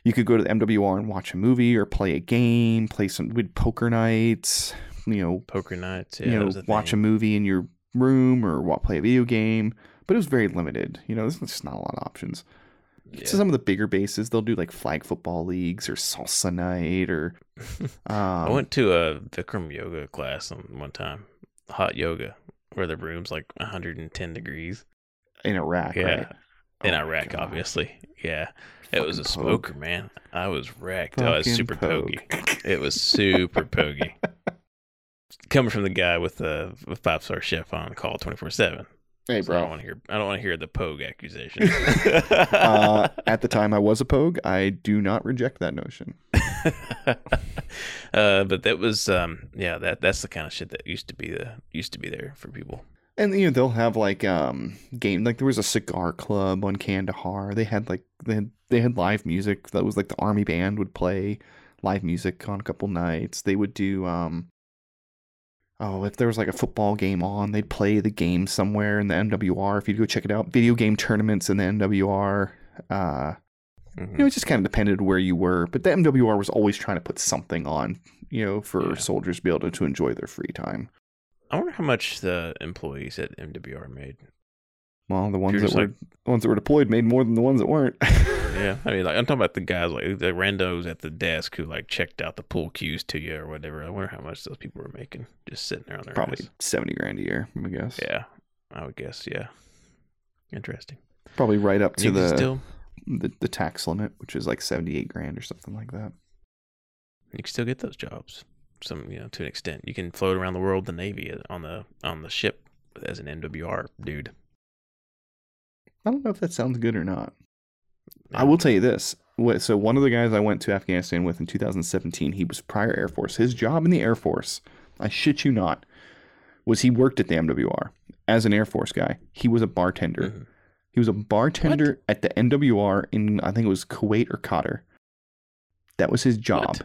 you 0.04 0.12
could 0.12 0.26
go 0.26 0.36
to 0.36 0.44
the 0.44 0.48
MWR 0.50 0.98
and 0.98 1.08
watch 1.08 1.34
a 1.34 1.36
movie 1.36 1.76
or 1.76 1.84
play 1.84 2.14
a 2.14 2.20
game, 2.20 2.86
play 2.86 3.08
some 3.08 3.30
with 3.30 3.52
poker 3.56 3.90
nights. 3.90 4.72
You 5.12 5.22
know, 5.22 5.44
Poker 5.46 5.76
nights. 5.76 6.20
Yeah, 6.20 6.26
you 6.32 6.38
know, 6.38 6.62
watch 6.66 6.92
a 6.92 6.96
movie 6.96 7.36
in 7.36 7.44
your 7.44 7.66
room 7.94 8.44
or 8.44 8.78
play 8.80 8.98
a 8.98 9.02
video 9.02 9.24
game. 9.24 9.74
But 10.06 10.14
it 10.14 10.18
was 10.18 10.26
very 10.26 10.48
limited. 10.48 11.00
You 11.06 11.14
know, 11.14 11.22
there's 11.22 11.38
just 11.38 11.64
not 11.64 11.74
a 11.74 11.78
lot 11.78 11.94
of 11.96 12.02
options. 12.06 12.44
Yeah. 13.12 13.26
So 13.26 13.36
some 13.38 13.48
of 13.48 13.52
the 13.52 13.58
bigger 13.58 13.86
bases, 13.86 14.30
they'll 14.30 14.42
do 14.42 14.54
like 14.54 14.70
flag 14.70 15.04
football 15.04 15.44
leagues 15.44 15.88
or 15.88 15.94
salsa 15.94 16.52
night 16.54 17.10
or. 17.10 17.34
Um, 18.06 18.16
I 18.16 18.50
went 18.50 18.70
to 18.72 18.92
a 18.92 19.20
Bikram 19.20 19.72
yoga 19.74 20.06
class 20.08 20.52
on 20.52 20.60
one 20.78 20.92
time, 20.92 21.24
hot 21.68 21.96
yoga, 21.96 22.36
where 22.74 22.86
the 22.86 22.96
room's 22.96 23.30
like 23.30 23.52
110 23.56 24.32
degrees 24.32 24.84
in 25.44 25.56
Iraq, 25.56 25.96
Yeah. 25.96 26.04
right? 26.04 26.26
in 26.84 26.94
Oh, 26.94 26.98
Iraq, 26.98 27.34
obviously. 27.36 27.98
Yeah, 28.22 28.48
it 28.92 29.04
was 29.04 29.18
a 29.18 29.24
Fucking 29.24 29.42
smoker, 29.42 29.74
man. 29.74 30.10
I 30.32 30.46
was 30.48 30.78
wrecked. 30.78 31.20
I 31.20 31.36
was 31.38 31.52
super 31.52 31.74
pogue. 31.76 32.12
pokey. 32.30 32.58
It 32.64 32.80
was 32.80 32.94
super 33.00 33.64
pokey. 33.64 34.14
Coming 35.50 35.70
from 35.70 35.82
the 35.82 35.90
guy 35.90 36.18
with 36.18 36.40
a, 36.40 36.74
five 37.02 37.22
star 37.22 37.40
chef 37.40 37.72
on 37.74 37.94
call 37.94 38.18
24 38.18 38.50
seven. 38.50 38.86
Hey, 39.26 39.34
I 39.34 39.40
don't 39.40 39.46
bro. 39.46 39.66
want 39.66 39.80
to 39.80 39.86
hear. 39.86 40.00
I 40.08 40.16
don't 40.16 40.26
want 40.26 40.38
to 40.38 40.42
hear 40.42 40.56
the 40.56 40.66
pogue 40.66 41.02
accusation. 41.02 41.68
uh, 42.30 43.08
at 43.26 43.42
the 43.42 43.48
time 43.48 43.74
I 43.74 43.78
was 43.78 44.00
a 44.00 44.06
pogue, 44.06 44.38
I 44.42 44.70
do 44.70 45.02
not 45.02 45.22
reject 45.22 45.60
that 45.60 45.74
notion. 45.74 46.14
uh, 47.06 48.44
but 48.44 48.62
that 48.62 48.78
was 48.78 49.06
um 49.10 49.48
yeah 49.54 49.76
that 49.76 50.00
that's 50.00 50.22
the 50.22 50.28
kind 50.28 50.46
of 50.46 50.52
shit 50.52 50.70
that 50.70 50.86
used 50.86 51.08
to 51.08 51.14
be 51.14 51.28
the 51.28 51.56
used 51.72 51.92
to 51.92 51.98
be 51.98 52.08
there 52.08 52.32
for 52.36 52.48
people. 52.48 52.84
And 53.18 53.38
you 53.38 53.46
know 53.46 53.50
they'll 53.50 53.68
have 53.70 53.96
like 53.96 54.24
um 54.24 54.78
game 54.98 55.24
like 55.24 55.36
there 55.36 55.46
was 55.46 55.58
a 55.58 55.62
cigar 55.62 56.14
club 56.14 56.64
on 56.64 56.76
Kandahar. 56.76 57.52
They 57.54 57.64
had 57.64 57.90
like 57.90 58.04
they 58.24 58.34
had 58.34 58.50
they 58.70 58.80
had 58.80 58.96
live 58.96 59.26
music 59.26 59.70
that 59.72 59.84
was 59.84 59.98
like 59.98 60.08
the 60.08 60.18
army 60.18 60.44
band 60.44 60.78
would 60.78 60.94
play 60.94 61.38
live 61.82 62.02
music 62.02 62.48
on 62.48 62.60
a 62.60 62.62
couple 62.62 62.88
nights. 62.88 63.42
They 63.42 63.56
would 63.56 63.74
do 63.74 64.06
um 64.06 64.48
oh 65.80 66.04
if 66.04 66.16
there 66.16 66.26
was 66.26 66.38
like 66.38 66.48
a 66.48 66.52
football 66.52 66.94
game 66.94 67.22
on, 67.22 67.52
they'd 67.52 67.68
play 67.70 68.00
the 68.00 68.10
game 68.10 68.46
somewhere 68.46 68.98
in 69.00 69.08
the 69.08 69.14
MWR. 69.14 69.78
If 69.78 69.88
you'd 69.88 69.98
go 69.98 70.06
check 70.06 70.24
it 70.24 70.30
out, 70.30 70.48
video 70.48 70.74
game 70.74 70.96
tournaments 70.96 71.48
in 71.50 71.56
the 71.56 71.64
MWR. 71.64 72.50
Uh, 72.90 73.34
Mhm. 73.96 74.12
you 74.12 74.18
know, 74.18 74.26
it 74.26 74.30
just 74.32 74.46
kind 74.46 74.64
of 74.64 74.70
depended 74.70 75.00
where 75.00 75.18
you 75.18 75.34
were, 75.34 75.66
but 75.66 75.82
the 75.82 75.90
MWR 75.90 76.36
was 76.38 76.48
always 76.48 76.76
trying 76.76 76.96
to 76.96 77.00
put 77.00 77.18
something 77.18 77.66
on, 77.66 77.98
you 78.30 78.44
know, 78.44 78.60
for 78.60 78.90
Yeah. 78.90 78.94
soldiers 78.94 79.36
to 79.38 79.42
be 79.42 79.50
able 79.50 79.60
to, 79.60 79.70
to 79.72 79.84
enjoy 79.84 80.14
their 80.14 80.28
free 80.28 80.52
time. 80.54 80.88
I 81.50 81.56
wonder 81.56 81.72
how 81.72 81.82
much 81.84 82.20
the 82.20 82.54
employees 82.60 83.18
at 83.18 83.36
MWR 83.38 83.88
made. 83.88 84.16
Well, 85.08 85.30
the 85.30 85.38
ones 85.38 85.60
that 85.62 85.74
were 85.74 85.82
like- 85.86 85.94
ones 86.26 86.42
that 86.42 86.48
were 86.48 86.54
deployed 86.54 86.90
made 86.90 87.04
more 87.04 87.24
than 87.24 87.34
the 87.34 87.40
ones 87.42 87.60
that 87.60 87.66
weren't. 87.66 87.96
Yeah, 88.58 88.76
I 88.84 88.90
mean, 88.90 89.04
like 89.04 89.16
I'm 89.16 89.24
talking 89.24 89.38
about 89.40 89.54
the 89.54 89.60
guys 89.60 89.92
like 89.92 90.18
the 90.18 90.32
randos 90.32 90.84
at 90.84 90.98
the 90.98 91.10
desk 91.10 91.54
who 91.54 91.64
like 91.64 91.86
checked 91.86 92.20
out 92.20 92.34
the 92.34 92.42
pool 92.42 92.70
cues 92.70 93.04
to 93.04 93.20
you 93.20 93.36
or 93.36 93.46
whatever. 93.46 93.84
I 93.84 93.88
wonder 93.88 94.08
how 94.08 94.18
much 94.18 94.42
those 94.42 94.56
people 94.56 94.82
were 94.82 94.90
making 94.98 95.28
just 95.48 95.66
sitting 95.66 95.84
there 95.86 95.96
on 95.96 96.02
their 96.04 96.12
Probably 96.14 96.38
ass. 96.44 96.50
seventy 96.58 96.92
grand 96.94 97.20
a 97.20 97.22
year, 97.22 97.48
I 97.64 97.68
guess. 97.68 98.00
Yeah, 98.02 98.24
I 98.74 98.84
would 98.84 98.96
guess. 98.96 99.28
Yeah, 99.30 99.46
interesting. 100.52 100.98
Probably 101.36 101.56
right 101.56 101.80
up 101.80 101.94
to 101.96 102.10
the, 102.10 102.36
still 102.36 102.60
the 103.06 103.30
the 103.38 103.46
tax 103.46 103.86
limit, 103.86 104.10
which 104.18 104.34
is 104.34 104.48
like 104.48 104.60
seventy 104.60 104.96
eight 104.96 105.06
grand 105.06 105.38
or 105.38 105.42
something 105.42 105.72
like 105.74 105.92
that. 105.92 106.10
you 107.32 107.38
can 107.38 107.46
still 107.46 107.64
get 107.64 107.78
those 107.78 107.94
jobs. 107.96 108.44
Some 108.82 109.08
you 109.08 109.20
know 109.20 109.28
to 109.28 109.42
an 109.44 109.48
extent. 109.48 109.82
You 109.86 109.94
can 109.94 110.10
float 110.10 110.36
around 110.36 110.54
the 110.54 110.60
world 110.60 110.86
the 110.86 110.92
Navy 110.92 111.30
uh, 111.32 111.38
on 111.48 111.62
the 111.62 111.84
on 112.02 112.22
the 112.22 112.30
ship 112.30 112.68
as 113.04 113.20
an 113.20 113.26
MWR 113.26 113.86
dude. 114.00 114.32
I 116.04 116.10
don't 116.10 116.24
know 116.24 116.30
if 116.30 116.40
that 116.40 116.52
sounds 116.52 116.78
good 116.78 116.96
or 116.96 117.04
not. 117.04 117.34
I 118.34 118.44
will 118.44 118.58
tell 118.58 118.72
you 118.72 118.80
this. 118.80 119.16
So 119.58 119.76
one 119.76 119.96
of 119.96 120.02
the 120.02 120.10
guys 120.10 120.32
I 120.32 120.40
went 120.40 120.60
to 120.62 120.72
Afghanistan 120.72 121.22
with 121.24 121.38
in 121.40 121.46
2017, 121.46 122.32
he 122.32 122.44
was 122.44 122.60
prior 122.60 122.92
Air 122.96 123.08
Force. 123.08 123.36
His 123.36 123.54
job 123.54 123.84
in 123.84 123.90
the 123.90 124.00
Air 124.00 124.14
Force, 124.16 124.60
I 124.98 125.08
shit 125.08 125.44
you 125.44 125.52
not, 125.52 125.86
was 126.66 126.80
he 126.80 126.90
worked 126.90 127.20
at 127.20 127.28
the 127.28 127.36
MWR 127.36 127.90
as 128.26 128.44
an 128.44 128.52
Air 128.52 128.64
Force 128.64 128.92
guy. 128.92 129.18
He 129.32 129.46
was 129.48 129.62
a 129.62 129.66
bartender. 129.66 130.22
Mhm. 130.30 130.46
He 130.90 131.00
was 131.00 131.08
a 131.08 131.12
bartender 131.12 132.00
at 132.08 132.22
the 132.22 132.30
MWR 132.38 133.04
in 133.12 133.40
I 133.40 133.52
think 133.52 133.66
it 133.66 133.68
was 133.70 133.84
Kuwait 133.84 134.28
or 134.32 134.38
Qatar. 134.38 134.80
That 135.98 136.10
was 136.10 136.22
his 136.24 136.36
job 136.36 136.66
What? 136.66 136.82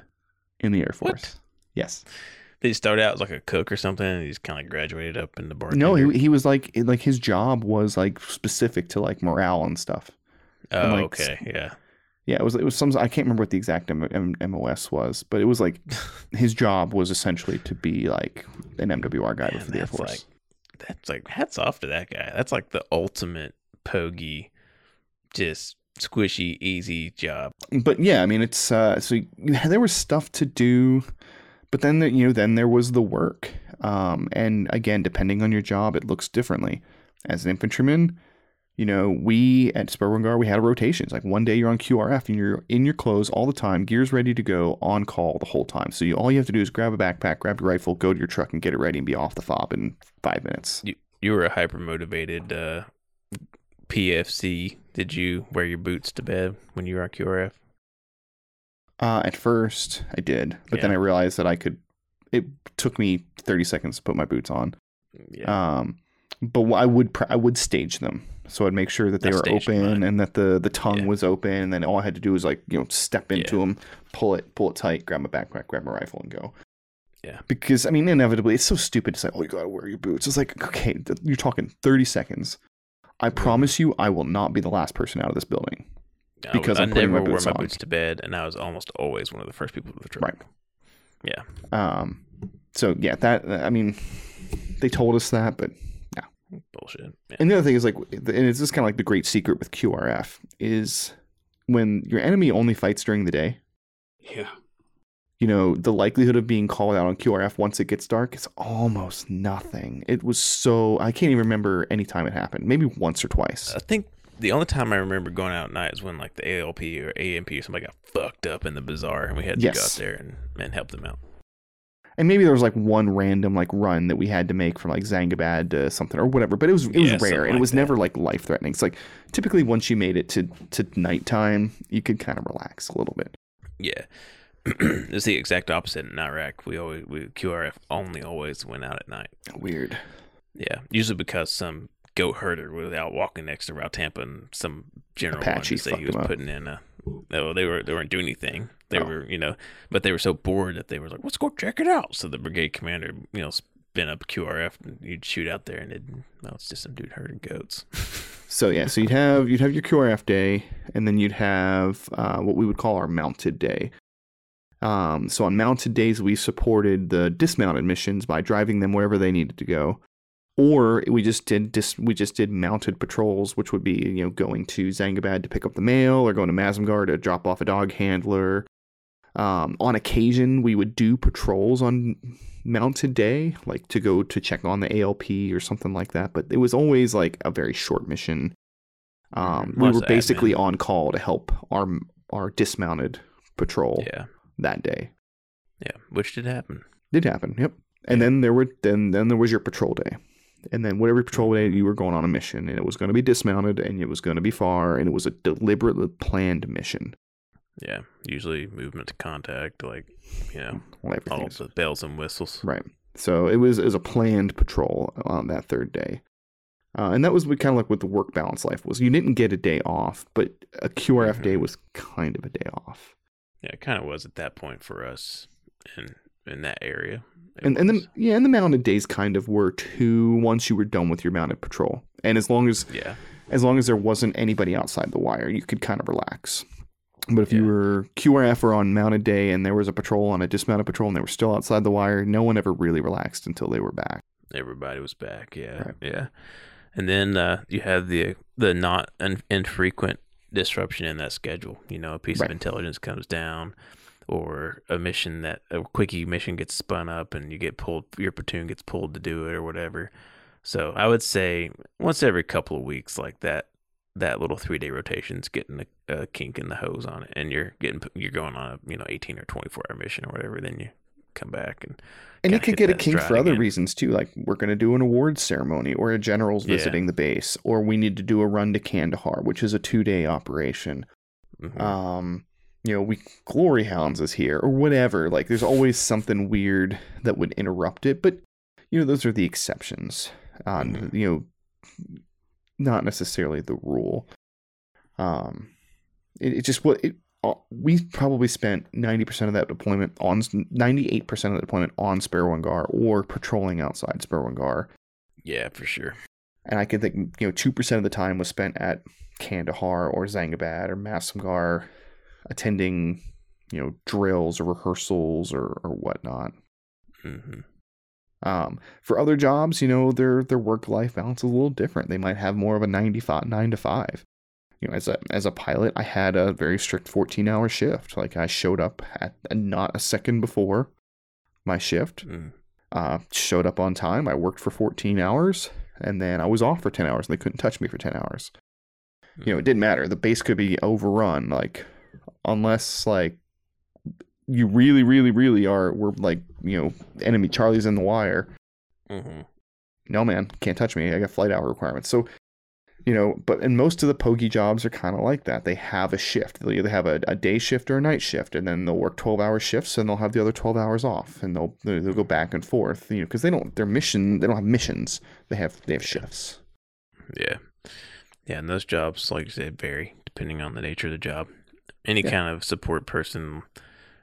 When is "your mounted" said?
231.23-231.61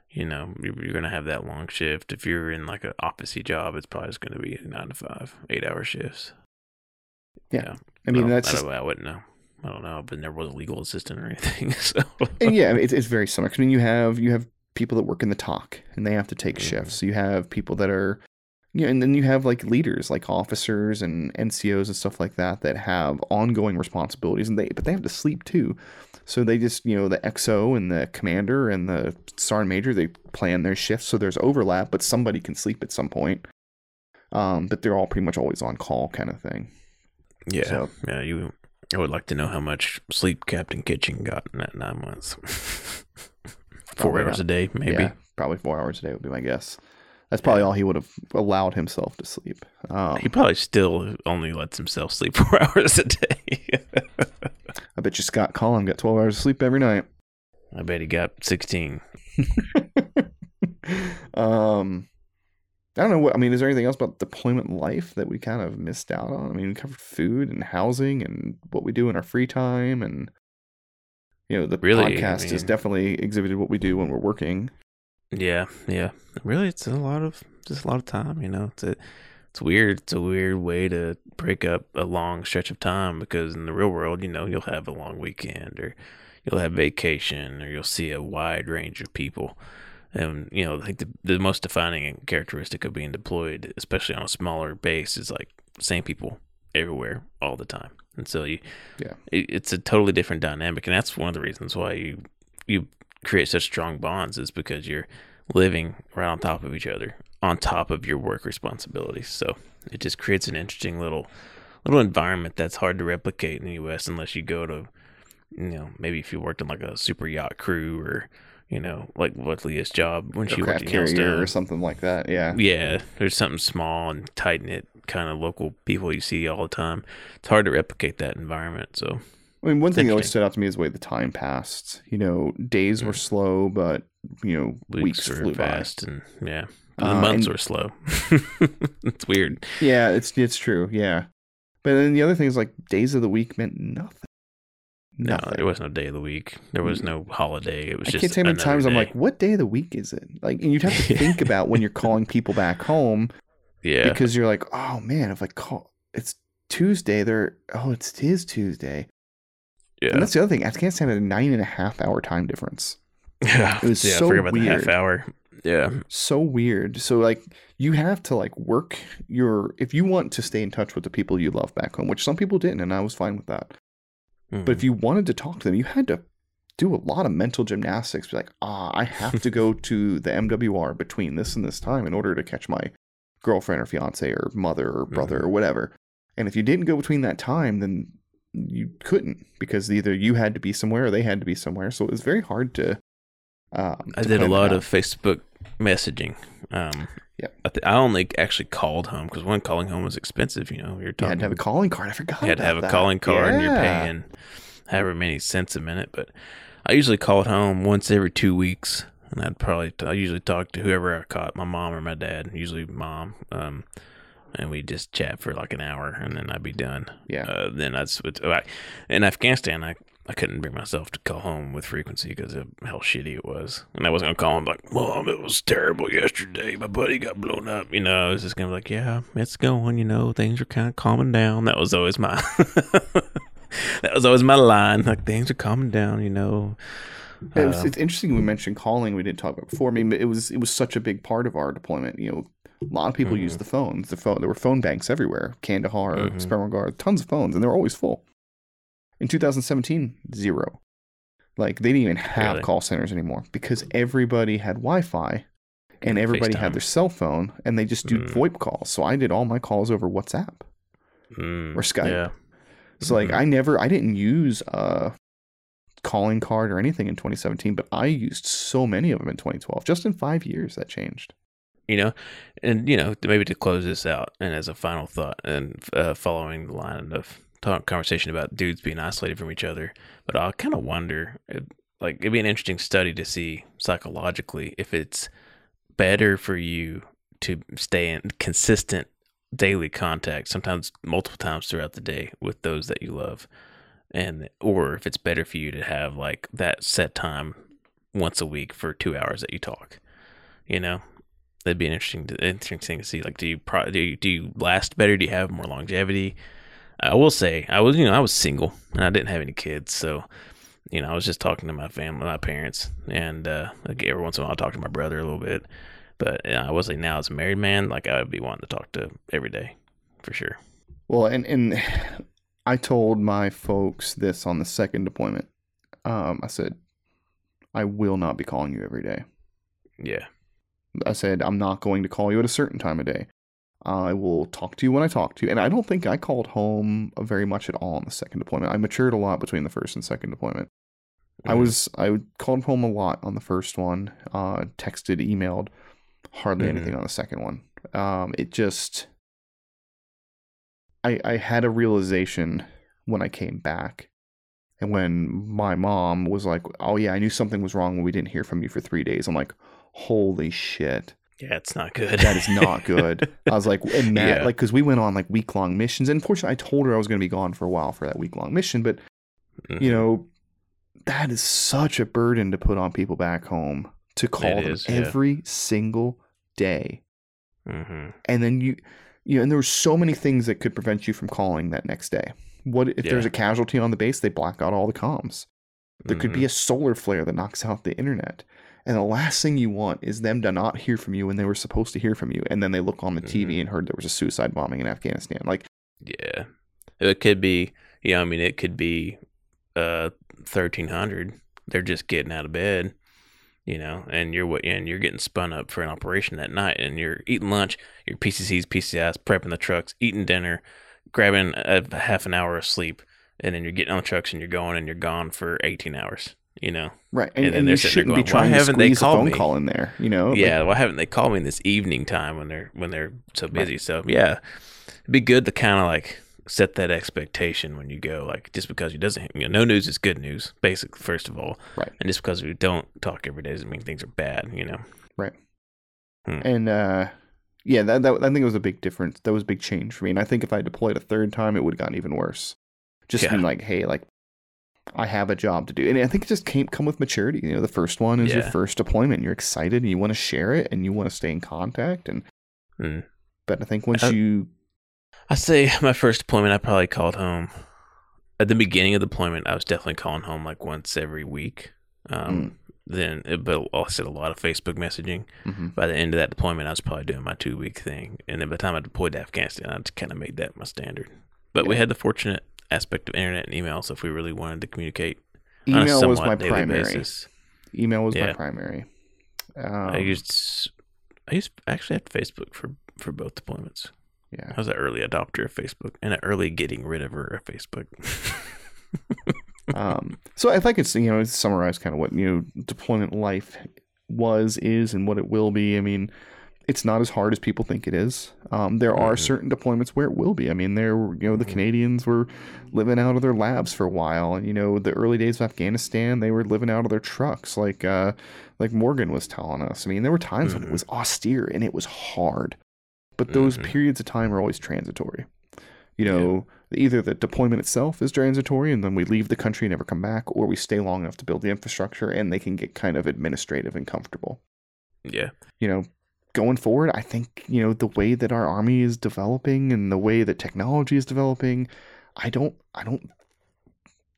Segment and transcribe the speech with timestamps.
[0.09, 2.11] you know, you're, you're going to have that long shift.
[2.13, 4.93] If you're in like an officey job, it's probably just going to be nine to
[4.93, 6.33] five, eight hour shifts.
[7.51, 7.75] Yeah.
[8.07, 9.19] i mean Well, that's I, just I wouldn't know.
[9.63, 10.03] I don't know.
[10.05, 11.71] But never was a legal assistant or anything.
[11.79, 12.01] So
[12.39, 13.51] and yeah, I mean, it's, it's very similar.
[13.55, 16.27] I mean, you have you have people that work in the TOC and they have
[16.27, 16.61] to take Mhm.
[16.61, 17.01] shifts.
[17.03, 18.19] You have people that are,
[18.73, 22.35] you know, and then you have like leaders, like officers and NCOs and stuff like
[22.35, 25.75] that, that have ongoing responsibilities, and they but they have to sleep too.
[26.31, 30.07] So they just, you know, the XO and the commander and the sergeant major, they
[30.31, 33.45] plan their shifts so there's overlap, but somebody can sleep at some point.
[34.31, 36.71] Um, but they're all pretty much always on call, kind of thing.
[37.51, 38.21] yeah, So- yeah.
[38.21, 38.53] You,
[38.93, 42.37] I would like to know how much sleep Captain Kitchen got in that nine months.
[43.97, 44.39] Four hours not.
[44.39, 45.03] a day, maybe.
[45.03, 46.77] Yeah, probably four hours a day would be my guess.
[47.31, 49.65] That's probably all he would have allowed himself to sleep.
[49.89, 53.79] Um, He probably still only lets himself sleep four hours a day.
[54.97, 57.05] I bet you Scott Collin got 12 hours of sleep every night.
[57.75, 58.99] I bet he got 16.
[61.35, 62.07] um,
[62.97, 63.53] I don't know what I mean.
[63.53, 66.51] Is there anything else about deployment life that we kind of missed out on?
[66.51, 70.03] I mean, we covered food and housing and what we do in our free time,
[70.03, 70.29] and
[71.49, 74.17] you know, the Really, I podcast has mean- definitely exhibited what we do when we're
[74.19, 74.69] working.
[75.31, 76.11] Yeah, yeah.
[76.43, 78.41] Really, it's a lot of just a lot of time.
[78.41, 78.95] You know, it's a,
[79.49, 79.99] it's weird.
[80.01, 83.73] It's a weird way to break up a long stretch of time because in the
[83.73, 85.95] real world, you know, you'll have a long weekend or
[86.43, 89.57] you'll have vacation or you'll see a wide range of people.
[90.13, 94.27] And you know, like the, the most defining characteristic of being deployed, especially on a
[94.27, 96.39] smaller base, is like same people
[96.75, 97.91] everywhere all the time.
[98.17, 98.59] And so you,
[98.99, 99.13] Yeah.
[99.31, 102.23] it, it's a totally different dynamic, and that's one of the reasons why you
[102.67, 102.87] you
[103.23, 105.07] create such strong bonds is because you're
[105.53, 109.27] living right on top of each other, on top of your work responsibilities.
[109.27, 109.55] So
[109.91, 111.27] it just creates an interesting little
[111.85, 114.07] little environment that's hard to replicate in the U.S.
[114.07, 114.87] unless you go to,
[115.57, 118.29] you know, maybe if you worked in like a super yacht crew or,
[118.69, 121.39] you know, like what Leah's job when she worked Aircraft at carrier Yellowstone.
[121.41, 122.29] or something like that.
[122.29, 122.53] Yeah.
[122.55, 126.75] Yeah, there's something small and tight knit kind of local people you see all the
[126.75, 127.03] time.
[127.35, 128.95] It's hard to replicate that environment.
[128.95, 129.19] So
[129.63, 131.31] I mean, one thing that always stood out to me is the way the time
[131.31, 132.01] passed.
[132.07, 134.03] You know, days were slow, but
[134.43, 136.65] you know, weeks, weeks, were flew fast, and yeah,
[136.97, 137.91] Uh, the months and- were slow.
[139.03, 139.65] it's weird.
[139.79, 140.89] Yeah, it's it's true.
[140.91, 141.25] Yeah,
[141.83, 144.17] but then the other thing is like days of the week meant nothing.
[145.17, 145.53] No, Nothing.
[145.57, 146.55] there was no day of the week.
[146.71, 147.89] There was no holiday.
[147.89, 148.21] It was I just.
[148.21, 150.23] can't tell how many times I'm like, what day of the week is it?
[150.41, 153.29] Like, and you'd have to think about when you're calling people back home
[153.83, 156.35] yeah, because you're like, oh man, if I call, it's
[156.69, 157.21] Tuesday.
[157.23, 159.07] They're oh, it's his Tuesday.
[160.01, 160.63] Yeah, And that's the other thing.
[160.63, 162.97] Afghanistan had a nine and a half hour time difference.
[163.43, 163.77] yeah.
[163.77, 164.81] it was yeah, so forget about the weird.
[164.85, 165.25] half hour.
[165.63, 166.99] Yeah, so weird.
[166.99, 167.43] So like
[167.77, 168.97] you have to like work
[169.27, 172.07] your if you want to stay in touch with the people you love back home,
[172.07, 173.73] which some people didn't, and I was fine with that.
[174.51, 174.65] Mhm.
[174.65, 176.21] But if you wanted to talk to them, you had to
[176.77, 178.29] do a lot of mental gymnastics.
[178.29, 182.07] Be like, ah, I have to go to the MWR between this and this time
[182.07, 182.81] in order to catch my
[183.43, 185.93] girlfriend or fiance or mother or brother or whatever.
[186.37, 188.07] And if you didn't go between that time, then
[188.53, 191.91] you couldn't because either you had to be somewhere or they had to be somewhere.
[191.91, 192.99] So it was very hard to.
[193.73, 195.41] Um, I to did a lot of Facebook
[195.79, 196.35] messaging.
[196.71, 197.47] Um, Yeah.
[197.65, 200.69] I, th- I only actually called home because one calling home was expensive.
[200.71, 202.09] You know, you're You talking had to have a calling card.
[202.09, 202.41] I forgot.
[202.41, 204.23] You had to have a calling card and you're paying
[204.87, 206.09] however many cents a minute.
[206.11, 206.29] But
[206.85, 209.05] I usually called home once every two weeks.
[209.31, 212.51] And I'd probably, I usually talk to whoever I caught, my mom or my dad,
[212.53, 213.35] usually mom.
[213.51, 213.85] Um,
[214.55, 217.05] and we just chat for like an hour and then I'd be done.
[217.27, 217.43] Yeah.
[217.43, 218.41] Uh, then I'd switch.
[218.43, 218.63] I,
[219.09, 219.95] in Afghanistan, I,
[220.27, 223.85] I couldn't bring myself to call home with frequency because of how shitty it was.
[223.95, 226.75] And I wasn't going to call him like, Mom, it was terrible yesterday.
[226.75, 227.91] My buddy got blown up.
[227.93, 230.61] You know, I was just going to be like, yeah, it's going, you know, things
[230.61, 231.65] are kind of calming down.
[231.65, 232.35] That was always my,
[234.01, 235.03] that was always my line.
[235.03, 236.77] Like, things are calming down, you know.
[237.55, 239.15] It was, Uh, it's interesting we mentioned calling.
[239.15, 239.89] We didn't talk about it before.
[239.89, 242.19] I mean, it was it was such a big part of our deployment.
[242.19, 242.47] You know,
[242.81, 243.41] a lot of people Mhm.
[243.41, 244.09] use the phones.
[244.09, 245.55] The phone there were phone banks everywhere.
[245.61, 246.31] Kandahar, Mhm.
[246.45, 248.25] mm tons of phones, and they were always full.
[249.19, 250.81] In 2017, zero.
[251.57, 252.63] Like they didn't even have Really?
[252.63, 255.45] call centers anymore because everybody had Wi-Fi,
[256.01, 258.29] and everybody had their cell phone, and they just do Mm.
[258.29, 258.89] VoIP calls.
[258.89, 260.55] So I did all my calls over WhatsApp.
[261.37, 262.09] mm, or Skype.
[262.09, 262.29] Yeah.
[262.99, 263.33] So like Mhm.
[263.35, 265.13] I never I didn't use a
[266.03, 269.85] calling card or anything in 2017, but I used so many of them in 2012.
[269.85, 271.33] Just in 5 years that changed.
[271.91, 272.13] You know?
[272.63, 276.13] And you know maybe to close this out and as a final thought and uh,
[276.13, 279.93] following the line of talk, conversation about dudes being isolated from each other
[280.25, 281.63] but i kind of wonder if,
[281.99, 285.29] like it'd be an interesting study to see psychologically if it's
[285.97, 287.03] better for you
[287.39, 289.07] to stay in consistent
[289.55, 293.47] daily contact sometimes multiple times throughout the day with those that you love
[294.11, 297.53] and or if it's better for you to have like that set time
[298.13, 299.99] once a week for two hours that you talk
[300.65, 301.01] you know
[301.61, 303.21] that'd be an interesting interesting thing to see.
[303.21, 305.17] Like, do you pro- do you, do you last better?
[305.17, 306.35] Do you have more longevity?
[306.99, 309.53] I will say, I was you know I was single and I didn't have any
[309.53, 310.23] kids, so
[310.89, 314.21] you know I was just talking to my family, my parents, and uh, like every
[314.21, 315.65] once in a while I talk to my brother a little bit.
[316.17, 318.61] But uh, I was like now as a married man, like I would be wanting
[318.61, 319.75] to talk to every day
[320.21, 320.59] for sure.
[321.07, 321.81] Well, and and
[322.65, 325.47] I told my folks this on the second deployment.
[326.05, 326.75] Um, I said,
[327.73, 329.23] I will not be calling you every day.
[329.97, 330.25] Yeah,
[331.05, 333.27] I said, I'm not going to call you at a certain time of day.
[333.83, 335.51] I will talk to you when I talk to you.
[335.51, 338.71] And I don't think I called home very much at all on the second deployment.
[338.71, 340.69] I matured a lot between the first and second deployment.
[341.47, 341.59] I Mhm.
[341.59, 345.69] was I called home a lot on the first one, uh, texted, emailed,
[346.31, 346.69] hardly Mhm.
[346.69, 347.63] anything on the second one.
[347.93, 349.07] Um, it just
[351.03, 352.63] I I had a realization
[353.05, 354.09] when I came back,
[354.81, 358.11] And when my mom was like, "Oh yeah, I knew something was wrong when we
[358.11, 359.53] didn't hear from you for three days," I'm like,
[359.91, 362.19] "Holy shit, Yeah, it's not good.
[362.19, 364.45] that is not good." I was like, and that, Yeah.
[364.45, 366.97] like, because we went on like week long missions, and unfortunately, I told her I
[366.97, 368.99] was going to be gone for a while for that week long mission, but
[369.69, 369.81] Mhm.
[369.81, 370.27] you know,
[371.05, 374.71] that is such a burden to put on people back home to call It them
[374.73, 374.95] is, yeah.
[374.95, 376.19] every single
[376.57, 377.01] day.
[377.67, 378.13] Mhm.
[378.25, 378.75] And then you,
[379.23, 381.85] you know, and there were so many things that could prevent you from calling that
[381.85, 382.33] next day.
[382.63, 384.19] What if there's a casualty on the base?
[384.19, 385.47] They black out all the comms.
[386.05, 386.39] There could Mm-hmm.
[386.41, 388.43] be a solar flare that knocks out the internet.
[388.85, 391.45] And the last thing you want is them to not hear from you when they
[391.45, 392.41] were supposed to hear from you.
[392.47, 393.59] And then they look on the TV Mhm.
[393.61, 395.41] and heard there was a suicide bombing in Afghanistan.
[395.45, 395.65] Like,
[396.03, 396.45] Yeah.
[396.99, 397.73] It could be,
[398.03, 399.17] yeah, I mean, it could be
[399.75, 400.09] uh
[400.45, 401.33] 1300.
[401.67, 402.93] They're just getting out of bed,
[403.65, 406.77] you know, and you're what and you're getting spun up for an operation that night
[406.79, 407.77] and you're eating lunch,
[408.07, 410.61] your PCCs, PCIs, prepping the trucks, eating dinner,
[411.11, 413.01] grabbing a half an hour of sleep,
[413.39, 415.95] and then you're getting on the trucks and you're going and you're gone for 18
[415.95, 416.89] hours, you know.
[417.11, 417.31] right.
[417.35, 419.17] And, And and you shouldn't be going, "Why trying to haven't they squeeze a called
[419.19, 420.29] phone me?" call in there, you know?
[420.29, 423.13] Like, Yeah, why haven't they called me in this evening time when they're when they're
[423.33, 423.77] so busy?
[423.77, 424.39] So yeah,
[424.99, 428.25] it'd be good to kind of like set that expectation when you go.
[428.27, 430.53] Like just because you doesn't, you know, no news is good news.
[430.61, 431.91] Basically, first of all, Right.
[431.99, 434.49] And just because we don't talk every day doesn't mean things are bad.
[434.53, 434.79] You know.
[435.17, 435.33] Right.
[436.25, 437.09] And uh,
[437.63, 439.19] yeah, that, that I think it was a big difference.
[439.21, 440.11] That was a big change for me.
[440.11, 442.55] And I think if I deployed a third time, it would have gotten even worse.
[443.07, 443.31] Just Yeah.
[443.31, 444.03] being like, hey, like
[444.95, 447.39] I have a job to do, and I think it just came come with maturity.
[447.43, 449.21] You know, the first one is your first deployment.
[449.23, 452.09] You're excited and you want to share it and you want to stay in contact.
[452.09, 452.23] And
[452.79, 453.03] Mm.
[453.47, 454.47] but I think once Uh, you
[455.29, 457.49] I say my first deployment, I probably called home.
[458.39, 461.73] At the beginning of deployment, I was definitely calling home like once every week.
[462.09, 462.57] Um,
[462.87, 465.25] Then, but I said a lot of Facebook messaging.
[465.45, 465.75] Mhm.
[465.75, 468.17] by the end of that deployment, I was probably doing my two week thing.
[468.27, 470.57] And then by the time I deployed to Afghanistan, I just kind of made that
[470.57, 471.09] my standard.
[471.53, 473.81] But we had the fortunate aspect of internet and email.
[473.81, 475.19] So if we really wanted to communicate
[475.67, 476.83] email was my primary.
[476.83, 477.27] basis,
[477.73, 478.85] Email was my primary.
[479.55, 480.71] Um, I used,
[481.29, 483.91] I used actually had Facebook for, for both deployments.
[484.31, 484.51] yeah.
[484.55, 487.45] I was an early adopter of Facebook and an early getting rid of her of
[487.45, 487.87] Facebook.
[489.75, 493.57] um, so if I could, you know, summarize kind of what you know deployment life
[494.09, 495.77] was, is, and what it will be.
[495.77, 496.11] I mean,
[496.71, 498.31] it's not as hard as people think it is.
[498.49, 499.19] Um, there are Mhm.
[499.19, 500.49] certain deployments where it will be.
[500.49, 501.49] I mean, there, you know, the Mhm.
[501.49, 502.27] Canadians were
[502.71, 505.41] living out of their LAVs for a while, and you know, the early days of
[505.43, 508.13] Afghanistan, they were living out of their trucks, like, uh,
[508.57, 509.85] like Morgan was telling us.
[509.85, 512.55] I mean, there were times when it was austere and it was hard,
[513.17, 513.63] but those Mhm.
[513.63, 515.25] periods of time are always transitory.
[515.97, 519.71] You know, either the deployment itself is transitory and then we leave the country and
[519.71, 522.55] never come back, or we stay long enough to build the infrastructure and they can
[522.55, 524.39] get kind of administrative and comfortable.
[525.03, 525.31] yeah.
[525.59, 525.83] You know,
[526.33, 529.97] going forward, I think, you know, the way that our army is developing and the
[529.97, 531.67] way that technology is developing,
[532.17, 533.09] I don't I don't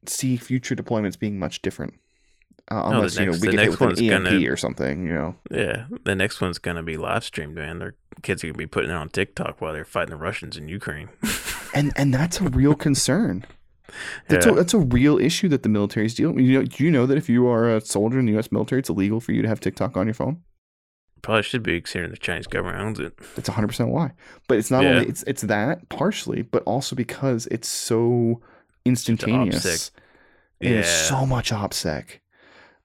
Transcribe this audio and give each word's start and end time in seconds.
see 0.05 0.37
future 0.37 0.75
deployments 0.75 1.17
being 1.17 1.39
much 1.39 1.61
different. 1.61 1.95
Uh, 2.71 2.89
the 2.89 2.95
unless, 2.95 3.19
you 3.19 3.25
know, 3.25 3.31
we 3.33 3.37
the 3.39 3.47
get 3.47 3.59
hit 3.59 3.69
next 3.69 3.79
with 3.79 3.99
an 3.99 4.05
EMP 4.05 4.23
gonna- 4.25 4.51
or 4.51 4.55
something, 4.55 5.05
you 5.05 5.13
know. 5.13 5.35
Yeah. 5.51 5.85
The 6.05 6.15
next 6.15 6.39
one's 6.39 6.59
going 6.59 6.77
to 6.77 6.83
be 6.83 6.95
live 6.95 7.25
streamed, 7.25 7.55
man. 7.55 7.79
Their 7.79 7.95
kids 8.21 8.43
are 8.43 8.47
going 8.47 8.53
to 8.53 8.57
be 8.57 8.67
putting 8.67 8.89
it 8.89 8.93
on 8.93 9.09
TikTok 9.09 9.59
while 9.59 9.73
they're 9.73 9.83
fighting 9.83 10.11
the 10.11 10.17
Russians 10.17 10.57
in 10.57 10.67
Ukraine. 10.67 11.09
And 11.75 11.91
and 11.95 12.13
that's 12.13 12.39
a 12.39 12.43
real 12.49 12.75
concern. 12.75 13.45
That's, 14.27 14.45
a, 14.45 14.51
that's 14.51 14.75
a 14.75 14.79
real 14.79 15.17
issue 15.17 15.49
that 15.49 15.63
the 15.63 15.69
military 15.69 16.05
is 16.05 16.13
dealing 16.13 16.35
with. 16.35 16.45
You 16.45 16.59
know, 16.59 16.65
do 16.65 16.83
you 16.83 16.91
know 16.91 17.07
that 17.07 17.17
if 17.17 17.27
you 17.29 17.47
are 17.47 17.75
a 17.75 17.81
soldier 17.81 18.19
in 18.19 18.27
the 18.27 18.33
U.S. 18.33 18.51
military, 18.51 18.79
it's 18.79 18.89
illegal 18.89 19.19
for 19.19 19.31
you 19.31 19.41
to 19.41 19.47
have 19.47 19.59
TikTok 19.59 19.97
on 19.97 20.05
your 20.05 20.13
phone? 20.13 20.41
Probably 21.23 21.41
should 21.41 21.63
be 21.63 21.81
considering 21.81 22.11
the 22.11 22.17
Chinese 22.17 22.45
government 22.47 22.79
owns 22.83 22.99
it. 22.99 23.17
That's 23.35 23.49
100% 23.49 23.87
why. 23.89 24.11
But 24.47 24.57
it's 24.59 24.69
not 24.69 24.83
Yeah. 24.83 24.89
only 24.97 25.07
it's 25.07 25.23
it's 25.23 25.41
that 25.43 25.89
partially, 25.89 26.43
but 26.43 26.61
also 26.63 26.95
because 26.95 27.47
it's 27.47 27.67
so 27.67 28.41
instantaneous. 28.85 29.65
OPSEC. 29.65 29.91
And 30.61 30.75
it's 30.75 30.89
so 31.07 31.25
much 31.25 31.51
OPSEC. 31.51 32.19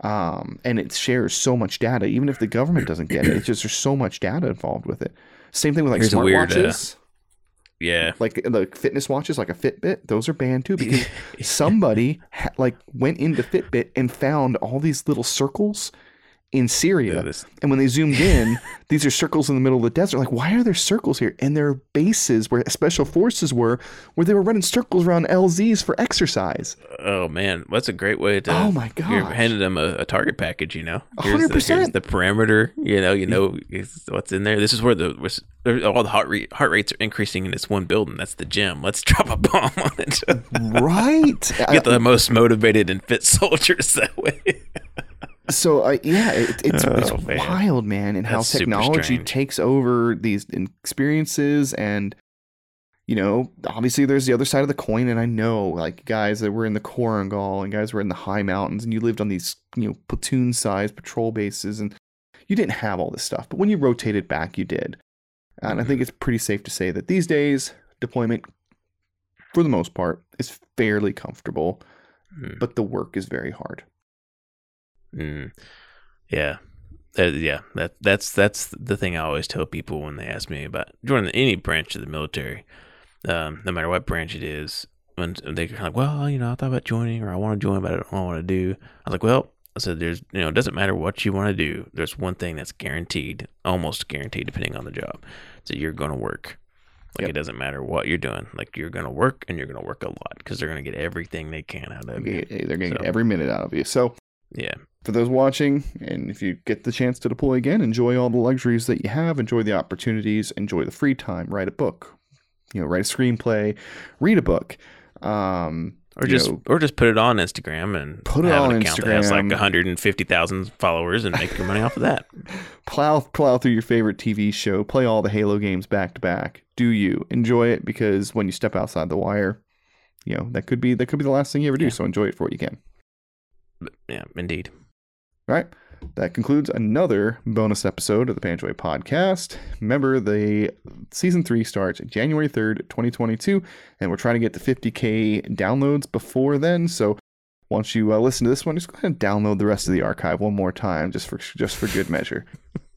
Um, 0.00 0.60
and 0.64 0.78
it 0.78 0.92
shares 0.92 1.34
so 1.34 1.56
much 1.56 1.80
data, 1.80 2.06
even 2.06 2.28
if 2.28 2.38
the 2.38 2.46
government 2.46 2.86
doesn't 2.86 3.08
get 3.10 3.26
it. 3.26 3.36
It's 3.36 3.46
just 3.46 3.64
there's 3.64 3.72
so 3.74 3.96
much 3.96 4.20
data 4.20 4.46
involved 4.46 4.86
with 4.86 5.02
it. 5.02 5.12
Same 5.50 5.74
thing 5.74 5.82
with 5.84 5.92
like 5.92 6.02
Here's 6.02 6.14
uh, 6.14 6.18
smartwatches, 6.18 6.94
Yeah. 7.80 8.12
like 8.20 8.34
the 8.34 8.68
fitness 8.74 9.08
watches, 9.08 9.38
like 9.38 9.48
a 9.50 9.54
Fitbit. 9.54 10.06
Those 10.06 10.28
are 10.28 10.32
banned 10.32 10.64
too 10.66 10.76
because 10.76 11.06
somebody 11.40 12.20
ha- 12.32 12.50
like 12.58 12.76
went 12.94 13.18
into 13.18 13.42
Fitbit 13.42 13.90
and 13.96 14.12
found 14.12 14.56
all 14.58 14.78
these 14.78 15.08
little 15.08 15.24
circles 15.24 15.90
in 16.50 16.66
Syria. 16.66 17.30
And 17.60 17.70
when 17.70 17.78
they 17.78 17.88
zoomed 17.88 18.18
in, 18.18 18.58
these 18.88 19.04
are 19.04 19.10
circles 19.10 19.50
in 19.50 19.54
the 19.54 19.60
middle 19.60 19.76
of 19.76 19.82
the 19.82 19.90
desert. 19.90 20.18
Like, 20.18 20.32
why 20.32 20.54
are 20.54 20.62
there 20.62 20.72
circles 20.72 21.18
here? 21.18 21.36
And 21.40 21.54
there 21.54 21.68
are 21.68 21.74
bases 21.92 22.50
where 22.50 22.62
special 22.68 23.04
forces 23.04 23.52
were, 23.52 23.78
where 24.14 24.24
they 24.24 24.32
were 24.32 24.40
running 24.40 24.62
circles 24.62 25.06
around 25.06 25.26
LZs 25.28 25.84
for 25.84 25.94
exercise. 26.00 26.76
oh 27.00 27.28
man, 27.28 27.64
that's 27.70 27.88
a 27.88 27.92
great 27.92 28.18
way 28.18 28.40
to. 28.40 28.50
Oh 28.50 28.72
my 28.72 28.88
god, 28.94 29.10
You're 29.10 29.22
gosh. 29.22 29.34
handing 29.34 29.58
them 29.58 29.76
a, 29.76 29.96
a 29.96 30.04
target 30.06 30.38
package, 30.38 30.74
you 30.74 30.82
know. 30.82 31.02
Here's 31.20 31.32
hundred 31.32 31.48
the, 31.48 31.54
percent. 31.54 31.92
the 31.92 32.00
parameter, 32.00 32.72
you 32.76 33.00
know. 33.00 33.12
You 33.12 33.26
know 33.26 33.58
what's 34.08 34.32
in 34.32 34.44
there. 34.44 34.58
This 34.58 34.72
is 34.72 34.80
where 34.80 34.94
the 34.94 35.10
all 35.84 36.02
the 36.02 36.08
heart 36.08 36.28
rate 36.28 36.50
heart 36.54 36.70
rates 36.70 36.92
are 36.92 36.96
increasing 37.00 37.44
in 37.44 37.50
this 37.50 37.68
one 37.68 37.84
building. 37.84 38.16
That's 38.16 38.34
the 38.34 38.46
gym. 38.46 38.82
Let's 38.82 39.02
drop 39.08 39.28
a 39.28 39.36
bomb 39.36 39.72
on 39.76 39.90
it. 39.98 40.22
Right. 40.80 41.52
Get 41.72 41.84
the 41.84 42.00
most 42.00 42.30
motivated 42.30 42.88
and 42.88 43.02
fit 43.04 43.22
soldiers 43.22 43.92
that 43.94 44.16
way. 44.16 44.40
So 45.50 45.82
uh, 45.82 45.98
yeah, 46.02 46.32
it, 46.32 46.50
it's, 46.64 46.84
it's 46.84 47.10
Oh, 47.10 47.16
man. 47.18 47.38
wild, 47.38 47.86
man, 47.86 48.16
and 48.16 48.26
how 48.26 48.42
technology 48.42 49.18
takes 49.24 49.58
over 49.58 50.14
these 50.14 50.46
experiences, 50.82 51.72
and 51.74 52.14
you 53.06 53.16
know, 53.16 53.50
obviously 53.66 54.04
there's 54.04 54.26
the 54.26 54.34
other 54.34 54.44
side 54.44 54.60
of 54.62 54.68
the 54.68 54.74
coin, 54.74 55.08
and 55.08 55.18
I 55.18 55.24
know 55.26 55.68
like 55.68 56.04
guys 56.04 56.40
that 56.40 56.52
were 56.52 56.66
in 56.66 56.74
the 56.74 56.80
Korengal 56.80 57.62
and 57.64 57.72
guys 57.72 57.92
were 57.94 58.00
in 58.02 58.08
the 58.08 58.14
high 58.14 58.42
mountains, 58.42 58.84
and 58.84 58.92
you 58.92 59.00
lived 59.00 59.20
on 59.20 59.28
these 59.28 59.56
you 59.76 59.88
know 59.88 59.94
platoon-sized 60.08 60.94
patrol 60.96 61.32
bases, 61.32 61.80
and 61.80 61.94
you 62.48 62.56
didn't 62.56 62.72
have 62.72 63.00
all 63.00 63.10
this 63.10 63.22
stuff, 63.22 63.48
but 63.48 63.58
when 63.58 63.70
you 63.70 63.76
rotated 63.78 64.28
back, 64.28 64.58
you 64.58 64.64
did, 64.64 64.96
and 65.62 65.80
I 65.80 65.84
think 65.84 66.00
it's 66.02 66.10
pretty 66.10 66.38
safe 66.38 66.62
to 66.64 66.70
say 66.70 66.90
that 66.90 67.08
these 67.08 67.26
days 67.26 67.72
deployment, 68.00 68.44
for 69.54 69.62
the 69.62 69.68
most 69.70 69.94
part, 69.94 70.22
is 70.38 70.58
fairly 70.76 71.12
comfortable, 71.12 71.80
Hmm. 72.38 72.58
but 72.60 72.76
the 72.76 72.82
work 72.82 73.16
is 73.16 73.24
very 73.26 73.50
hard. 73.50 73.82
Mm. 75.14 75.52
Yeah. 76.28 76.58
Uh, 77.18 77.24
yeah, 77.24 77.60
that 77.74 77.94
that's 78.00 78.30
that's 78.30 78.68
the 78.78 78.96
thing 78.96 79.16
I 79.16 79.20
always 79.20 79.48
tell 79.48 79.66
people 79.66 80.02
when 80.02 80.16
they 80.16 80.26
ask 80.26 80.48
me 80.50 80.64
about 80.64 80.88
joining 81.04 81.30
any 81.30 81.56
branch 81.56 81.96
of 81.96 82.00
the 82.02 82.06
military, 82.06 82.64
um, 83.26 83.62
no 83.64 83.72
matter 83.72 83.88
what 83.88 84.06
branch 84.06 84.34
it 84.36 84.42
is. 84.44 84.86
when 85.16 85.34
they're 85.42 85.66
kind 85.66 85.78
of 85.78 85.82
like, 85.82 85.96
well, 85.96 86.30
you 86.30 86.38
know, 86.38 86.52
I 86.52 86.54
thought 86.54 86.68
about 86.68 86.84
joining 86.84 87.22
or 87.24 87.30
I 87.32 87.36
want 87.36 87.60
to 87.60 87.66
join, 87.66 87.80
but 87.82 87.90
I 87.92 87.94
don't 87.96 88.12
know 88.12 88.24
what 88.24 88.34
to 88.36 88.42
do. 88.42 88.76
I 88.78 89.10
was 89.10 89.12
like, 89.12 89.22
well, 89.24 89.50
I 89.74 89.80
said, 89.80 89.98
there's, 89.98 90.22
you 90.32 90.40
know, 90.40 90.48
it 90.48 90.54
doesn't 90.54 90.74
matter 90.76 90.94
what 90.94 91.24
you 91.24 91.32
want 91.32 91.48
to 91.48 91.54
do. 91.54 91.90
There's 91.92 92.16
one 92.16 92.36
thing 92.36 92.54
that's 92.54 92.70
guaranteed, 92.70 93.48
almost 93.64 94.06
guaranteed, 94.06 94.46
depending 94.46 94.76
on 94.76 94.84
the 94.84 94.92
job, 94.92 95.24
that 95.66 95.76
you're 95.78 95.92
going 95.92 96.10
to 96.12 96.16
work. 96.16 96.58
Like 97.18 97.22
Yep. 97.22 97.30
it 97.30 97.32
doesn't 97.32 97.58
matter 97.58 97.82
what 97.82 98.06
you're 98.06 98.16
doing. 98.18 98.46
Like 98.54 98.76
you're 98.76 98.90
going 98.90 99.06
to 99.06 99.10
work 99.10 99.44
and 99.48 99.58
you're 99.58 99.66
going 99.66 99.80
to 99.80 99.84
work 99.86 100.04
a 100.04 100.08
lot 100.08 100.34
because 100.38 100.60
they're 100.60 100.68
going 100.68 100.84
to 100.84 100.88
get 100.88 101.00
everything 101.00 101.50
they 101.50 101.62
can 101.62 101.90
out 101.90 102.08
of 102.08 102.24
you. 102.24 102.44
They're 102.48 102.76
getting 102.76 102.92
So- 102.98 103.04
every 103.04 103.24
minute 103.24 103.50
out 103.50 103.62
of 103.64 103.74
you. 103.74 103.82
So 103.82 104.14
Yeah. 104.54 104.74
For 105.04 105.12
those 105.12 105.28
watching, 105.28 105.84
and 106.00 106.30
if 106.30 106.42
you 106.42 106.58
get 106.66 106.84
the 106.84 106.92
chance 106.92 107.18
to 107.20 107.28
deploy 107.28 107.54
again, 107.54 107.80
enjoy 107.80 108.16
all 108.18 108.30
the 108.30 108.38
luxuries 108.38 108.86
that 108.86 109.02
you 109.04 109.10
have, 109.10 109.38
enjoy 109.38 109.62
the 109.62 109.72
opportunities, 109.72 110.50
enjoy 110.52 110.84
the 110.84 110.90
free 110.90 111.14
time, 111.14 111.46
write 111.48 111.68
a 111.68 111.72
book, 111.72 112.16
you 112.74 112.80
know, 112.80 112.86
write 112.86 113.00
a 113.00 113.16
screenplay, 113.16 113.76
read 114.20 114.38
a 114.38 114.42
book. 114.42 114.76
Um, 115.22 115.96
Or 116.16 116.26
just 116.26 116.50
know, 116.50 116.60
or 116.66 116.78
just 116.78 116.96
put 116.96 117.08
it 117.08 117.16
on 117.16 117.36
Instagram 117.36 118.00
and 118.00 118.24
Put 118.24 118.44
it 118.44 118.48
have 118.48 118.62
on 118.64 118.74
an 118.74 118.82
account 118.82 119.04
that 119.04 119.14
has 119.14 119.30
like 119.30 119.48
150,000 119.48 120.72
followers 120.72 121.24
and 121.24 121.38
make 121.38 121.56
your 121.56 121.66
money 121.66 121.80
off 121.80 121.96
of 121.96 122.02
that. 122.02 122.26
plow 122.86 123.20
plow 123.20 123.56
through 123.58 123.72
your 123.72 123.82
favorite 123.82 124.18
TV 124.18 124.52
show, 124.52 124.82
play 124.82 125.04
all 125.04 125.22
the 125.22 125.30
Halo 125.30 125.58
games 125.58 125.86
back 125.86 126.14
to 126.14 126.20
back. 126.20 126.64
Do 126.76 126.88
you 126.88 127.24
enjoy 127.30 127.68
it? 127.68 127.84
Because 127.84 128.34
when 128.34 128.46
you 128.46 128.52
step 128.52 128.74
outside 128.74 129.08
the 129.08 129.16
wire, 129.16 129.62
you 130.24 130.36
know 130.36 130.48
that 130.50 130.66
could 130.66 130.80
be 130.80 130.94
that 130.94 131.06
could 131.06 131.20
be 131.20 131.24
the 131.24 131.30
last 131.30 131.52
thing 131.52 131.62
you 131.62 131.68
ever 131.68 131.76
do. 131.76 131.86
Yeah. 131.86 131.90
So 131.90 132.04
enjoy 132.04 132.24
it 132.24 132.34
for 132.34 132.44
what 132.44 132.52
you 132.52 132.58
can. 132.58 132.78
But 133.80 133.94
yeah, 134.08 134.24
indeed. 134.36 134.70
All 135.48 135.54
right. 135.54 135.66
That 136.14 136.34
concludes 136.34 136.68
another 136.68 137.38
bonus 137.46 137.84
episode 137.84 138.28
of 138.28 138.34
the 138.34 138.40
Panjwai 138.40 138.74
podcast. 138.74 139.56
Remember, 139.80 140.20
the 140.20 140.70
season 141.10 141.42
three 141.42 141.64
starts 141.64 142.00
January 142.00 142.48
3rd, 142.48 142.88
2022, 142.88 143.62
and 143.98 144.10
we're 144.10 144.16
trying 144.16 144.34
to 144.34 144.40
get 144.40 144.52
to 144.52 144.60
50K 144.60 145.56
downloads 145.56 146.10
before 146.10 146.58
then. 146.58 146.86
So 146.86 147.18
once 147.70 147.94
you 147.94 148.12
uh, 148.12 148.18
listen 148.18 148.44
to 148.44 148.50
this 148.50 148.66
one, 148.66 148.76
just 148.76 148.88
go 148.88 148.98
ahead 148.98 149.12
and 149.12 149.18
download 149.18 149.58
the 149.58 149.66
rest 149.66 149.88
of 149.88 149.94
the 149.94 150.02
archive 150.02 150.40
one 150.40 150.54
more 150.54 150.72
time 150.72 151.12
just 151.12 151.26
for 151.26 151.38
just 151.38 151.76
for 151.76 151.86
good 151.88 152.10
measure. 152.10 152.44